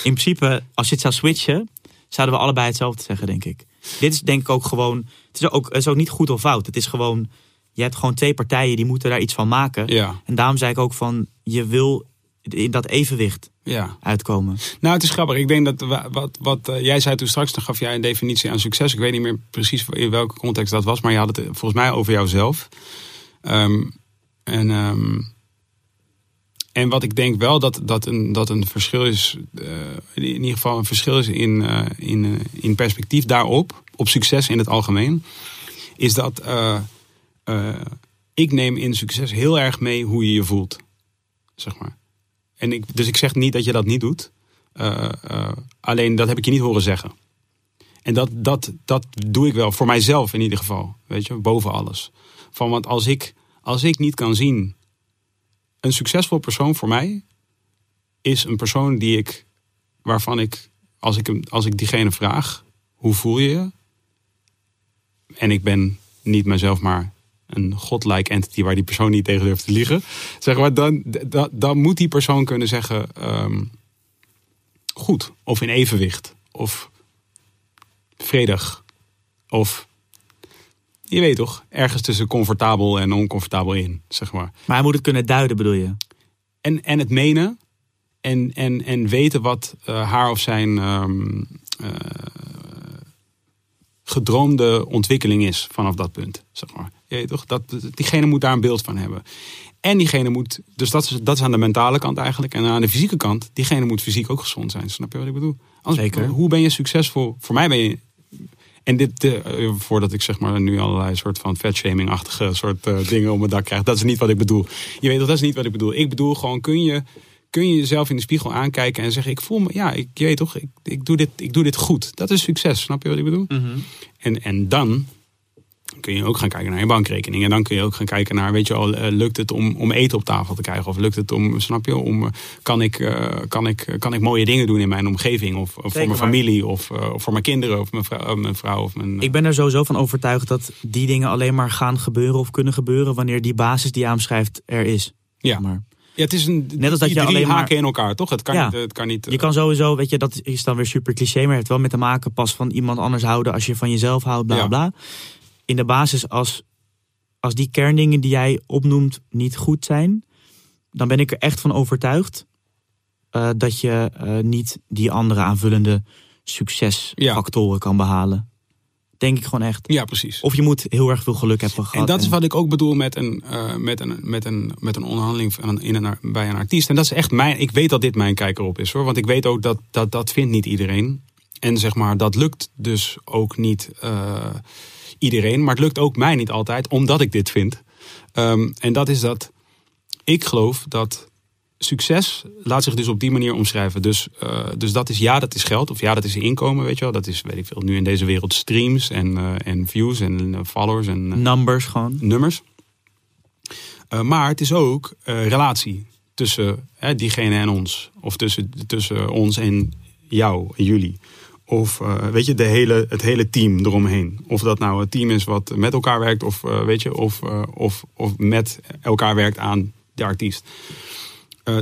[0.02, 1.68] in principe, als je het zou switchen,
[2.08, 3.64] zouden we allebei hetzelfde zeggen, denk ik.
[4.00, 4.96] Dit is denk ik ook gewoon,
[5.32, 6.66] het is ook, het is ook niet goed of fout.
[6.66, 7.28] Het is gewoon,
[7.72, 9.86] je hebt gewoon twee partijen die moeten daar iets van maken.
[9.86, 10.20] Ja.
[10.24, 12.06] En daarom zei ik ook van, je wil
[12.52, 13.96] in dat evenwicht ja.
[14.00, 14.58] uitkomen.
[14.80, 15.36] Nou, het is grappig.
[15.36, 18.00] Ik denk dat wa- wat, wat eh, jij zei toen straks, dan gaf jij een
[18.00, 18.92] definitie aan succes.
[18.92, 21.44] Ik weet niet meer precies in welke context dat was, maar je had het eh,
[21.44, 22.68] volgens mij over jouzelf.
[23.40, 23.82] Ehm,
[24.42, 25.20] en, ehm,
[26.72, 29.66] en wat ik denk wel dat, dat, een, dat een verschil is, eh,
[30.14, 31.62] in ieder geval een verschil is in,
[31.96, 35.24] in, in perspectief daarop, op succes in het algemeen,
[35.96, 36.42] is dat
[38.34, 40.76] ik neem in succes heel erg mee hoe je je voelt.
[41.54, 41.96] Zeg maar.
[42.64, 44.32] En dus ik zeg niet dat je dat niet doet.
[44.72, 47.12] Eh, eh, alleen dat heb ik je niet horen zeggen.
[48.02, 50.96] En dat, dat, dat doe ik wel, voor mijzelf in ieder geval.
[51.06, 52.10] Weet je, boven alles.
[52.50, 54.74] Van, want als ik, als ik niet kan zien.
[55.80, 57.22] Een succesvol persoon voor mij
[58.20, 59.46] is een persoon die ik,
[60.02, 62.64] waarvan ik, als ik, als ik diegene vraag,
[62.94, 63.70] hoe voel je je?
[65.36, 67.12] En ik ben niet mezelf, maar
[67.56, 70.02] een godlike entity waar die persoon niet tegen durft te liegen.
[70.38, 73.64] Zeg maar, dan, dan, dan moet die persoon kunnen zeggen: ehm,
[74.94, 76.90] goed, of in evenwicht, of
[78.16, 78.84] vredig,
[79.48, 79.86] of
[81.04, 84.52] je weet toch, ergens tussen comfortabel en oncomfortabel in, zeg maar.
[84.64, 85.94] Maar hij moet het kunnen duiden, bedoel je?
[86.60, 87.58] En, en het menen
[88.20, 91.42] en, en, en weten wat eh, haar of zijn ehm,
[91.78, 91.90] eh,
[94.04, 96.44] gedroomde ontwikkeling is vanaf dat punt.
[96.52, 96.90] Zeg maar.
[97.14, 97.46] Je weet toch?
[97.46, 97.62] Dat,
[97.94, 99.22] diegene moet daar een beeld van hebben.
[99.80, 102.54] En diegene moet, dus dat is, dat is aan de mentale kant eigenlijk.
[102.54, 104.90] En aan de fysieke kant, diegene moet fysiek ook gezond zijn.
[104.90, 105.56] Snap je wat ik bedoel?
[105.82, 106.26] Anders, Zeker.
[106.26, 107.36] Hoe ben je succesvol?
[107.38, 107.98] Voor mij ben je.
[108.82, 113.32] En dit, eh, voordat ik zeg maar nu allerlei soort van vetshaming-achtige soort eh, dingen
[113.32, 113.82] om mijn dak krijg.
[113.82, 114.66] Dat is niet wat ik bedoel.
[115.00, 115.94] Je weet toch, dat is niet wat ik bedoel.
[115.94, 117.02] Ik bedoel gewoon, kun je,
[117.50, 120.24] kun je jezelf in de spiegel aankijken en zeggen: Ik voel me, ja, ik je
[120.24, 122.16] weet toch, ik, ik, doe dit, ik doe dit goed.
[122.16, 122.80] Dat is succes.
[122.80, 123.46] Snap je wat ik bedoel?
[124.18, 125.06] En, en dan,
[126.04, 127.44] kun je ook gaan kijken naar je bankrekening.
[127.44, 129.74] En dan kun je ook gaan kijken naar, weet je wel, eh, lukt het om,
[129.76, 130.86] om eten op tafel te krijgen?
[130.86, 132.28] Of lukt het om, snap je, om, eh,
[132.62, 135.56] kan, ik, eh, kan, ik, kan ik mooie dingen doen in mijn omgeving?
[135.56, 138.54] Of, of voor mijn maar- familie, of, of voor mijn kinderen, of mijn vrouw, mijn
[138.54, 139.20] vrouw of mijn...
[139.20, 142.72] Ik ben er sowieso van overtuigd dat die dingen alleen maar gaan gebeuren of kunnen
[142.72, 145.12] gebeuren wanneer die basis die je aanschrijft er is.
[145.38, 145.58] ja.
[145.60, 145.82] Maar
[146.16, 148.30] ja, het is een, Net als dat je alleen maar- haken in elkaar, toch?
[148.30, 148.64] Het kan Ja.
[148.64, 148.72] niet...
[148.80, 151.54] Het kan niet je kan sowieso, weet je, dat is dan weer super cliché, maar
[151.54, 154.46] heeft wel met te maken pas van iemand anders houden als je van jezelf houdt,
[154.46, 154.66] bla Ja.
[154.68, 154.92] bla.
[155.64, 156.62] In de basis, als,
[157.40, 160.24] als die kerndingen die jij opnoemt niet goed zijn,
[160.90, 162.46] dan ben ik er echt van overtuigd
[163.30, 166.02] eh, dat je eh, niet die andere aanvullende
[166.44, 168.48] succesfactoren kan behalen.
[169.18, 169.92] Denk ik gewoon echt.
[169.92, 170.40] Ja, precies.
[170.40, 172.08] Of je moet heel erg veel geluk hebben gehad.
[172.08, 174.96] En dat is wat ik ook bedoel met een, eh, met een, met een, met
[174.96, 176.88] een onderhandeling van een, in een, bij een artiest.
[176.88, 177.60] En dat is echt mijn.
[177.60, 179.04] Ik weet dat dit mijn kijker op is hoor.
[179.04, 181.22] Want ik weet ook dat dat, dat vindt niet iedereen.
[181.60, 183.90] En zeg maar, dat lukt dus ook niet
[185.24, 185.60] iedereen.
[185.64, 187.82] Maar het lukt ook mij niet altijd, omdat ik dit vind.
[188.32, 189.52] Ehm, en dat is dat
[190.24, 191.28] ik geloof dat
[191.78, 194.02] succes laat zich dus op die manier omschrijven.
[194.02, 195.90] Dus, eh, dus dat is ja, dat is geld.
[195.90, 197.12] Of ja, dat is inkomen, weet je wel.
[197.12, 200.54] Dat is, weet ik veel, nu in deze wereld streams en, eh, en views en
[200.54, 202.16] eh, followers en Numbers gewoon.
[202.20, 202.62] nummers.
[204.22, 208.10] Maar het is ook relatie tussen diegene en ons.
[208.20, 209.92] Of tussen, tussen ons en
[210.28, 211.18] jou en jullie.
[211.74, 214.44] Of eh, weet je, de hele, het hele team eromheen.
[214.48, 217.42] Of dat nou een team is wat met elkaar werkt, of, eh, weet je, of,
[217.42, 220.68] eh, of, of met elkaar werkt aan de artiest.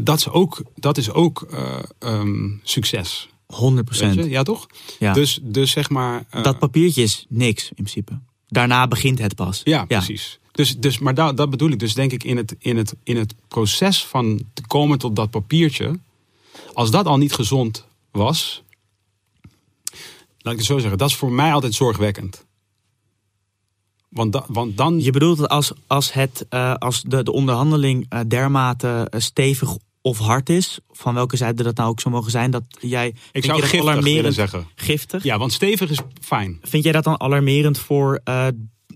[0.02, 3.28] Dat is ook, dat is ook eh, ehm, succes.
[3.47, 4.28] 100 Weet je?
[4.28, 4.66] Ja, toch?
[4.98, 5.12] Ja.
[5.12, 6.24] Dus, dus zeg maar.
[6.43, 8.19] dat papiertje is niks in principe.
[8.48, 9.60] Daarna begint het pas.
[9.64, 10.39] Ja, precies.
[10.52, 11.78] Dus, dus, maar da, dat bedoel ik.
[11.78, 15.31] Dus denk ik in het, in, het, in het proces van te komen tot dat
[15.31, 15.98] papiertje.
[16.74, 18.62] Als dat al niet gezond was.
[20.43, 20.98] Laat ik het zo zeggen.
[20.98, 22.47] Dat is voor mij altijd zorgwekkend.
[24.09, 25.02] Want, da, want dan.
[25.02, 29.77] Je bedoelt dat als, als, het, eh, als de, de onderhandeling eh, dermate eh, stevig
[30.01, 33.14] of hard is, van welke zijde dat nou ook zou mogen zijn, dat jij.
[33.32, 34.66] ik zou je dat giftig willen zeggen.
[34.74, 35.23] giftig?
[35.23, 36.59] Ja, want stevig is fijn.
[36.62, 38.20] Vind jij dat dan alarmerend voor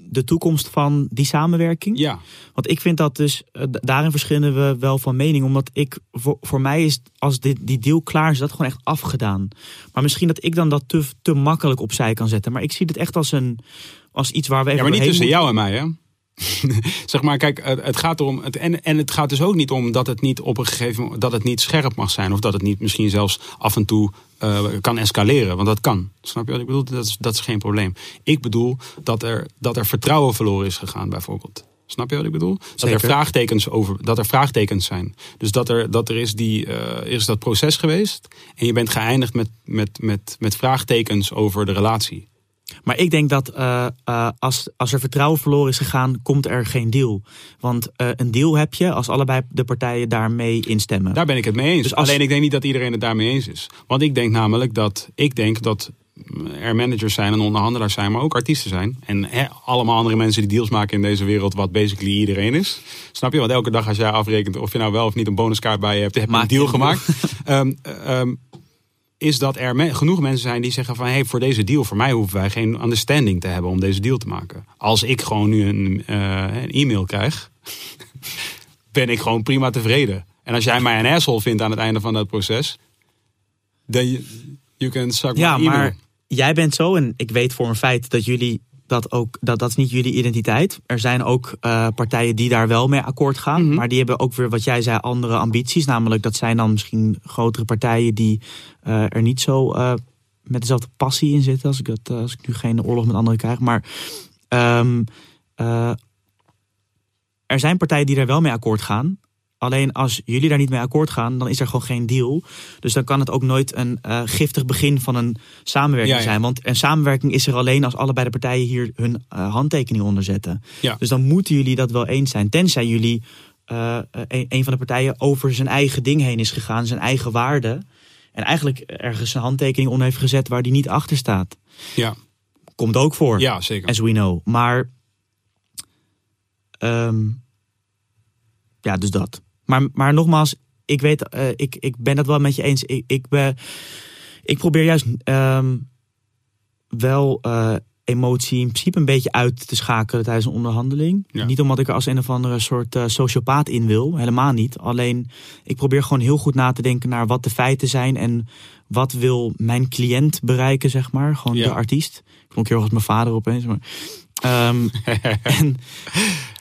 [0.09, 1.99] de toekomst van die samenwerking?
[1.99, 2.19] Ja.
[2.55, 5.45] Want ik vind dat dus, eh, daarin verschillen we wel van mening.
[5.45, 8.81] Omdat ik, voor, voor mij is, als dit, die deal klaar is, dat gewoon echt
[8.83, 9.49] afgedaan.
[9.93, 12.53] Maar misschien dat ik dan dat te, te makkelijk opzij kan zetten.
[12.53, 13.59] Maar ik zie het echt als, een,
[14.13, 15.41] als iets waar we even Ja, maar niet tussen moeten.
[15.41, 15.87] jou en mij, hè?
[17.07, 18.43] zeg maar, kijk, het, het gaat erom.
[18.43, 21.03] Het, en, en het gaat dus ook niet om dat het niet op een gegeven
[21.03, 21.21] moment.
[21.21, 22.33] dat het niet scherp mag zijn.
[22.33, 25.57] Of dat het niet misschien zelfs af en toe eh, kan escaleren.
[25.57, 26.11] Want dat kan.
[26.21, 26.85] Snap je wat ik bedoel?
[26.85, 27.93] Dat is, dat is geen probleem.
[28.23, 31.65] Ik bedoel dat er, dat er vertrouwen verloren is gegaan, bijvoorbeeld.
[31.87, 32.59] Snap je wat ik bedoel?
[32.77, 35.15] Dat er, vraagtekens over, dat er vraagtekens zijn.
[35.39, 38.29] Dus dat er, dat er is, die, eh, is dat proces geweest.
[38.55, 42.29] En je bent geëindigd met, met, met, met vraagtekens over de relatie.
[42.85, 46.67] Maar ik denk dat eh, eh, als, als er vertrouwen verloren is gegaan, komt er
[46.67, 47.23] geen deal.
[47.61, 51.15] Want eh, een deal heb je als allebei de partijen daarmee instemmen.
[51.15, 51.83] Daar ben ik het mee eens.
[51.83, 53.67] Dus als- Alleen ik denk niet dat iedereen het daarmee eens is.
[53.87, 55.91] Want ik denk namelijk dat ik denk dat
[56.61, 58.97] er managers zijn en onderhandelaars zijn, maar ook artiesten zijn.
[59.07, 59.29] En
[59.65, 62.81] allemaal andere mensen die deals maken in deze wereld, wat basically iedereen is.
[63.13, 63.39] Snap je?
[63.39, 65.97] Want elke dag als jij afrekent of je nou wel of niet een bonuskaart bij
[65.97, 67.01] je hebt, heb je een deal gemaakt.
[67.45, 68.35] Ehm,
[69.19, 71.07] is dat er me- genoeg mensen zijn die zeggen van...
[71.07, 74.17] hey, voor deze deal, voor mij hoeven wij geen understanding te hebben om deze deal
[74.17, 74.65] te maken.
[74.77, 77.51] Als ik gewoon nu een, eh, een e-mail krijg,
[78.93, 80.27] ben ik gewoon prima tevreden.
[80.43, 82.79] En als jij mij een asshole vindt aan het einde van dat proces...
[83.87, 84.25] dan you,
[84.77, 85.79] you can suck ja, my e-mail.
[85.79, 89.59] maar jij bent zo en ik weet voor een feit dat jullie dat ook, dat,
[89.59, 90.81] dat is niet jullie identiteit.
[90.87, 93.67] Er zijn ook eh, partijen die daar wel mee akkoord gaan.
[93.67, 93.75] Mhm.
[93.75, 95.85] Maar die hebben ook weer, wat jij zei, andere ambities.
[95.85, 98.41] Namelijk, dat zijn dan misschien grotere partijen die
[98.83, 99.95] eh, er niet zo eh,
[100.43, 101.69] met dezelfde passie in zitten.
[101.69, 103.59] Als ik, dat, als ik nu geen oorlog met anderen krijg.
[103.59, 103.85] Maar
[104.49, 105.03] ehm,
[105.55, 105.93] eh,
[107.47, 109.19] er zijn partijen die daar wel mee akkoord gaan.
[109.59, 112.43] Alleen als jullie daar niet mee akkoord gaan, dan is er gewoon geen deal.
[112.81, 116.29] Dus dan kan het ook nooit een eh, giftig begin van een samenwerking Ja, ja.
[116.31, 116.41] zijn.
[116.43, 120.23] Want een samenwerking is er alleen als allebei de partijen hier hun eh, handtekening onder
[120.23, 120.63] zetten.
[120.81, 120.97] Ja.
[120.99, 122.49] Dus dan moeten jullie dat wel eens zijn.
[122.49, 123.23] Tenzij jullie
[123.65, 127.33] eh, een, een van de partijen over zijn eigen ding heen is gegaan, zijn eigen
[127.33, 127.83] waarde.
[128.33, 131.57] En eigenlijk ergens een handtekening onder heeft gezet waar die niet achter staat.
[131.95, 132.15] Ja,
[132.75, 133.41] Komt ook voor.
[133.41, 133.89] ja zeker.
[133.89, 134.41] As we know.
[134.45, 134.91] Maar.
[136.79, 137.25] ehm,
[138.81, 139.41] ja, dus dat.
[139.67, 142.85] Maar, maar nogmaals, ik weet, eh, ik, ik ben het wel met je eens.
[142.85, 143.57] Ik, ik, ben,
[144.43, 145.77] ik probeer juist ehm,
[146.89, 147.75] wel eh,
[148.05, 151.25] emotie in principe een beetje uit te schakelen tijdens een onderhandeling.
[151.27, 151.45] Ja.
[151.45, 154.17] Niet omdat ik er als een of andere soort eh, sociopaat in wil.
[154.17, 154.79] Helemaal niet.
[154.79, 155.27] Alleen,
[155.65, 158.17] ik probeer gewoon heel goed na te denken naar wat de feiten zijn.
[158.17, 158.49] En
[158.87, 161.37] wat wil mijn cliënt bereiken, zeg maar.
[161.37, 161.65] Gewoon Ja.
[161.65, 162.23] de artiest.
[162.27, 163.65] Ik klonk heel erg als mijn vader opeens.
[163.65, 163.79] Maar,
[164.43, 164.89] Ehm,
[165.59, 165.77] en,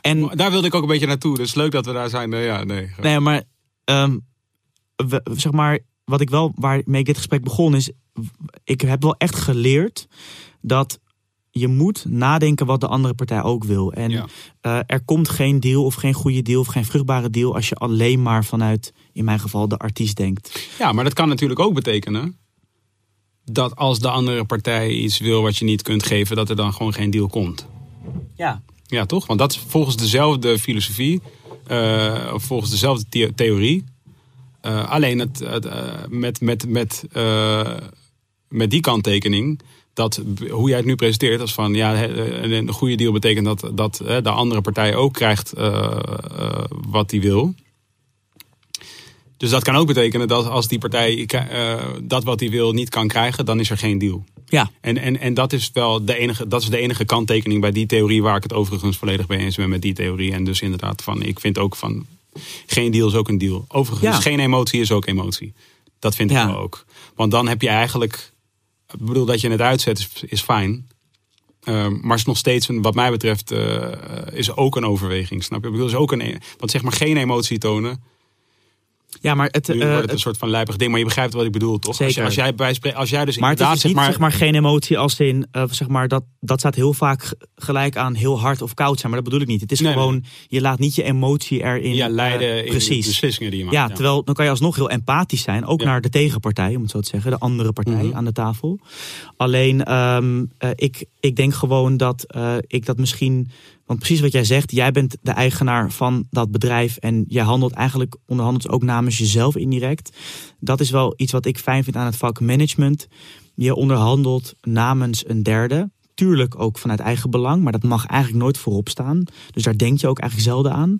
[0.06, 1.38] en Daar wilde ik ook een beetje naartoe.
[1.38, 2.34] Dus leuk dat we daar zijn.
[2.34, 2.90] Eh, ja, nee.
[3.02, 3.44] Nee, maar
[3.84, 4.18] ehm,
[4.96, 7.92] we- zeg maar, wat ik wel, waarmee ik dit gesprek begon, is.
[8.64, 10.08] Ik heb wel echt geleerd
[10.62, 11.00] dat
[11.52, 13.94] je moet nadenken wat de andere partij ook wil.
[13.94, 14.26] En Ja.
[14.62, 17.76] eh, er komt geen deal of geen goede deal of geen vruchtbare deal als je
[17.76, 20.70] alleen maar vanuit, in mijn geval, de artiest denkt.
[20.80, 22.38] Ja, maar dat kan natuurlijk ook betekenen
[23.44, 26.74] dat als de andere partij iets wil wat je niet kunt geven, dat er dan
[26.74, 27.68] gewoon geen deal komt.
[28.36, 28.62] Ja.
[28.86, 29.28] Ja, toch?
[29.28, 31.22] Want dat is volgens dezelfde filosofie,
[32.34, 33.84] of volgens dezelfde the- theorie.
[34.62, 37.04] Eh, alleen het, eh, met, met, met,
[38.50, 39.62] met die kanttekening,
[39.94, 44.02] dat hoe jij het nu presenteert, als van ja, een, goede deal betekent dat, dat
[44.24, 45.54] de andere partij ook krijgt
[46.90, 47.54] wat die wil.
[49.38, 52.90] Dus dat kan ook betekenen dat als die partij eh, dat wat hij wil niet
[52.90, 54.26] kan krijgen, dan is er geen deal.
[54.46, 54.72] Ja.
[54.82, 57.86] En, en, en dat is wel de enige, dat is de enige kanttekening bij die
[57.86, 60.32] theorie waar ik het overigens volledig mee eens ben met die theorie.
[60.34, 62.06] En dus inderdaad, van, ik vind ook van
[62.66, 63.66] geen deal is ook een deal.
[63.68, 64.22] Overigens, Ja.
[64.22, 65.54] geen emotie is ook emotie.
[66.00, 66.46] Dat vind ik Ja.
[66.48, 66.86] wel ook.
[67.16, 68.32] Want dan heb je eigenlijk,
[68.94, 70.88] ik bedoel dat je het uitzet is, is fijn.
[71.64, 73.88] Ehm, maar is nog steeds, een, wat mij betreft, eh,
[74.32, 75.44] is ook een overweging.
[75.44, 75.66] Snap je?
[75.68, 78.04] Ik bedoel, is ook een, want zeg maar geen emotie tonen.
[79.22, 81.34] Ja, maar het, Nu eh, wordt het een soort van lijpig ding, maar je begrijpt
[81.34, 81.88] wat ik bedoel, toch?
[81.88, 82.24] Als, Zeker.
[82.26, 82.54] als, jij,
[82.96, 85.64] als jij dus Maar het inderdaad, zeg maar, zeg maar geen emotie als in, eh,
[85.70, 89.12] zeg maar, dat, dat staat heel vaak gelijk aan heel hard of koud zijn.
[89.12, 89.62] Maar dat bedoel ik niet.
[89.62, 91.96] Het is Nee, gewoon, je laat niet je emotie erin.
[91.96, 93.08] ja, eh, leiden in de precies.
[93.08, 93.78] beslissingen die je maakt.
[93.78, 95.66] Ja, terwijl dan kan je alsnog heel empathisch zijn.
[95.66, 95.86] Ook Ja.
[95.86, 97.32] naar de tegenpartij, om het zo te zeggen.
[97.32, 98.16] De andere partij Mhm.
[98.16, 98.80] aan de tafel.
[99.38, 102.26] Alleen, ehm, eh, ik, ik denk gewoon dat
[102.68, 103.50] ik dat misschien...
[103.86, 106.98] Want precies wat jij zegt, jij bent de eigenaar van dat bedrijf.
[106.98, 110.18] En jij handelt eigenlijk, onderhandelt ook namens jezelf indirect.
[110.60, 113.08] Dat is wel iets wat ik fijn vind aan het vak management.
[113.56, 115.90] Je onderhandelt namens een derde.
[116.14, 119.24] Tuurlijk ook vanuit eigen belang, maar dat mag eigenlijk nooit voorop staan.
[119.52, 120.96] Dus daar denk je ook eigenlijk zelden aan.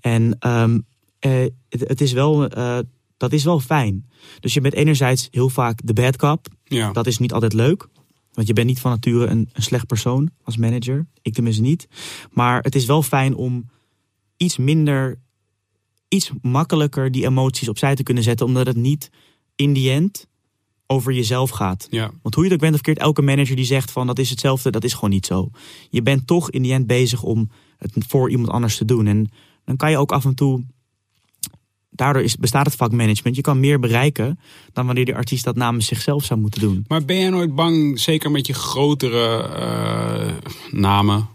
[0.00, 0.78] En ehm,
[1.18, 1.32] eh,
[1.68, 2.78] het, het is wel, eh,
[3.16, 4.08] dat is wel fijn.
[4.40, 6.46] Dus je bent enerzijds heel vaak de bad cop.
[6.64, 6.92] ja.
[6.92, 7.88] Dat is niet altijd leuk.
[8.40, 11.06] Want je bent niet van nature een, een slecht persoon als manager.
[11.22, 11.88] Ik tenminste niet.
[12.30, 13.70] Maar het is wel fijn om
[14.36, 15.18] iets minder,
[16.08, 18.46] iets makkelijker die emoties opzij te kunnen zetten.
[18.46, 19.10] Omdat het niet
[19.56, 20.26] in die end
[20.86, 21.86] over jezelf gaat.
[21.90, 22.10] ja.
[22.22, 24.30] Want hoe je het ook bent of keert, elke manager die zegt van dat is
[24.30, 25.50] hetzelfde, dat is gewoon niet zo.
[25.90, 29.06] Je bent toch in die end bezig om het voor iemand anders te doen.
[29.06, 29.30] En
[29.64, 30.64] dan kan je ook af en toe,
[32.00, 33.36] daardoor is, bestaat het vak management.
[33.36, 34.38] Je kan meer bereiken
[34.72, 36.84] dan wanneer die artiest dat namens zichzelf zou moeten doen.
[36.88, 41.28] Maar ben jij nooit bang, zeker met je grotere eh, namen,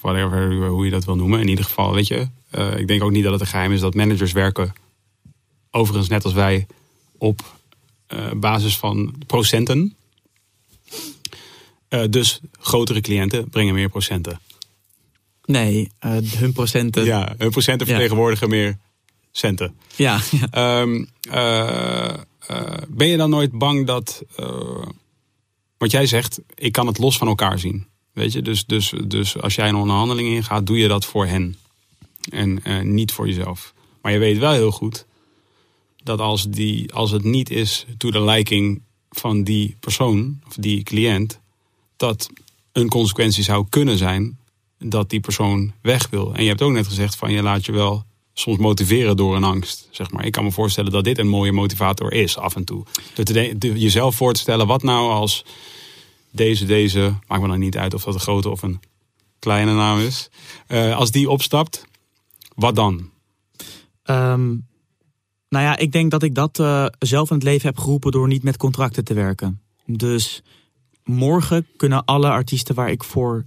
[0.00, 2.28] whatever, hoe je dat wil noemen, in ieder geval, weet je.
[2.50, 4.72] eh, ik denk ook niet dat het een geheim is dat managers werken,
[5.70, 6.66] overigens net als wij,
[7.18, 7.40] op
[8.06, 9.92] eh, basis van procenten.
[12.10, 14.40] Dus grotere cliënten brengen meer procenten.
[15.44, 15.90] Nee,
[16.36, 17.04] hun procenten.
[17.04, 17.92] Ja, hun procenten Ja.
[17.92, 18.78] vertegenwoordigen meer
[19.38, 19.74] centen.
[19.96, 20.48] ja, ja.
[20.50, 22.08] Ehm, eh,
[22.46, 24.22] eh, ben je dan nooit bang dat.
[24.36, 24.86] eh
[25.78, 27.86] wat jij zegt, ik kan het los van elkaar zien.
[28.12, 31.56] Weet je, dus, dus, dus als jij een onderhandeling ingaat, doe je dat voor hen.
[32.30, 32.60] En
[32.94, 33.74] niet voor jezelf.
[34.02, 35.06] Maar je weet wel heel goed
[36.02, 40.82] dat als, die, als het niet is to the liking van die persoon of die
[40.82, 41.40] cliënt,
[41.96, 42.30] dat
[42.72, 44.38] een consequentie zou kunnen zijn
[44.78, 46.34] dat die persoon weg wil.
[46.34, 48.04] En je hebt ook net gezegd van je laat je wel
[48.38, 49.88] soms motiveren door een angst.
[49.90, 50.24] Zeg maar.
[50.24, 52.84] Ik kan me voorstellen dat dit een mooie motivator is af en toe.
[53.58, 55.44] Jezelf voor te stellen, wat nou als
[56.30, 58.80] deze, deze, maakt me dan niet uit of dat een grote of een
[59.38, 60.30] kleine naam is.
[60.66, 61.84] Eh, als die opstapt,
[62.54, 63.10] wat dan?
[64.02, 64.46] Ehm,
[65.48, 68.28] nou ja, ik denk dat ik dat eh, zelf in het leven heb geroepen door
[68.28, 69.60] niet met contracten te werken.
[69.86, 70.42] Dus
[71.04, 73.44] morgen kunnen alle artiesten waar ik voor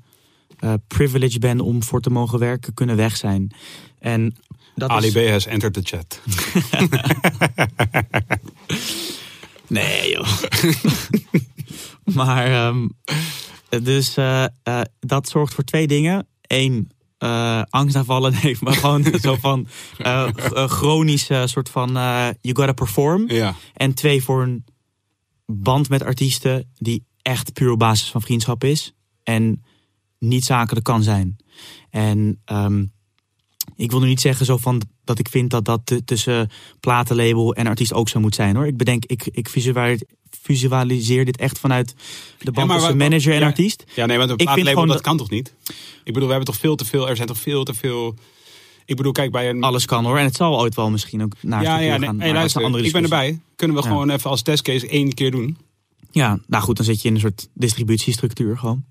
[0.59, 3.51] eh privileged ben om voor te mogen werken, kunnen weg zijn.
[3.99, 4.35] En
[4.75, 5.13] dat Ali is...
[5.13, 6.19] B has entered the chat.
[9.71, 10.27] Nee, joh.
[12.19, 12.87] maar, ehm,
[13.83, 16.27] dus eh, eh, dat zorgt voor twee dingen.
[16.41, 18.33] Eén, eh angstaanvallen.
[18.43, 19.67] Nee, maar gewoon zo van
[20.67, 21.91] chronische soort van
[22.41, 23.31] you gotta perform.
[23.31, 24.65] Ja, En twee, voor een
[25.45, 28.93] band met artiesten die echt puur op basis van vriendschap is.
[29.23, 29.63] En
[30.19, 31.35] niet zakelijk kan zijn.
[31.89, 32.85] En ehm,
[33.81, 36.49] ik wil nu niet zeggen zo van dat ik vind dat dat t- tussen
[36.79, 38.67] platenlabel en artiest ook zo moet zijn hoor.
[38.67, 39.49] Ik bedenk, ik, ik
[40.41, 41.93] visualiseer, dit echt vanuit
[42.39, 43.45] de band maar tussen wat- manager en ja.
[43.45, 43.83] artiest.
[43.95, 45.53] ja nee, want een gewoon dat kan toch niet?
[46.03, 48.15] Ik bedoel, we hebben toch veel te veel, er zijn toch veel te veel...
[48.85, 49.63] Ik bedoel, kijk, bij een...
[49.63, 50.17] Alles kan hoor.
[50.17, 52.15] En het zal ooit wel misschien ook naar ja, ja, ja, gaan.
[52.15, 53.39] nee, hey, luister, andere ik ben erbij.
[53.55, 53.89] Kunnen we Ja.
[53.89, 55.57] gewoon even als testcase één keer doen?
[56.11, 58.83] Ja, nou goed, dan zit je in een soort distributiestructuur gewoon.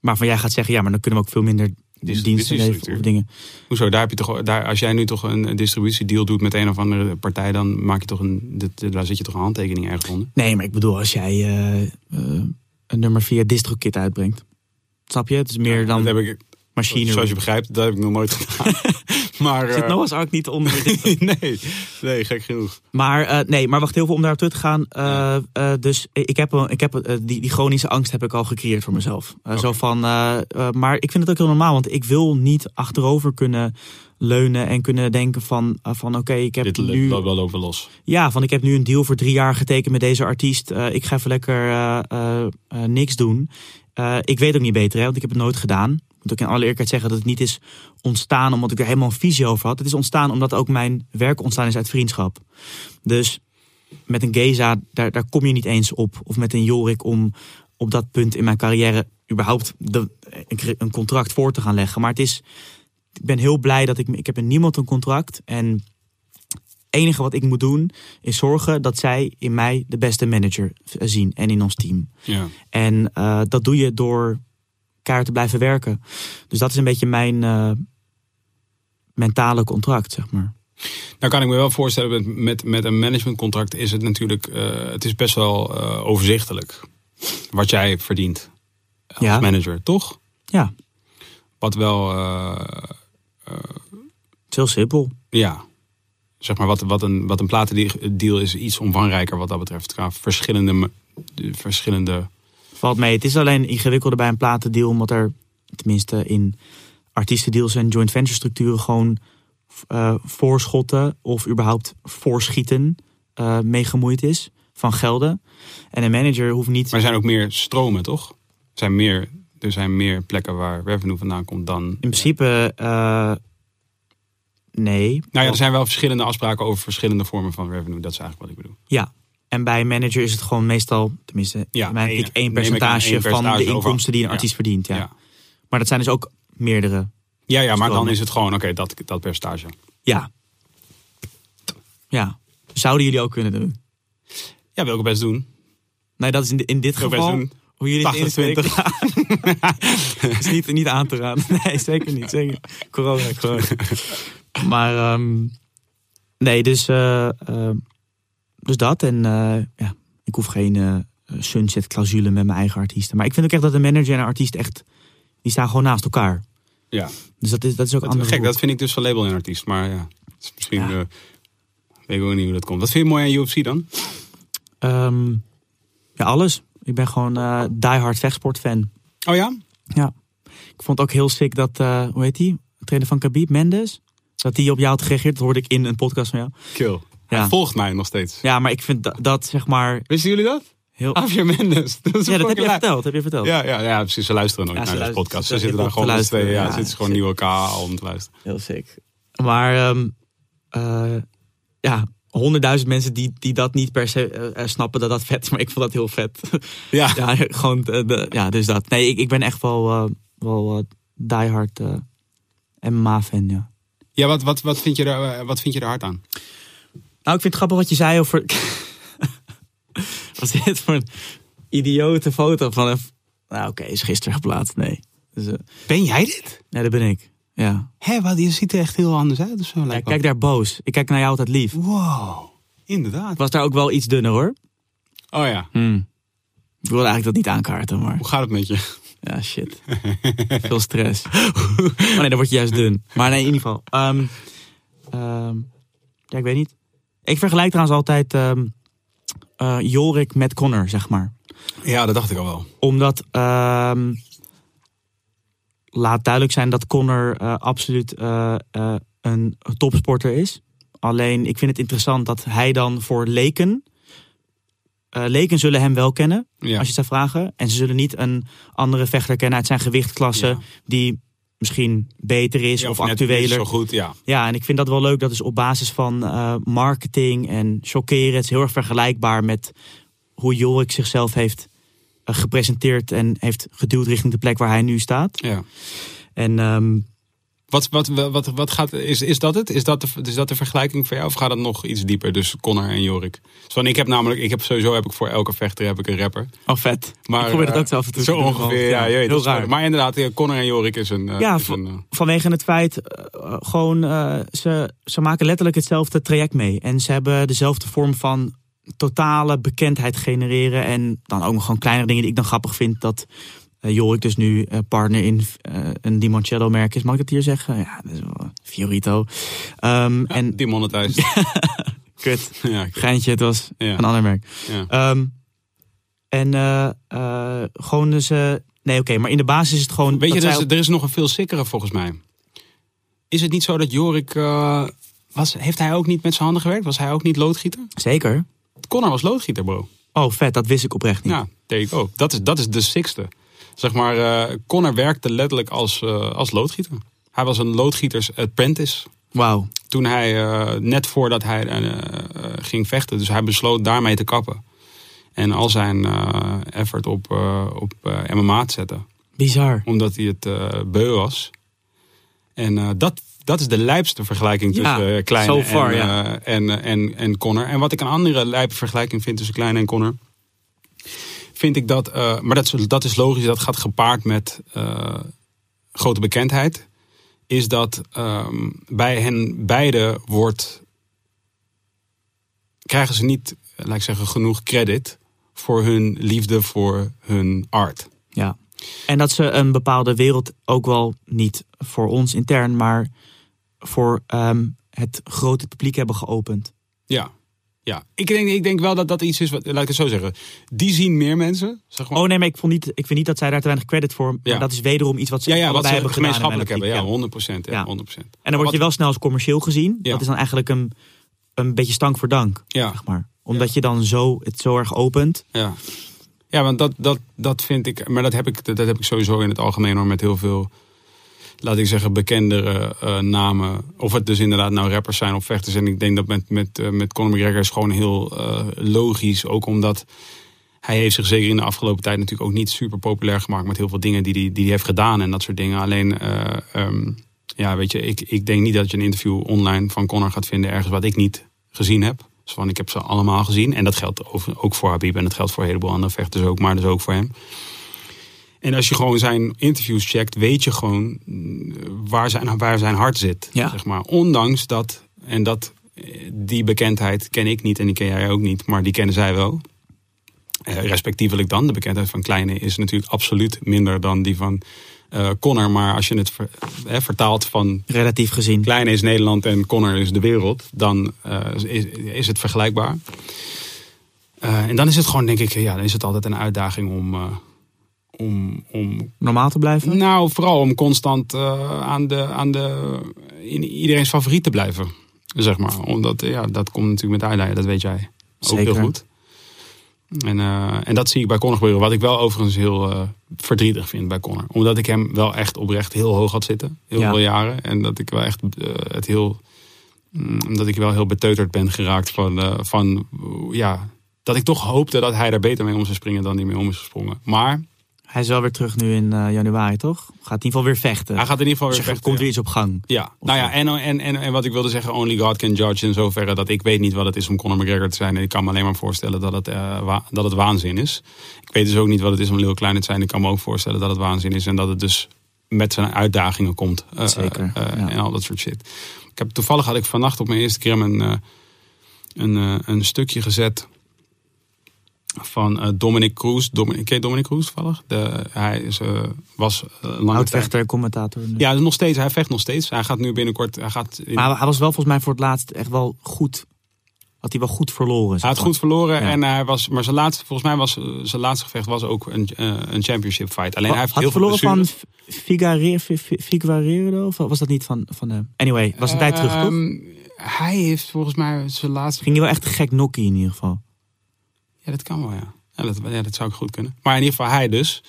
[0.00, 1.70] Maar van jij gaat zeggen, ja, maar dan kunnen we ook veel minder
[2.00, 3.28] diensten leveren of dingen.
[3.68, 3.88] Hoezo?
[3.88, 6.78] Daar heb je toch, daar, als jij nu toch een distributiedeal doet met een of
[6.78, 10.10] andere partij, dan maak je toch een, dit, daar zit je toch een handtekening ergens
[10.10, 10.28] onder?
[10.34, 11.88] Nee, maar ik bedoel, als jij eh, eh,
[12.86, 14.44] een nummer via DistroKit uitbrengt.
[15.04, 15.36] Snap je?
[15.36, 16.36] Het is meer dan dat heb ik,
[16.84, 18.72] zoals je begrijpt, dat heb ik nog nooit gedaan.
[19.46, 21.20] maar Zit eh, Noah's Ark niet onder dit?
[21.20, 21.60] nee,
[22.00, 22.80] nee, gek genoeg.
[22.90, 24.86] Maar eh, nee, maar wacht heel veel om daarop terug te gaan.
[25.52, 28.92] Eh, dus ik heb, ik heb die, die chronische angst heb ik al gecreëerd voor
[28.92, 29.34] mezelf.
[29.58, 30.00] Zo van,
[30.70, 33.74] maar ik vind het ook heel normaal, want ik wil niet achterover kunnen
[34.18, 37.88] leunen en kunnen denken van, van oké, ik heb Dit nu, loopt wel lopen los.
[38.04, 40.70] ja, van ik heb nu een deal voor drie jaar getekend met deze artiest.
[40.70, 42.02] Ik ga even lekker
[42.86, 43.50] niks doen.
[44.20, 45.98] Ik weet ook niet beter, hè, want ik heb het nooit gedaan.
[46.20, 47.60] Ik moet ook in alle eerlijkheid zeggen dat het niet is
[48.02, 49.78] ontstaan omdat ik er helemaal een visie over had.
[49.78, 52.38] Het is ontstaan omdat ook mijn werk ontstaan is uit vriendschap.
[53.02, 53.40] Dus
[54.06, 56.20] met een Geza, daar, daar kom je niet eens op.
[56.22, 57.32] Of met een Jorik om
[57.76, 60.10] op dat punt in mijn carrière überhaupt de,
[60.78, 62.00] een, contract voor te gaan leggen.
[62.00, 62.42] Maar het is,
[63.12, 65.42] ik ben heel blij dat ik, ik heb met niemand een contract.
[65.44, 65.84] En
[66.90, 67.90] enige wat ik moet doen
[68.20, 72.10] is zorgen dat zij in mij de beste manager zien en in ons team.
[72.22, 72.48] Ja.
[72.68, 74.40] En eh, dat doe je door
[75.02, 76.02] keihard te blijven werken.
[76.48, 77.70] Dus dat is een beetje mijn eh,
[79.14, 80.52] mentale contract, zeg maar.
[81.18, 84.84] Nou kan ik me wel voorstellen, met, met, met een managementcontract is het natuurlijk, eh,
[84.90, 86.80] het is best wel eh, overzichtelijk.
[87.50, 88.50] Wat jij verdient
[89.06, 89.40] als Ja.
[89.40, 90.18] manager, toch?
[90.44, 90.72] Ja,
[91.58, 92.16] Wat wel,
[93.44, 95.10] het is heel simpel.
[95.30, 95.64] ja,
[96.38, 99.92] zeg maar wat, wat een, wat een platendeal is iets omvangrijker wat dat betreft.
[99.94, 100.90] Qua verschillende,
[101.52, 102.28] verschillende
[102.80, 103.14] Valt mee.
[103.14, 105.32] Het is alleen ingewikkelder bij een platendeal, omdat er
[105.74, 106.54] tenminste in
[107.12, 109.16] artiestendeals en joint venture structuren gewoon
[109.88, 112.96] eh, voorschotten of überhaupt voorschieten
[113.34, 115.42] eh mee gemoeid is van gelden.
[115.90, 116.84] En een manager hoeft niet.
[116.84, 118.30] Maar er zijn ook meer stromen, toch?
[118.30, 118.36] Er
[118.72, 119.28] zijn meer,
[119.58, 121.82] er zijn meer plekken waar revenue vandaan komt dan.
[121.82, 123.32] In principe, eh,
[124.70, 125.22] nee.
[125.30, 128.00] Nou ja, er zijn wel verschillende afspraken over verschillende vormen van revenue.
[128.00, 128.78] Dat is eigenlijk wat ik bedoel.
[128.86, 129.12] Ja.
[129.50, 133.22] En bij een manager is het gewoon meestal, tenminste, Ja, mijn één- één percentage één
[133.22, 134.34] van de inkomsten die een ja.
[134.34, 134.86] artiest verdient.
[134.86, 134.96] Ja.
[134.96, 135.10] Ja,
[135.68, 137.08] Maar dat zijn dus ook meerdere.
[137.46, 139.66] ja, ja maar dan is het gewoon, oké, dat, dat percentage.
[140.02, 140.30] Ja.
[142.08, 142.38] Ja.
[142.72, 143.76] Zouden jullie ook kunnen doen?
[144.72, 145.46] Ja, wil ik best doen.
[146.16, 147.30] Nee, dat is in, in dit Wil geval.
[147.30, 147.52] doen.
[147.76, 148.64] Hoe jullie het 28.
[148.64, 150.38] insteken.
[150.38, 151.44] is niet, niet aan te raden.
[151.64, 152.30] Nee, zeker niet.
[152.30, 152.58] Zeker.
[152.90, 153.64] Corona, corona.
[154.66, 155.46] Maar ehm,
[156.38, 157.70] nee, dus, eh, eh,
[158.78, 159.02] dus dat.
[159.02, 159.94] En eh, ja,
[160.24, 160.96] ik hoef geen eh,
[161.38, 163.16] sunset clausule met mijn eigen artiesten.
[163.16, 164.82] Maar ik vind ook echt dat een manager en een artiest echt,
[165.42, 166.44] die staan gewoon naast elkaar.
[166.88, 168.28] Ja, Dus dat is, dat is ook dat, anders.
[168.28, 168.42] gek.
[168.42, 169.66] Dat vind ik dus van label en artiest.
[169.66, 170.08] Maar ja,
[170.40, 170.88] is misschien Ja.
[171.00, 171.06] eh,
[172.06, 172.80] weet ik ook niet hoe dat komt.
[172.80, 173.86] Wat vind je mooi aan UFC dan?
[174.78, 175.30] Ehm,
[176.14, 176.62] ja, alles.
[176.82, 178.90] Ik ben gewoon eh diehard vechtsportfan.
[179.28, 179.56] Oh ja?
[179.84, 180.12] Ja.
[180.44, 181.78] Ik vond het ook heel sick dat,
[182.12, 182.58] hoe heet die?
[182.84, 184.00] Trainer van Khabib, Mendes.
[184.36, 185.34] Dat die op jou had gereageerd.
[185.34, 186.50] Dat hoorde ik in een podcast van jou.
[186.72, 186.98] Kill.
[187.30, 187.38] Ja.
[187.38, 188.40] Hij volgt mij nog steeds.
[188.40, 190.62] Ja, maar ik vind dat, dat zeg maar Wisten jullie dat?
[190.90, 191.14] heel...
[191.18, 191.98] Javier Mendes.
[192.02, 193.04] Dat ja, dat heb je verteld.
[193.04, 193.46] Heb je verteld.
[193.46, 194.26] Ja, ja, ja, precies.
[194.26, 195.48] Ze luisteren nooit Ja, ze naar deze luisteren- podcast.
[195.48, 196.46] ze Ze zitten daar op te gewoon met twee.
[196.46, 197.42] Ja, Ja, zitten ze gewoon nieuwe K
[197.82, 198.38] om te luisteren.
[198.42, 198.98] Heel sick.
[199.42, 200.08] Maar ehm,
[200.68, 201.16] eh,
[201.80, 205.50] ja, honderdduizend mensen die, die dat niet per se eh, snappen dat dat vet is.
[205.50, 206.40] Maar ik vond dat heel vet.
[206.90, 207.12] Ja.
[207.16, 208.88] ja, gewoon, de, de- ja, dus dat.
[208.88, 210.04] Nee, ik, ik ben echt wel, eh,
[210.38, 210.84] wel eh,
[211.14, 211.94] diehard eh
[212.90, 213.70] MMA-fan, ja.
[214.12, 216.22] Ja, wat, wat, wat, vind je er, eh, wat vind je er hard aan?
[217.22, 218.44] Nou, ik vind het grappig wat je zei over.
[220.40, 221.06] Wat is dit voor een
[221.68, 222.98] idiote foto van een.
[223.48, 224.76] Nou, oké, is gisteren geplaatst.
[224.76, 225.00] Nee.
[225.34, 225.54] Dus, eh,
[225.86, 226.60] Ben jij dit?
[226.70, 227.30] nee, dat ben ik.
[227.54, 227.90] Ja.
[227.98, 229.84] Hé, wat, je ziet er echt heel anders uit of zo.
[229.84, 230.80] ja kijk daar boos.
[230.82, 231.72] Ik kijk naar jou altijd lief.
[231.72, 232.48] Wow,
[232.84, 233.38] inderdaad.
[233.38, 234.54] Was daar ook wel iets dunner hoor.
[235.30, 235.68] Oh ja,
[236.80, 238.16] Ik wilde eigenlijk dat niet aankaarten, maar.
[238.16, 238.78] hoe gaat het met je?
[239.20, 239.82] Ja, shit.
[240.66, 241.24] Veel stress.
[241.26, 243.04] Oh nee, dan word je juist dun.
[243.14, 243.82] Maar nee, in ieder geval.
[243.84, 244.24] ehm,
[245.10, 245.56] ehm,
[246.26, 246.74] ja, ik weet niet.
[247.30, 248.66] Ik vergelijk trouwens altijd ehm,
[249.56, 251.32] eh, Jorik met Connor, zeg maar.
[251.84, 252.66] Ja, dat dacht ik al wel.
[252.78, 254.14] Omdat, ehm,
[255.84, 258.54] laat duidelijk zijn dat Connor eh, absoluut eh,
[259.20, 260.60] een topsporter is.
[260.98, 263.82] Alleen, ik vind het interessant dat hij dan voor leken...
[265.10, 266.78] leken zullen hem wel kennen, Ja.
[266.78, 267.52] als je het zou vragen.
[267.56, 270.46] En ze zullen niet een andere vechter kennen uit zijn gewichtklasse...
[270.46, 270.58] Ja.
[270.84, 271.20] die
[271.60, 273.48] misschien beter is Ja, of, niet actueler.
[273.48, 274.14] Zo goed, ja.
[274.24, 275.18] Ja, en ik vind dat wel leuk.
[275.18, 278.34] Dat is op basis van eh, marketing en chockeren.
[278.34, 279.72] Het is heel erg vergelijkbaar met
[280.34, 281.68] hoe Jorik zichzelf heeft
[282.24, 285.40] eh, gepresenteerd en heeft geduwd richting de plek waar hij nu staat.
[285.42, 285.64] ja.
[286.32, 286.98] En ehm,
[287.70, 289.70] Wat, wat, wat, wat gaat, is, is, dat het?
[289.70, 291.28] Is dat, de, is dat de vergelijking voor jou?
[291.28, 292.32] Of gaat het nog iets dieper?
[292.32, 293.40] Dus Connor en Jorik.
[293.42, 296.06] Dus van, ik heb namelijk, ik heb sowieso heb ik voor elke vechter heb ik
[296.06, 296.48] een rapper.
[296.66, 297.12] Oh, vet.
[297.26, 298.24] Maar, ik probeer het eh, ook zelf te doen.
[298.24, 299.04] Zo ongeveer, ja.
[299.04, 299.68] weet, heel dat raar.
[299.68, 301.28] Maar inderdaad, ja, Connor en Jorik is een...
[301.28, 305.76] eh, Ja, is een, eh, Vanwege het feit, eh, gewoon, eh, ze, ze maken letterlijk
[305.76, 306.80] hetzelfde traject mee.
[306.80, 308.54] En ze hebben dezelfde vorm van
[308.96, 310.84] totale bekendheid genereren.
[310.84, 313.00] En dan ook nog gewoon kleinere dingen die ik dan grappig vind.
[313.00, 313.26] Dat
[313.80, 317.02] eh, Jorik dus nu eh, partner in eh, een Dimoncello merk is.
[317.02, 317.76] Mag ik dat hier zeggen?
[317.76, 319.24] Ja, dat is wel Fiorito.
[319.76, 321.24] Ja, en demonetized.
[322.22, 323.98] kut, ja, geintje, het was Ja.
[323.98, 324.44] een ander merk.
[324.68, 324.84] ja.
[324.88, 325.24] Ehm,
[326.28, 326.52] en
[327.72, 328.28] gewoon dus...
[328.82, 330.18] nee, oké, maar in de basis is het gewoon...
[330.18, 332.12] Weet je, er is, er is nog een veel sikkere volgens mij.
[333.28, 334.32] Is het niet zo dat Jorik...
[335.32, 336.84] was, heeft hij ook niet met zijn handen gewerkt?
[336.84, 337.86] Was hij ook niet loodgieter?
[337.94, 338.44] Zeker.
[338.88, 339.88] Connor was loodgieter, bro.
[340.12, 341.32] Oh, vet, dat wist ik oprecht niet.
[341.32, 342.16] Ja, denk ik ook.
[342.16, 343.28] Dat is, dat is de sixte.
[343.74, 346.92] Zeg maar, eh Connor werkte letterlijk als, eh, als loodgieter.
[347.30, 349.06] Hij was een loodgieters apprentice.
[349.32, 349.68] Wauw.
[349.88, 351.82] Toen hij, eh, net voordat hij
[352.60, 353.18] ging vechten.
[353.18, 354.64] Dus hij besloot daarmee te kappen.
[355.32, 356.06] En al zijn
[356.70, 357.30] effort op,
[357.74, 357.92] op
[358.32, 359.06] MMA te zetten.
[359.36, 359.82] Bizar.
[359.84, 360.46] Omdat hij het
[360.92, 361.50] beu was.
[362.54, 366.38] En dat, dat is de lijpste vergelijking tussen eh, Kleine so far, en, ja.
[366.38, 367.66] en, en, en Connor.
[367.66, 370.14] En wat ik een andere lijpe vergelijking vind tussen Kleine en Connor.
[371.60, 375.20] Vind ik dat, eh, maar dat is, dat is logisch, dat gaat gepaard met eh,
[375.92, 376.88] grote bekendheid.
[377.46, 380.82] Is dat ehm, bij hen beiden wordt.
[382.82, 385.18] krijgen ze niet, laat ik zeggen, genoeg credit
[385.52, 388.08] voor hun liefde voor hun art.
[388.28, 388.56] Ja.
[389.06, 393.08] En dat ze een bepaalde wereld ook wel niet voor ons intern, maar
[393.78, 396.72] voor ehm, het grote publiek hebben geopend.
[397.06, 397.30] Ja.
[397.90, 400.06] Ja, ik denk, ik denk wel dat dat iets is, wat, laat ik het zo
[400.06, 400.32] zeggen.
[400.72, 401.82] Die zien meer mensen.
[401.88, 402.18] Zeg maar.
[402.18, 404.14] Oh nee, maar ik, vond niet, ik vind niet dat zij daar te weinig credit
[404.14, 404.26] voor.
[404.32, 404.58] Maar Ja.
[404.58, 406.88] dat is wederom iets wat ze ja, ja, wat ze hebben gemeenschappelijk hebben.
[406.88, 407.70] Ja, optiek, 100%.
[407.70, 407.84] Ja, Ja.
[407.84, 408.30] 100%.
[408.42, 409.98] En dan word je wel snel als commercieel gezien.
[410.02, 410.92] Dat is dan eigenlijk een,
[411.54, 413.28] een beetje stank voor dank, Ja, zeg maar.
[413.42, 415.44] Omdat je dan zo, het zo erg opent.
[415.50, 415.74] ja.
[416.48, 419.40] ja want dat, dat, dat vind ik, maar dat heb ik, dat heb ik sowieso
[419.40, 420.70] in het algemeen hoor, met heel veel,
[421.60, 423.80] laat ik zeggen, bekendere eh, namen.
[423.96, 425.74] Of het dus inderdaad nou rappers zijn of vechters.
[425.74, 429.46] En ik denk dat met, met, eh, met Conor McGregor is gewoon heel eh, logisch.
[429.46, 430.04] Ook omdat
[430.80, 433.76] hij heeft zich zeker in de afgelopen tijd natuurlijk ook niet super populair gemaakt met
[433.76, 435.80] heel veel dingen die hij die, die heeft gedaan en dat soort dingen.
[435.80, 437.12] Alleen, eh, ehm,
[437.56, 440.46] ja, weet je, ik, ik denk niet dat je een interview online van Conor gaat
[440.46, 442.28] vinden ergens wat ik niet gezien heb.
[442.44, 443.74] Dus van, ik heb ze allemaal gezien.
[443.74, 444.22] En dat geldt
[444.56, 447.00] ook voor Habib en dat geldt voor een heleboel andere vechters ook, maar dus ook
[447.00, 447.30] voor hem.
[448.60, 451.72] En als je gewoon zijn interviews checkt, weet je gewoon mm,
[452.08, 453.50] waar zijn, waar zijn hart zit.
[453.52, 453.68] Ja.
[453.68, 454.00] Zeg maar.
[454.00, 458.40] Ondanks dat, en dat, eh, die bekendheid ken ik niet en die ken jij ook
[458.40, 459.60] niet, maar die kennen zij wel.
[460.62, 461.66] Eh, respectievelijk dan.
[461.66, 464.62] De bekendheid van Kleine is natuurlijk absoluut minder dan die van
[465.08, 465.70] eh Connor.
[465.70, 466.50] Maar als je het ver-
[466.86, 468.62] eh, vertaalt van Relatief gezien.
[468.62, 471.12] Kleine is Nederland en Connor is de wereld, dan
[471.62, 472.98] is, is het vergelijkbaar.
[474.38, 477.14] En dan is het gewoon, denk ik, ja, dan is het altijd een uitdaging om,
[478.20, 479.96] om, om Normaal te blijven.
[479.96, 482.98] nou, vooral om constant eh, aan de, aan de,
[483.42, 484.88] in iedereen's favoriet te blijven.
[485.36, 485.78] Zeg maar.
[485.78, 488.10] Omdat, ja, dat komt natuurlijk met uitdagingen, dat weet jij
[488.40, 488.74] ook Zeker.
[488.74, 489.04] heel goed.
[490.26, 491.80] En, eh, en dat zie ik bij Connor gebeuren.
[491.82, 493.00] Wat ik wel overigens heel eh,
[493.36, 494.44] verdrietig vind bij Connor.
[494.48, 496.78] Omdat ik hem wel echt oprecht heel hoog had zitten.
[496.88, 497.08] Heel Ja.
[497.08, 497.60] veel jaren.
[497.62, 498.40] En dat ik wel echt
[498.92, 499.40] het heel...
[500.10, 502.56] mm, Omdat ik wel heel beteuterd ben geraakt van...
[502.66, 503.06] van
[503.50, 503.88] ja,
[504.22, 506.58] dat ik toch hoopte dat hij er beter mee om zou springen dan hij mee
[506.58, 507.20] om is gesprongen.
[507.24, 507.60] Maar
[508.10, 509.98] Hij is wel weer terug nu in eh, januari, toch?
[509.98, 511.16] Gaat in ieder geval weer vechten.
[511.16, 512.08] hij gaat in ieder geval Dus weer er vechten.
[512.08, 512.82] komt weer iets op gang.
[512.86, 515.86] Ja, nou ja, en, en, en, en wat ik wilde zeggen, only God can judge
[515.86, 518.16] in zoverre dat ik weet niet wat het is om Conor McGregor te zijn.
[518.16, 521.02] En ik kan me alleen maar voorstellen dat het, eh, dat het waanzin is.
[521.40, 523.02] Ik weet dus ook niet wat het is om Lil Klein te zijn.
[523.02, 525.08] Ik kan me ook voorstellen dat het waanzin is en dat het dus
[525.48, 526.84] met zijn uitdagingen komt.
[526.96, 527.88] Eh, Zeker, ja.
[527.88, 528.68] En al dat soort shit.
[529.10, 531.12] Ik heb, toevallig had ik vannacht op mijn een, eh,
[532.14, 533.68] een, eh, een stukje gezet
[535.20, 536.48] van eh, Dominic Cruz.
[536.48, 537.82] Dominic, ken je Dominic Cruz toevallig?
[537.86, 539.02] De, hij is, eh,
[539.36, 540.16] was eh, lange tijd...
[540.16, 541.22] Oud-vechter, commentator.
[541.22, 541.34] nu.
[541.38, 541.98] Ja, nog steeds.
[541.98, 542.70] Hij vecht nog steeds.
[542.70, 543.56] Hij gaat nu binnenkort.
[543.56, 546.44] Hij, gaat in- Maar hij was wel volgens mij voor het laatst echt wel goed.
[547.18, 548.20] Had hij wel goed verloren.
[548.20, 548.46] hij had maar.
[548.46, 549.02] goed verloren.
[549.02, 549.10] Ja.
[549.10, 552.06] En hij was, maar zijn laatste, volgens mij was eh, zijn laatste gevecht was ook
[552.06, 553.56] een, eh, een championship fight.
[553.56, 554.88] Alleen hij heeft had heel hij veel verloren van?
[556.20, 557.06] Figueredo?
[557.06, 558.32] Of was dat niet van, van hem?
[558.36, 559.42] Anyway, was een tijd terug, toch?
[559.42, 559.78] Ehm,
[560.16, 562.02] Hij heeft volgens mij zijn laatste.
[562.02, 563.60] Ging hij wel echt gek nokkie in ieder geval.
[564.62, 565.32] Ja, dat kan wel, ja.
[565.56, 566.74] Ja, dat, ja, dat zou ik goed kunnen.
[566.82, 567.82] Maar in ieder geval, hij dus.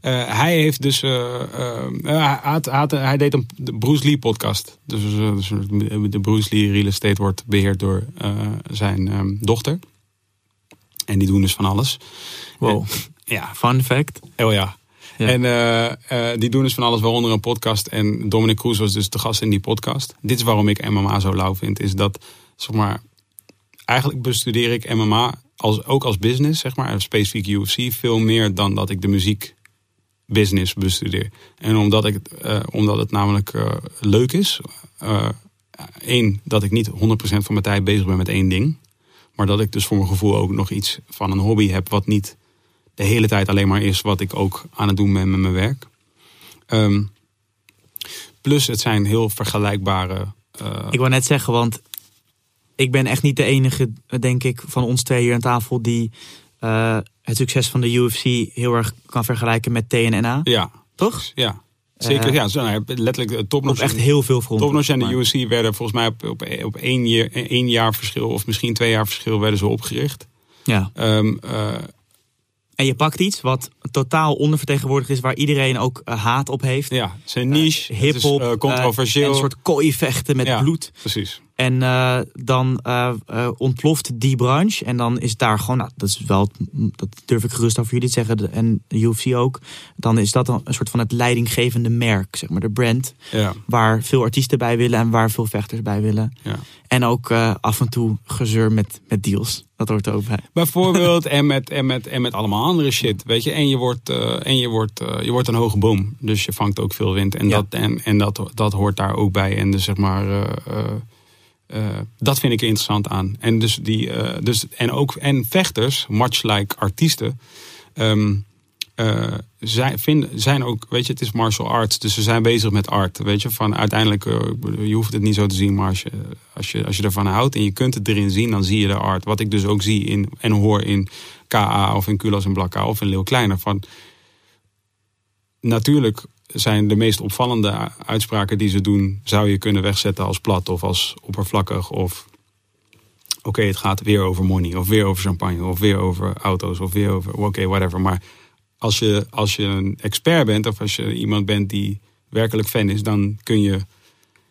[0.00, 1.02] Eh, hij heeft dus.
[1.02, 4.78] eh, eh, hij, had, hij had- hij deed een de Bruce Lee podcast.
[4.86, 5.48] Dus, dus
[6.10, 8.06] de Bruce Lee Real Estate wordt beheerd door
[8.70, 9.78] zijn ehm, dochter.
[11.06, 11.96] En die doen dus van alles.
[12.58, 12.84] Wow.
[13.24, 14.20] Ja, Fun fact.
[14.36, 14.76] Oh ja.
[15.18, 15.26] Ja.
[15.28, 17.86] En die doen dus van alles, waaronder een podcast.
[17.86, 20.14] En Dominic Cruz was dus de gast in die podcast.
[20.20, 21.80] Dit is waarom ik MMA zo lauw vind.
[21.80, 22.24] Is dat,
[22.56, 23.00] zeg maar,
[23.84, 28.74] eigenlijk bestudeer ik MMA als, ook als business, zeg maar, specifiek UFC, veel meer dan
[28.74, 29.54] dat ik de muziek
[30.26, 31.30] business bestudeer.
[31.58, 34.60] En omdat, ik, eh, omdat het namelijk eh, leuk is.
[35.98, 38.76] Eén, dat ik niet 100% van mijn tijd bezig ben met één ding.
[39.34, 41.88] Maar dat ik dus voor mijn gevoel ook nog iets van een hobby heb.
[41.88, 42.36] Wat niet
[42.94, 45.52] de hele tijd alleen maar is wat ik ook aan het doen ben met mijn
[45.54, 45.86] werk.
[46.66, 47.02] Ehm,
[48.40, 50.26] plus het zijn heel vergelijkbare...
[50.50, 51.80] eh, Ik wou net zeggen, want
[52.78, 53.90] ik ben echt niet de enige,
[54.20, 56.10] denk ik, van ons twee hier aan tafel die
[56.58, 58.22] eh, het succes van de UFC
[58.54, 60.40] heel erg kan vergelijken met TNNA.
[60.42, 61.32] ja, Toch?
[61.34, 61.62] ja.
[61.96, 62.48] Zeker, Eh, ja.
[62.48, 63.80] Zo, nou, letterlijk eh, Op topnotch.
[63.80, 64.66] echt heel veel fronten.
[64.66, 68.28] Topnotch en de UFC werden volgens mij op, op, op één, jaar, één jaar verschil...
[68.28, 70.26] of misschien twee jaar verschil werden ze opgericht.
[70.64, 70.90] Ja.
[70.94, 71.74] Ehm, eh,
[72.74, 76.90] En je pakt iets wat totaal ondervertegenwoordigd is, waar iedereen ook haat op heeft.
[76.90, 77.94] ja, een niche.
[77.94, 79.24] Hip-hop, controversieel.
[79.24, 80.60] en een soort kooi vechten met Ja.
[80.62, 80.92] bloed.
[81.00, 81.40] Precies.
[81.58, 84.84] En eh, dan eh, eh, ontploft die branche.
[84.84, 88.08] En dan is daar gewoon, nou, dat is wel, dat durf ik gerust over jullie
[88.08, 88.52] te zeggen.
[88.52, 89.60] En de UFC ook.
[89.96, 93.14] Dan is dat dan een soort van het leidinggevende merk, zeg maar, de brand.
[93.30, 96.32] Ja, Waar veel artiesten bij willen en waar veel vechters bij willen.
[96.42, 96.58] ja.
[96.88, 97.30] En ook
[97.60, 99.64] af en toe gezeur met, met deals.
[99.76, 100.38] Dat hoort er ook bij.
[100.52, 103.22] Bijvoorbeeld, en met, en, met, en met allemaal andere shit.
[103.24, 104.08] Weet je, en je wordt,
[104.42, 106.16] en je wordt, je wordt een hoge boom.
[106.18, 107.34] Dus je vangt ook veel wind.
[107.34, 107.56] En, Ja.
[107.56, 109.56] dat, en, en dat, dat hoort daar ook bij.
[109.56, 110.46] En dus zeg maar.
[111.68, 113.36] Eh, dat vind ik er interessant aan.
[113.40, 117.40] En, dus die, eh, dus, en ook en vechters, much like artiesten.
[117.94, 118.34] ehm,
[118.94, 122.70] eh, zijn, vinden, zijn ook, weet je, het is martial arts, dus ze zijn bezig
[122.70, 123.18] met art.
[123.18, 124.24] Weet je, van uiteindelijk,
[124.78, 126.10] je hoeft het niet zo te zien, maar als je,
[126.52, 128.86] als, je, als je ervan houdt en je kunt het erin zien, dan zie je
[128.86, 129.24] de art.
[129.24, 131.08] Wat ik dus ook zie in, en hoor in
[131.48, 133.58] KA of in Kulas en Blakka of in Leeuw Kleiner.
[133.58, 133.82] Van,
[135.60, 136.24] natuurlijk
[136.54, 140.82] zijn de meest opvallende uitspraken die ze doen, zou je kunnen wegzetten als plat of
[140.82, 142.26] als oppervlakkig of
[143.42, 146.92] oké, het gaat weer over money of weer over champagne of weer over auto's of
[146.92, 148.00] weer over oké, whatever.
[148.00, 148.22] Maar
[148.78, 152.88] als je, als je een expert bent of als je iemand bent die werkelijk fan
[152.88, 153.80] is, dan kun je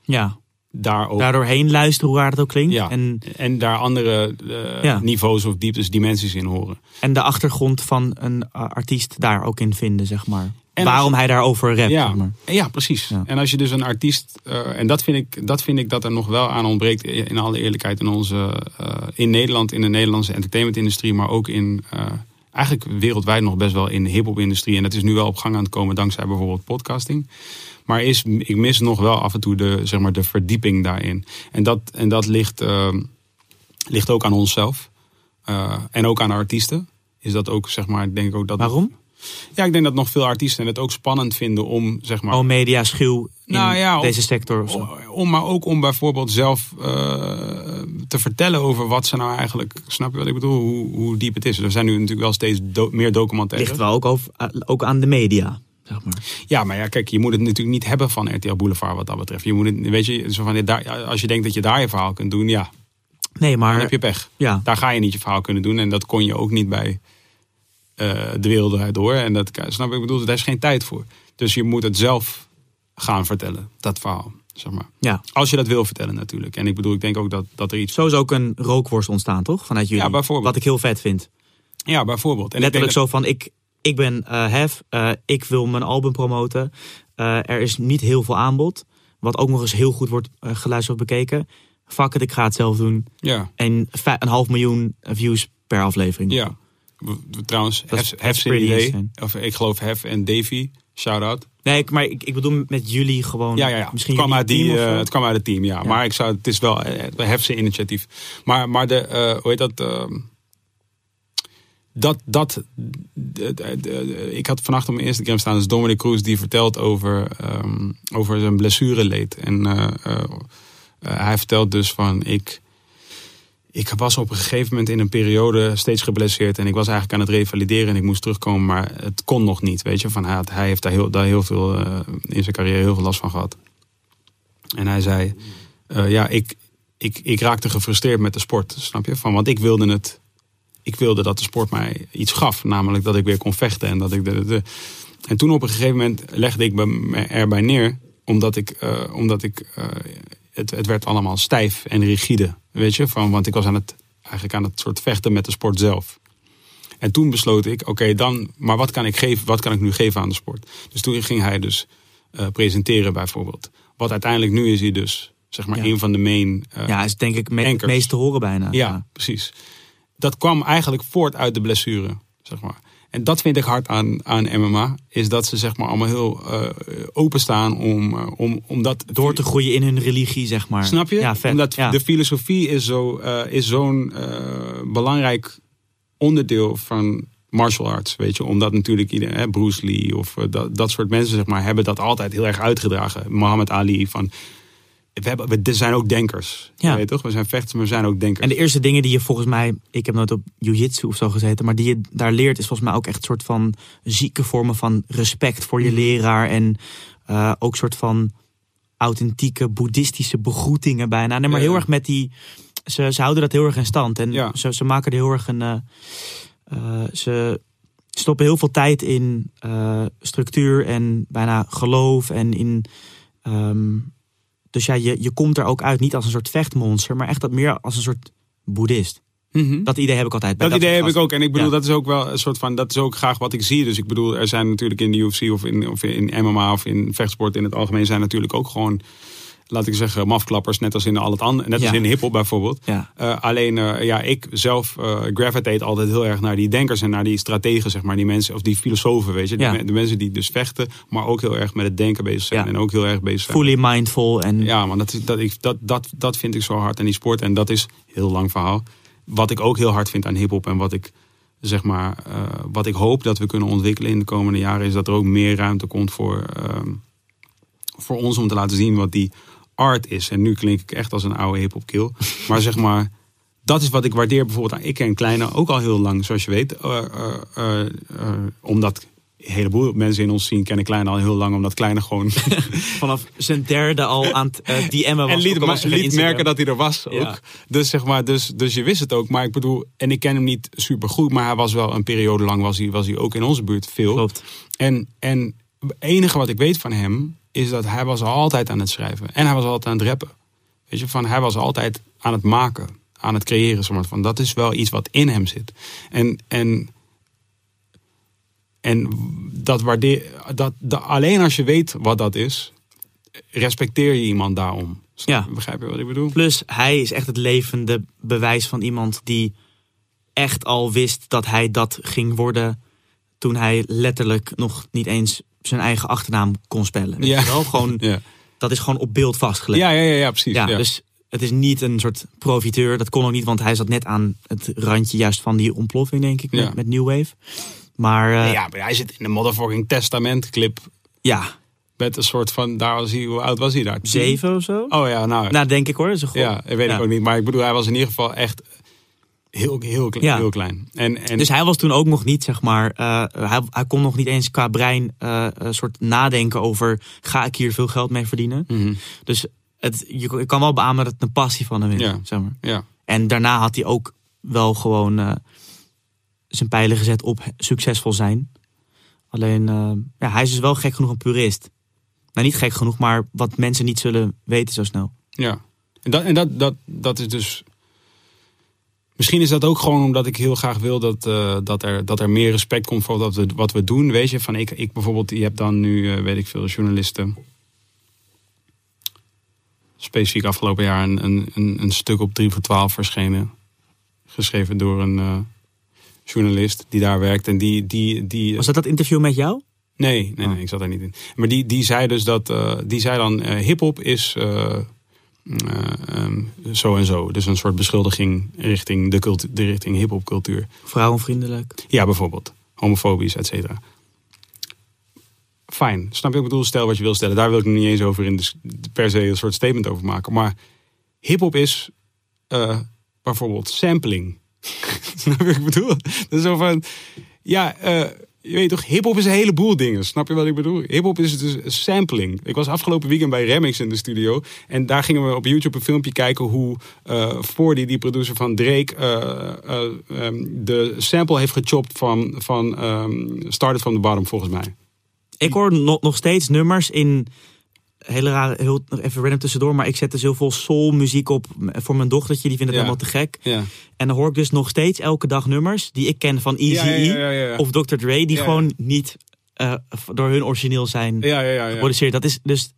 [0.02, 0.38] Ja,
[0.72, 2.74] daar ook daardoor heen luisteren hoe raar het ook klinkt.
[2.74, 5.00] ja, En, en daar andere eh, Ja.
[5.00, 6.80] niveaus of dieptes, dimensies in horen.
[7.00, 10.52] en de achtergrond van een artiest daar ook in vinden, zeg maar.
[10.78, 12.32] En Waarom hij daarover rapt, Ja, zeg maar.
[12.46, 13.08] ja precies.
[13.08, 13.24] Ja.
[13.26, 16.04] En als je dus een artiest, eh, en dat vind, ik, dat vind ik dat
[16.04, 19.88] er nog wel aan ontbreekt, in alle eerlijkheid, in onze, eh, in Nederland, in de
[19.88, 22.06] Nederlandse entertainmentindustrie, maar ook in, eh,
[22.52, 24.78] eigenlijk wereldwijd nog best wel in de hip-hop-industrie.
[24.78, 27.30] En dat is nu wel op gang aan het komen dankzij bijvoorbeeld podcasting.
[27.86, 31.26] Maar is, ik mis nog wel af en toe de, zeg maar, de verdieping daarin.
[31.52, 32.64] En dat, en dat ligt,
[33.88, 34.90] ligt ook aan onszelf.
[35.92, 36.90] En ook aan artiesten.
[37.20, 38.58] Is dat ook, zeg maar, ik denk ook dat.
[38.58, 38.92] Waarom?
[39.56, 42.38] Ja, ik denk dat nog veel artiesten het ook spannend vinden om, zeg maar.
[42.38, 44.88] Oh, media schuw in Nou ja, deze sector of zo.
[45.12, 46.88] om, maar ook om bijvoorbeeld zelf eh,
[48.08, 49.74] te vertellen over wat ze nou eigenlijk.
[49.88, 50.60] Snap je wat ik bedoel?
[50.62, 51.60] Hoe, hoe diep het is.
[51.60, 53.70] Er zijn nu natuurlijk wel steeds do- meer documentaires.
[53.70, 56.24] Ligt wel ook, over, uh, ook aan de media, zeg maar.
[56.48, 59.18] Ja, maar ja, kijk, je moet het natuurlijk niet hebben van RTL Boulevard wat dat
[59.18, 59.44] betreft.
[59.44, 60.66] Je moet het, weet je, zo van,
[61.08, 62.70] als je denkt dat je daar je verhaal kunt doen, ja,
[63.40, 64.30] Nee, dan maar heb je pech.
[64.38, 65.80] ja, Daar ga je niet je verhaal kunnen doen.
[65.80, 66.96] En dat kon je ook niet bij eh,
[67.98, 69.14] de wereld eruit door.
[69.14, 71.06] En dat, snap je, ik bedoel, daar is geen tijd voor.
[71.36, 72.48] Dus je moet het zelf
[72.96, 74.32] gaan vertellen, dat verhaal.
[74.54, 74.90] Zeg maar.
[75.00, 75.22] ja.
[75.34, 76.56] Als je dat wil vertellen natuurlijk.
[76.56, 77.94] En ik bedoel, ik denk ook dat, dat er iets...
[77.94, 79.66] Zo is ook een rookworst ontstaan, toch?
[79.66, 80.04] Vanuit jullie.
[80.04, 80.48] Ja, bijvoorbeeld.
[80.48, 81.30] Wat ik heel vet vind.
[81.76, 82.52] Ja, bijvoorbeeld.
[82.52, 83.50] En ik Letterlijk zo van, ik,
[83.82, 86.72] ik ben eh Hef, eh, ik wil mijn album promoten.
[87.16, 88.86] Eh, er is niet heel veel aanbod.
[89.20, 91.48] Wat ook nog eens heel goed wordt eh, geluisterd of bekeken.
[91.86, 93.06] Fuck it, ik ga het zelf doen.
[93.16, 96.32] Ja, En een half miljoen views per aflevering.
[96.32, 96.58] ja.
[96.98, 98.14] We- we- Trouwens, Hef.
[99.24, 100.70] Of ik geloof Hef en Davy.
[100.96, 101.48] Shout-out.
[101.64, 103.58] Nee, ik- maar ik, ik bedoel met jullie gewoon.
[103.58, 103.90] Ja, ja, ja.
[103.94, 105.76] Misschien het, kwam uit die, eh, het kwam uit het team, ja.
[105.82, 105.84] Ja.
[105.88, 108.08] Maar ik zou, het is wel eh, Hef zijn initiatief.
[108.46, 109.80] Maar, maar de, eh, hoe heet dat...
[109.80, 110.14] ehm,
[111.94, 112.64] dat, dat
[113.14, 116.78] de- de- de- ik had vannacht op mijn Instagram staan, dus Dominic Cruz die vertelt
[116.78, 119.36] over, ehm, over zijn blessureleed.
[119.36, 120.24] En eh, eh,
[121.00, 122.62] eh, hij vertelt dus van, ik,
[123.78, 126.58] ik was op een gegeven moment in een periode steeds geblesseerd.
[126.58, 129.62] En ik was eigenlijk aan het revalideren en ik moest terugkomen, maar het kon nog
[129.62, 129.82] niet.
[129.82, 132.94] Weet je, van, hij, heeft daar heel, daar heel veel eh, in zijn carrière heel
[132.94, 133.58] veel last van gehad.
[134.76, 135.34] En hij zei,
[135.88, 136.56] eh, ja, ik,
[136.98, 139.16] ik, ik raakte gefrustreerd met de sport, snap je?
[139.16, 140.20] Van, want ik wilde het
[140.82, 142.64] ik wilde dat de sport mij iets gaf.
[142.64, 143.90] Namelijk dat ik weer kon vechten.
[143.90, 144.62] En, dat ik de,
[145.28, 147.98] en toen op een gegeven moment legde ik me erbij neer.
[148.26, 149.66] Omdat ik, eh, omdat ik
[150.58, 152.56] het, het werd allemaal stijf en rigide.
[152.72, 155.52] Weet je, van, want ik was aan het, eigenlijk aan het soort vechten met de
[155.52, 156.20] sport zelf.
[157.00, 159.46] En toen besloot ik, oké, dan, maar wat kan ik geven?
[159.46, 160.70] Wat kan ik nu geven aan de sport?
[160.90, 161.88] Dus toen ging hij dus
[162.32, 163.70] eh, presenteren bijvoorbeeld.
[163.98, 165.84] Wat uiteindelijk nu is hij dus, zeg maar, Ja.
[165.84, 166.66] een van de main.
[166.70, 168.68] eh, Ja, is denk ik me- het meest te horen bijna.
[168.72, 169.54] ja, precies.
[170.16, 172.80] Dat kwam eigenlijk voort uit de blessure, zeg maar.
[173.10, 174.96] En dat vind ik hard aan, aan MMA.
[175.10, 176.70] Is dat ze zeg maar allemaal heel eh,
[177.14, 180.86] openstaan om, eh, om, om dat Door te groeien in hun religie, zeg maar.
[180.86, 181.16] Snap je?
[181.16, 181.52] Ja, vet.
[181.52, 181.90] Omdat ja.
[181.90, 184.14] de filosofie is zo, eh, is zo'n
[184.86, 185.60] belangrijk
[186.18, 188.16] onderdeel van martial arts.
[188.16, 191.64] Weet je, omdat natuurlijk iedereen, hè, Bruce Lee of dat, dat soort mensen, zeg maar,
[191.64, 193.26] hebben dat altijd heel erg uitgedragen.
[193.28, 194.32] Muhammad Ali van.
[195.22, 196.72] We, hebben, we zijn ook denkers.
[196.76, 196.92] Ja.
[196.92, 197.22] Weet je toch?
[197.22, 198.40] We zijn vechters, maar we zijn ook denkers.
[198.44, 201.30] En de eerste dingen die je volgens mij, ik heb nooit op jiu-jitsu of zo
[201.30, 203.74] gezeten, maar die je daar leert, is volgens mij ook echt een soort van
[204.04, 206.50] zieke vormen van respect voor je leraar.
[206.50, 206.76] En
[207.26, 208.32] eh, ook een soort van
[208.98, 211.40] authentieke boeddhistische begroetingen bijna.
[211.40, 211.66] Nee, maar Ja.
[211.66, 212.32] heel erg met die.
[212.86, 214.20] Ze, ze houden dat heel erg in stand.
[214.20, 214.52] En Ja.
[214.56, 215.62] ze, ze maken er heel erg een.
[215.62, 215.74] eh,
[216.64, 217.62] eh, ze
[218.10, 219.52] stoppen heel veel tijd in
[220.20, 222.86] structuur en bijna geloof en in.
[223.42, 223.96] ehm,
[224.78, 227.42] dus ja, je, je komt er ook uit niet als een soort vechtmonster, maar echt
[227.42, 228.32] dat meer als een soort
[228.66, 229.22] boeddhist.
[229.52, 229.84] Mhm.
[229.84, 230.58] Dat idee heb ik altijd.
[230.58, 231.32] bij Dat idee soort heb ik ook.
[231.32, 231.74] En ik bedoel, Ja.
[231.74, 232.76] dat is ook wel een soort van.
[232.76, 233.84] Dat is ook graag wat ik zie.
[233.84, 236.86] Dus ik bedoel, er zijn natuurlijk in de UFC of in, of in MMA of
[236.86, 239.02] in vechtsport in het algemeen zijn natuurlijk ook gewoon.
[239.70, 242.80] Laat ik zeggen, mafklappers, net als in al het andere, net als in hip-hop bijvoorbeeld.
[243.16, 247.10] Eh, alleen, eh, ja, ik zelf eh gravitate altijd heel erg naar die denkers en
[247.10, 248.16] naar die strategen, zeg maar.
[248.16, 249.58] Die mensen, of die filosofen, weet je.
[249.58, 252.68] De, mensen die dus vechten, maar ook heel erg met het denken bezig zijn.
[252.68, 253.58] En ook heel erg bezig zijn.
[253.58, 257.00] Fully mindful en Ja, maar dat, dat, ik, dat, dat, dat vind ik zo hard
[257.00, 257.42] aan die sport.
[257.42, 258.84] En dat is heel lang verhaal.
[259.24, 261.12] Wat ik ook heel hard vind aan hip-hop en wat ik
[261.60, 262.18] zeg maar,
[262.72, 265.24] wat ik hoop dat we kunnen ontwikkelen in de komende jaren, is dat er ook
[265.24, 266.92] meer ruimte komt voor, ehm,
[267.98, 269.32] voor ons om te laten zien wat die
[269.78, 270.30] art is.
[270.30, 272.10] En nu klink ik echt als een oude hip-hop kill.
[272.48, 273.12] Maar zeg maar,
[273.64, 274.88] dat is wat ik waardeer bijvoorbeeld aan.
[274.88, 276.76] Ik ken Kleine ook al heel lang, zoals je weet.
[276.76, 276.98] Eh,
[277.56, 279.06] eh, eh, omdat
[279.38, 282.32] een heleboel mensen in ons zien kennen Kleine al heel lang, omdat Kleine gewoon
[283.02, 285.30] vanaf zijn derde al aan het DM'en was.
[285.30, 287.14] en liet, ook al was ma- geen liet merken dat hij er was ook.
[287.14, 287.40] Ja.
[287.68, 289.30] Dus, zeg maar, dus, dus je wist het ook.
[289.30, 292.04] Maar ik bedoel, en ik ken hem niet super goed, maar hij was wel een
[292.04, 294.14] periode lang was hij, was hij ook in onze buurt veel.
[294.14, 294.44] Klopt.
[294.78, 298.80] En, en het enige wat ik weet van hem is dat hij was altijd aan
[298.80, 299.34] het schrijven.
[299.34, 300.30] En hij was altijd aan het rappen.
[300.90, 303.84] Weet je, van hij was altijd aan het maken, aan het creëren.
[303.84, 305.74] Zeg maar, van, dat is wel iets wat in hem zit.
[306.10, 306.90] En, en,
[308.82, 309.10] en
[309.54, 310.24] dat waardeer,
[310.56, 312.74] dat, dat, alleen als je weet wat dat is,
[313.50, 315.02] respecteer je iemand daarom.
[315.16, 315.48] Ja.
[315.54, 316.32] Begrijp je wat ik bedoel?
[316.32, 319.54] Plus, hij is echt het levende bewijs van iemand die
[320.34, 322.82] echt al wist dat hij dat ging worden.
[323.38, 327.20] toen hij letterlijk nog niet eens zijn eigen achternaam kon spellen.
[327.20, 327.46] Weet Ja.
[327.46, 327.64] wel?
[327.64, 328.20] Gewoon, Ja,
[328.58, 329.82] dat is gewoon op beeld vastgelegd.
[329.84, 330.54] ja, ja, ja, ja precies.
[330.54, 330.78] Ja, ja.
[330.78, 332.98] dus het is niet een soort profiteur.
[332.98, 336.22] Dat kon ook niet, want hij zat net aan het randje juist van die ontploffing,
[336.22, 336.72] denk ik, met, Ja.
[336.76, 337.26] met New Wave.
[337.96, 338.52] Maar eh, ja.
[338.52, 340.80] ja, maar hij zit in de motherfucking testament clip.
[341.98, 344.00] Met een soort van, daar was hij, hoe oud was hij daar?
[344.02, 344.86] Zeven of zo.
[344.90, 345.50] Oh ja, nou.
[345.50, 346.08] Nou, denk ik hoor.
[346.08, 346.44] Dat is een goal.
[346.46, 346.96] ja, weet Ja.
[346.96, 347.22] ik ook niet.
[347.22, 348.62] Maar ik bedoel, hij was in ieder geval echt
[349.50, 350.36] heel, heel, klein, Ja.
[350.38, 350.90] heel klein.
[350.94, 354.02] En, en, Dus hij was toen ook nog niet, zeg maar, eh, hij, hij kon
[354.02, 358.10] nog niet eens qua brein eh, een soort nadenken over, ga ik hier veel geld
[358.10, 358.64] mee verdienen?
[358.68, 358.94] Mhm,
[359.24, 359.46] Dus
[359.78, 362.20] het, je, je kan wel beamen dat het een passie van hem is, Ja.
[362.24, 362.56] zeg maar.
[362.62, 362.84] ja.
[363.06, 365.32] En daarna had hij ook wel gewoon eh,
[366.48, 368.52] zijn pijlen gezet op succesvol zijn.
[369.30, 369.66] Alleen,
[370.20, 371.70] ja, hij is dus wel gek genoeg een purist.
[372.34, 375.12] Nou, niet gek genoeg, maar wat mensen niet zullen weten zo snel.
[375.30, 375.62] Ja,
[376.02, 377.64] en dat, en dat, dat, dat is dus.
[379.18, 382.20] Misschien is dat ook gewoon omdat ik heel graag wil dat, eh, dat, er, dat
[382.20, 384.12] er meer respect komt voor wat we, wat we doen.
[384.12, 387.38] Weet je, van ik, ik bijvoorbeeld, je hebt dan nu, eh, weet ik veel, journalisten.
[389.98, 391.24] Specifiek afgelopen jaar een,
[391.54, 393.52] een, een, stuk op 3 voor 12 verschenen.
[394.26, 395.38] Geschreven door een eh,
[396.24, 397.48] journalist die daar werkt.
[397.48, 399.62] En die, die, die, Was dat dat interview met jou?
[399.96, 401.14] Nee, nee, nee, ik zat daar niet in.
[401.36, 402.54] Maar die, die zei dus dat,
[402.86, 404.36] die zei dan, hip-hop is
[405.50, 406.42] eh, eh, ehm,
[406.72, 407.32] zo en zo.
[407.32, 410.68] Dus een soort beschuldiging richting de, cultu- de richting hip-hop cultuur.
[410.84, 411.86] Vrouwenvriendelijk.
[411.88, 412.54] Ja, bijvoorbeeld.
[412.74, 413.82] Homofobisch, et cetera.
[415.66, 416.38] Fijn, snap je?
[416.38, 417.36] Ik bedoel, stel wat je wil stellen.
[417.36, 418.40] Daar wil ik niet eens over in
[418.94, 420.34] per se een soort statement over maken.
[420.34, 420.56] Maar
[421.20, 421.90] hip-hop is
[422.48, 422.80] eh,
[423.24, 424.38] bijvoorbeeld sampling.
[425.16, 425.88] snap je wat ik bedoel?
[425.88, 426.84] Dat is zo van,
[427.42, 428.10] ja, eh,
[428.48, 430.06] je weet toch, hip-hop is een heleboel dingen.
[430.06, 430.84] Snap je wat ik bedoel?
[430.88, 432.40] Hip-hop is dus sampling.
[432.44, 434.42] Ik was afgelopen weekend bij Remix in de studio.
[434.68, 436.76] En daar gingen we op YouTube een filmpje kijken hoe
[437.06, 439.76] uh, Fordy, die producer van Drake, uh,
[440.12, 444.76] uh, um, de sample heeft gechopt van, van um, Started from the Bottom, volgens mij.
[445.38, 445.72] Ik hoor
[446.02, 447.28] nog steeds nummers in
[447.98, 451.46] hele rare, heel, even random tussendoor, maar ik zet dus heel veel soul muziek op
[451.72, 452.48] voor mijn dochtertje.
[452.50, 452.88] Die vindt het Ja.
[452.88, 453.40] helemaal te gek.
[453.42, 453.64] Ja.
[453.98, 456.90] En dan hoor ik dus nog steeds elke dag nummers die ik ken van Easy
[456.90, 457.56] ja.
[457.58, 457.96] of Dr.
[457.96, 459.18] Dre, die gewoon niet
[459.54, 459.74] eh,
[460.14, 461.24] door hun origineel zijn
[461.72, 462.12] geproduceerd.
[462.12, 462.74] Dat is dus,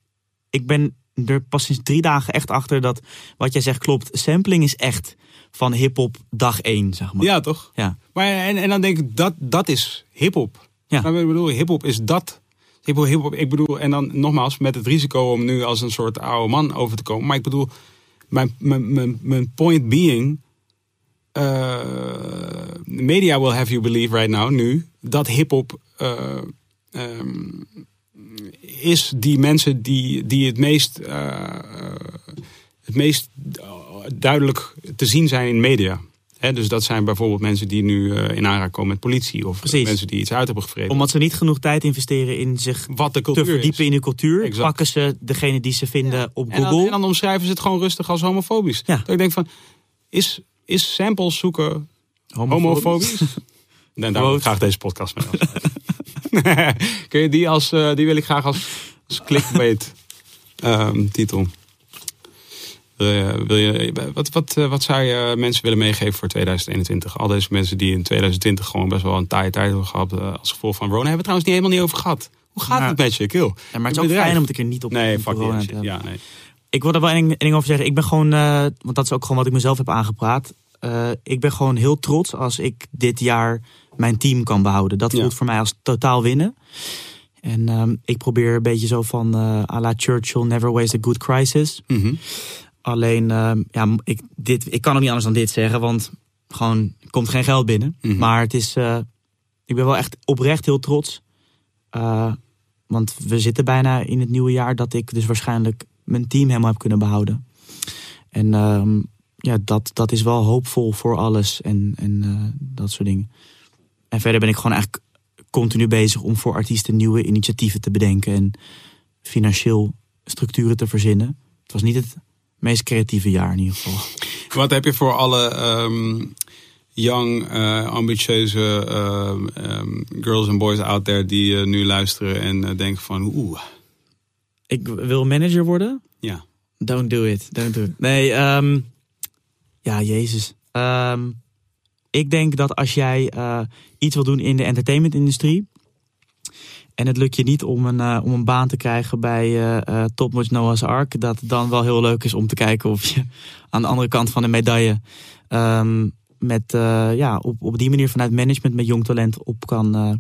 [0.50, 3.02] ik ben er pas sinds drie dagen echt achter dat
[3.38, 4.10] wat jij zegt klopt.
[4.12, 5.16] Sampling is echt
[5.52, 7.26] van hip-hop dag één, zeg maar.
[7.26, 7.72] Ja, toch?
[7.76, 7.98] Ja.
[8.14, 10.70] Maar en, en dan denk ik, dat, dat is hip-hop.
[10.88, 11.02] Ja.
[11.02, 12.42] Wat ik bedoel, hip-hop is dat.
[12.90, 13.36] Hip-hop, hip-hop.
[13.36, 16.74] Ik bedoel, en dan nogmaals, met het risico om nu als een soort oude man
[16.74, 17.28] over te komen.
[17.28, 17.68] Maar ik bedoel,
[18.30, 20.40] mijn, mijn, mijn, point being.
[21.32, 21.82] eh,
[22.84, 25.80] media will have you believe right now, nu, dat hip-hop.
[25.98, 26.38] eh,
[26.92, 27.64] ehm,
[28.82, 30.98] is die mensen die, die het meest.
[30.98, 31.96] eh,
[32.82, 33.30] het meest
[34.16, 36.02] duidelijk te zien zijn in media.
[36.40, 39.48] Dus dat zijn bijvoorbeeld mensen die nu eh, in aanraking komen met politie.
[39.48, 39.86] Of Precies.
[39.88, 40.92] mensen die iets uit hebben gevreden.
[40.92, 43.86] Omdat ze niet genoeg tijd investeren in zich wat de te cultuur verdiepen is.
[43.86, 44.64] in de cultuur, Exact.
[44.66, 46.86] pakken ze degene die ze vinden op En dan, Google.
[46.86, 48.84] en dan omschrijven ze het gewoon rustig als homofobisch.
[48.86, 48.96] Ja.
[48.98, 49.48] Dat ik denk van,
[50.10, 51.90] is, is samples zoeken
[52.28, 53.22] homofobisch?
[53.96, 55.50] En daar wil ik graag deze podcast mee.
[57.08, 58.68] Kun je die als, eh, die wil ik graag als,
[59.08, 59.94] als clickbait
[60.56, 61.48] ehm, titel.
[63.00, 67.18] Wil je, wil je, wat, wat, eh, wat zou je mensen willen meegeven voor 2021?
[67.18, 70.34] Al deze mensen die in 2020 gewoon best wel een taaie tijd hebben gehad eh,
[70.40, 71.00] als gevolg van Rona.
[71.00, 72.30] Hebben we trouwens niet helemaal niet over gehad.
[72.52, 73.54] Hoe gaat het met je, Kill?
[73.72, 75.60] Ja, maar het is ook fijn om het een keer niet op Nee, fuck corona
[75.66, 75.78] te.
[75.82, 76.20] Ja, nee.
[76.70, 77.86] Ik wil er wel één ding, over zeggen.
[77.86, 80.54] Ik ben gewoon, eh, want dat is ook gewoon wat ik mezelf heb aangepraat.
[81.24, 83.62] Ik ben gewoon heel trots als ik dit jaar
[83.96, 84.98] mijn team kan behouden.
[84.98, 85.20] Dat Ja.
[85.20, 86.56] voelt voor mij als totaal winnen.
[87.42, 91.00] En ehm, ik probeer een beetje zo van eh à la Churchill, never waste a
[91.02, 91.82] good crisis.
[91.88, 92.14] Mhm.
[92.82, 96.12] Alleen, ehm, ja, ik, dit, ik kan ook niet anders dan dit zeggen, want
[96.48, 97.98] gewoon er komt geen geld binnen.
[98.02, 98.18] Mhm.
[98.18, 98.98] Maar het is, eh,
[99.66, 101.22] ik ben wel echt oprecht heel trots.
[101.90, 102.34] Eh,
[102.88, 106.70] want we zitten bijna in het nieuwe jaar dat ik dus waarschijnlijk mijn team helemaal
[106.70, 107.46] heb kunnen behouden.
[108.30, 109.02] En ehm,
[109.36, 113.32] ja, dat, dat is wel hoopvol voor alles en, en eh, dat soort dingen.
[114.08, 115.04] En verder ben ik gewoon eigenlijk
[115.50, 118.52] continu bezig om voor artiesten nieuwe initiatieven te bedenken en
[119.22, 119.94] financieel
[120.24, 121.38] structuren te verzinnen.
[121.64, 122.16] Het was niet het
[122.60, 124.00] meest creatieve jaar in ieder geval.
[124.54, 126.26] Wat heb je voor alle ehm,
[126.94, 132.64] young, eh, ambitieuze ehm, ehm, girls en boys out there die eh, nu luisteren en
[132.64, 133.60] eh, denken van oeh,
[134.68, 136.02] Ik wil manager worden.
[136.20, 136.48] ja.
[136.84, 137.48] Don't do it.
[137.52, 138.00] Don't do it.
[138.00, 138.28] Nee,
[139.82, 140.54] ja, Jezus.
[142.10, 143.32] Ik denk dat als jij
[143.98, 145.68] iets wil doen in de entertainmentindustrie.
[147.00, 150.06] En het lukt je niet om een, eh, om een baan te krijgen bij eh,
[150.16, 151.22] Topnotch Noah's Ark.
[151.22, 153.24] dat het dan wel heel leuk is om te kijken of je
[153.70, 155.02] aan de andere kant van de medaille.
[155.48, 156.08] ehm,
[156.38, 156.64] met,
[157.16, 160.20] ja, op, op die manier vanuit management met jong talent op kan,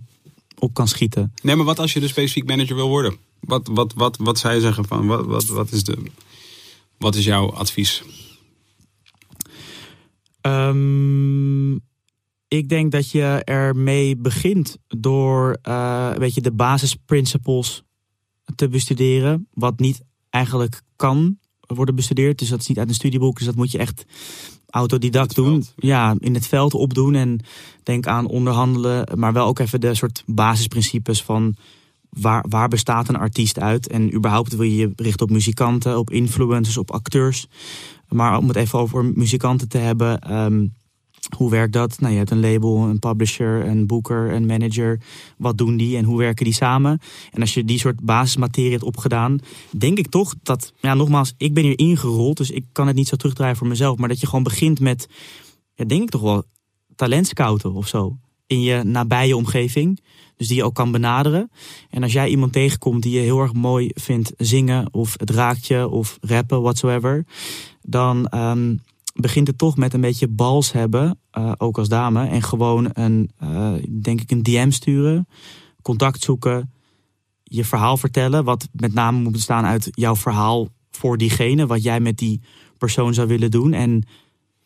[0.60, 1.34] op kan schieten.
[1.41, 3.15] Nee, maar wat als je dus specifiek manager wil worden?
[3.39, 5.97] Wat, wat, wat, wat zou je zeggen van wat, wat, wat, is de,
[6.97, 8.03] wat is jouw advies?
[10.41, 11.72] Ehm,
[12.50, 17.84] ik denk dat je ermee begint door eh, een beetje de basisprinciples
[18.56, 19.48] te bestuderen.
[19.54, 21.38] Wat niet eigenlijk kan
[21.76, 22.40] worden bestudeerd.
[22.40, 23.38] Dus dat is niet uit een studieboek.
[23.38, 24.06] Dus dat moet je echt
[24.70, 25.66] autodidact doen.
[25.76, 27.16] Ja, in het veld opdoen.
[27.16, 27.40] En
[27.84, 29.20] denk aan onderhandelen.
[29.20, 31.56] Maar wel ook even de soort basisprincipes van
[32.10, 33.88] waar, waar bestaat een artiest uit?
[33.88, 37.48] En überhaupt wil je je richten op muzikanten, op influencers, op acteurs.
[38.08, 40.20] Maar om het even over muzikanten te hebben.
[40.20, 40.66] ehm,
[41.35, 41.99] hoe werkt dat?
[41.99, 44.99] Nou, je hebt een label, een publisher, een boeker, een manager.
[45.38, 46.99] Wat doen die en hoe werken die samen?
[47.31, 49.39] En als je die soort basismaterie hebt opgedaan,
[49.77, 53.07] denk ik toch dat, ja, nogmaals, ik ben hier ingerold, dus ik kan het niet
[53.07, 53.97] zo terugdraaien voor mezelf.
[53.97, 55.07] Maar dat je gewoon begint met,
[55.73, 56.43] ja, denk ik toch wel,
[56.95, 58.18] talentscouten of zo.
[58.47, 59.99] In je nabije omgeving.
[60.39, 61.51] Dus die je ook kan benaderen.
[61.89, 65.68] En als jij iemand tegenkomt die je heel erg mooi vindt zingen, of het raakt
[65.68, 67.26] je, of rappen, whatsoever.
[67.81, 68.76] Dan ehm,
[69.22, 72.28] begint het toch met een beetje bals hebben, eh, ook als dame.
[72.28, 75.28] En gewoon een, eh, denk ik, een DM sturen,
[75.82, 76.72] contact zoeken,
[77.44, 78.44] je verhaal vertellen.
[78.44, 82.41] Wat met name moet bestaan uit jouw verhaal voor diegene, wat jij met die
[82.78, 83.74] persoon zou willen doen.
[83.74, 84.04] En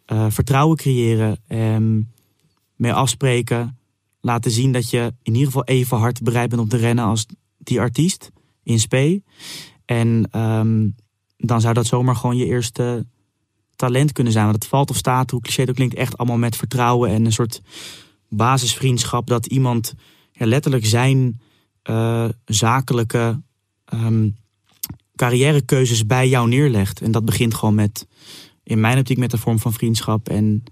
[0.06, 2.12] eh, vertrouwen creëren, en
[2.76, 3.78] mee afspreken.
[4.22, 7.26] Laten zien dat je in ieder geval even hard bereid bent om te rennen als
[7.58, 8.32] die artiest
[8.64, 9.24] in spe.
[9.86, 10.90] En ehm,
[11.38, 13.06] dan zou dat zomaar gewoon je eerste
[13.84, 14.46] talent kunnen zijn.
[14.46, 17.26] Want het valt of staat, hoe cliché het ook klinkt, echt allemaal met vertrouwen en
[17.26, 17.62] een soort
[18.30, 19.28] basisvriendschap.
[19.28, 19.94] Dat iemand
[20.32, 21.42] ja, letterlijk zijn
[21.82, 23.42] eh, zakelijke
[23.86, 24.30] ehm,
[25.16, 27.02] carrièrekeuzes bij jou neerlegt.
[27.02, 28.08] En dat begint gewoon met,
[28.64, 30.64] in mijn optiek, met een vorm van vriendschap en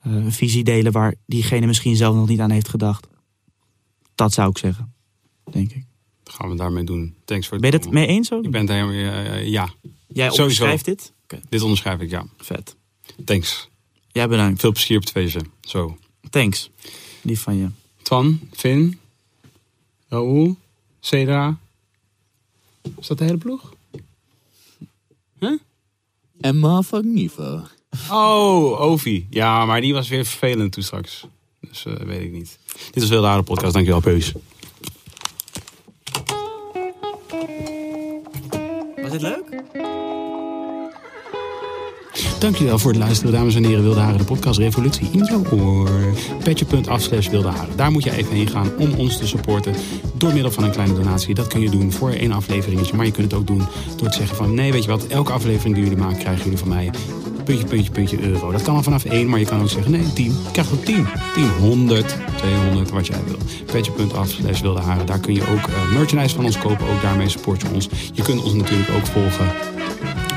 [0.00, 3.06] een visie delen waar diegene misschien zelf nog niet aan heeft gedacht.
[4.14, 4.94] Dat zou ik zeggen,
[5.50, 5.84] denk ik.
[6.22, 7.14] Dat gaan we daarmee doen.
[7.24, 8.44] Thanks voor het Ben je het mee eens ook?
[8.44, 9.68] Je bent helemaal, eh, ja.
[10.08, 10.42] Jij Sowieso.
[10.42, 11.12] onderschrijft dit?
[11.24, 12.26] Oké, Dit onderschrijf ik, ja.
[12.36, 12.76] vet.
[13.24, 13.68] Thanks.
[14.12, 14.60] Jij bedankt.
[14.60, 15.40] Veel plezier op het feestje.
[15.60, 15.96] Zo.
[16.30, 16.70] Thanks.
[17.22, 17.68] Lief van je.
[18.02, 19.00] Twan, Finn,
[20.08, 20.56] Raoul,
[21.00, 21.58] Cedra.
[22.98, 23.72] Is dat de hele ploeg?
[26.40, 27.62] En motherfucking Nivo.
[28.10, 29.26] Oh, Ovi.
[29.30, 31.26] Ja, maar die was weer vervelend toen straks.
[31.60, 32.58] Dus eh, weet ik niet.
[32.90, 33.72] Dit was wel de Aarde podcast.
[33.72, 34.32] Dankjewel, Peus.
[38.96, 39.62] Was dit leuk?
[42.38, 43.82] Dankjewel voor het luisteren, dames en heren.
[43.82, 45.90] Wilde Haren, de podcast Revolutie in jouw oor.
[46.42, 47.76] Petje.af slash Wilde Haren.
[47.76, 49.74] Daar moet je even heen gaan om ons te supporten.
[50.14, 51.34] Door middel van een kleine donatie.
[51.34, 52.96] Dat kun je doen voor één afleveringetje.
[52.96, 53.62] Maar je kunt het ook doen
[53.96, 54.54] door te zeggen van...
[54.54, 56.90] Nee, weet je wat, elke aflevering die jullie maken krijgen jullie van mij...
[57.44, 58.50] Puntje, puntje, puntje euro.
[58.52, 59.90] Dat kan al vanaf één, maar je kan ook zeggen...
[59.90, 60.24] Nee, 10.
[60.24, 61.06] Je krijgt ook 10.
[61.34, 63.38] 10, 100, 200, wat jij wil.
[63.66, 65.06] Petje.af slash Wilde Haren.
[65.06, 66.88] Daar kun je ook eh, merchandise van ons kopen.
[66.88, 67.88] Ook daarmee support je ons.
[68.12, 69.73] Je kunt ons natuurlijk ook volgen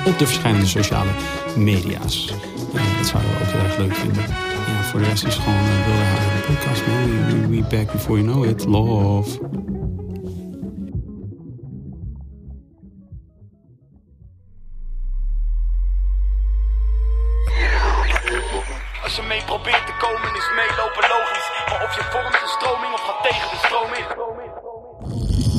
[0.07, 1.09] op de verschillende sociale
[1.55, 2.33] media's.
[2.73, 4.23] Eh, dat zouden we ook heel erg leuk vinden.
[4.67, 6.87] Ja, voor de rest is gewoon uh, Wilde Haren de podcast.
[6.87, 7.41] Man.
[7.41, 8.65] We, we back before you know it.
[8.65, 9.39] Love.
[20.37, 25.56] Is meelopen logisch Maar of je vormt de stroming of gaat tegen de stroom in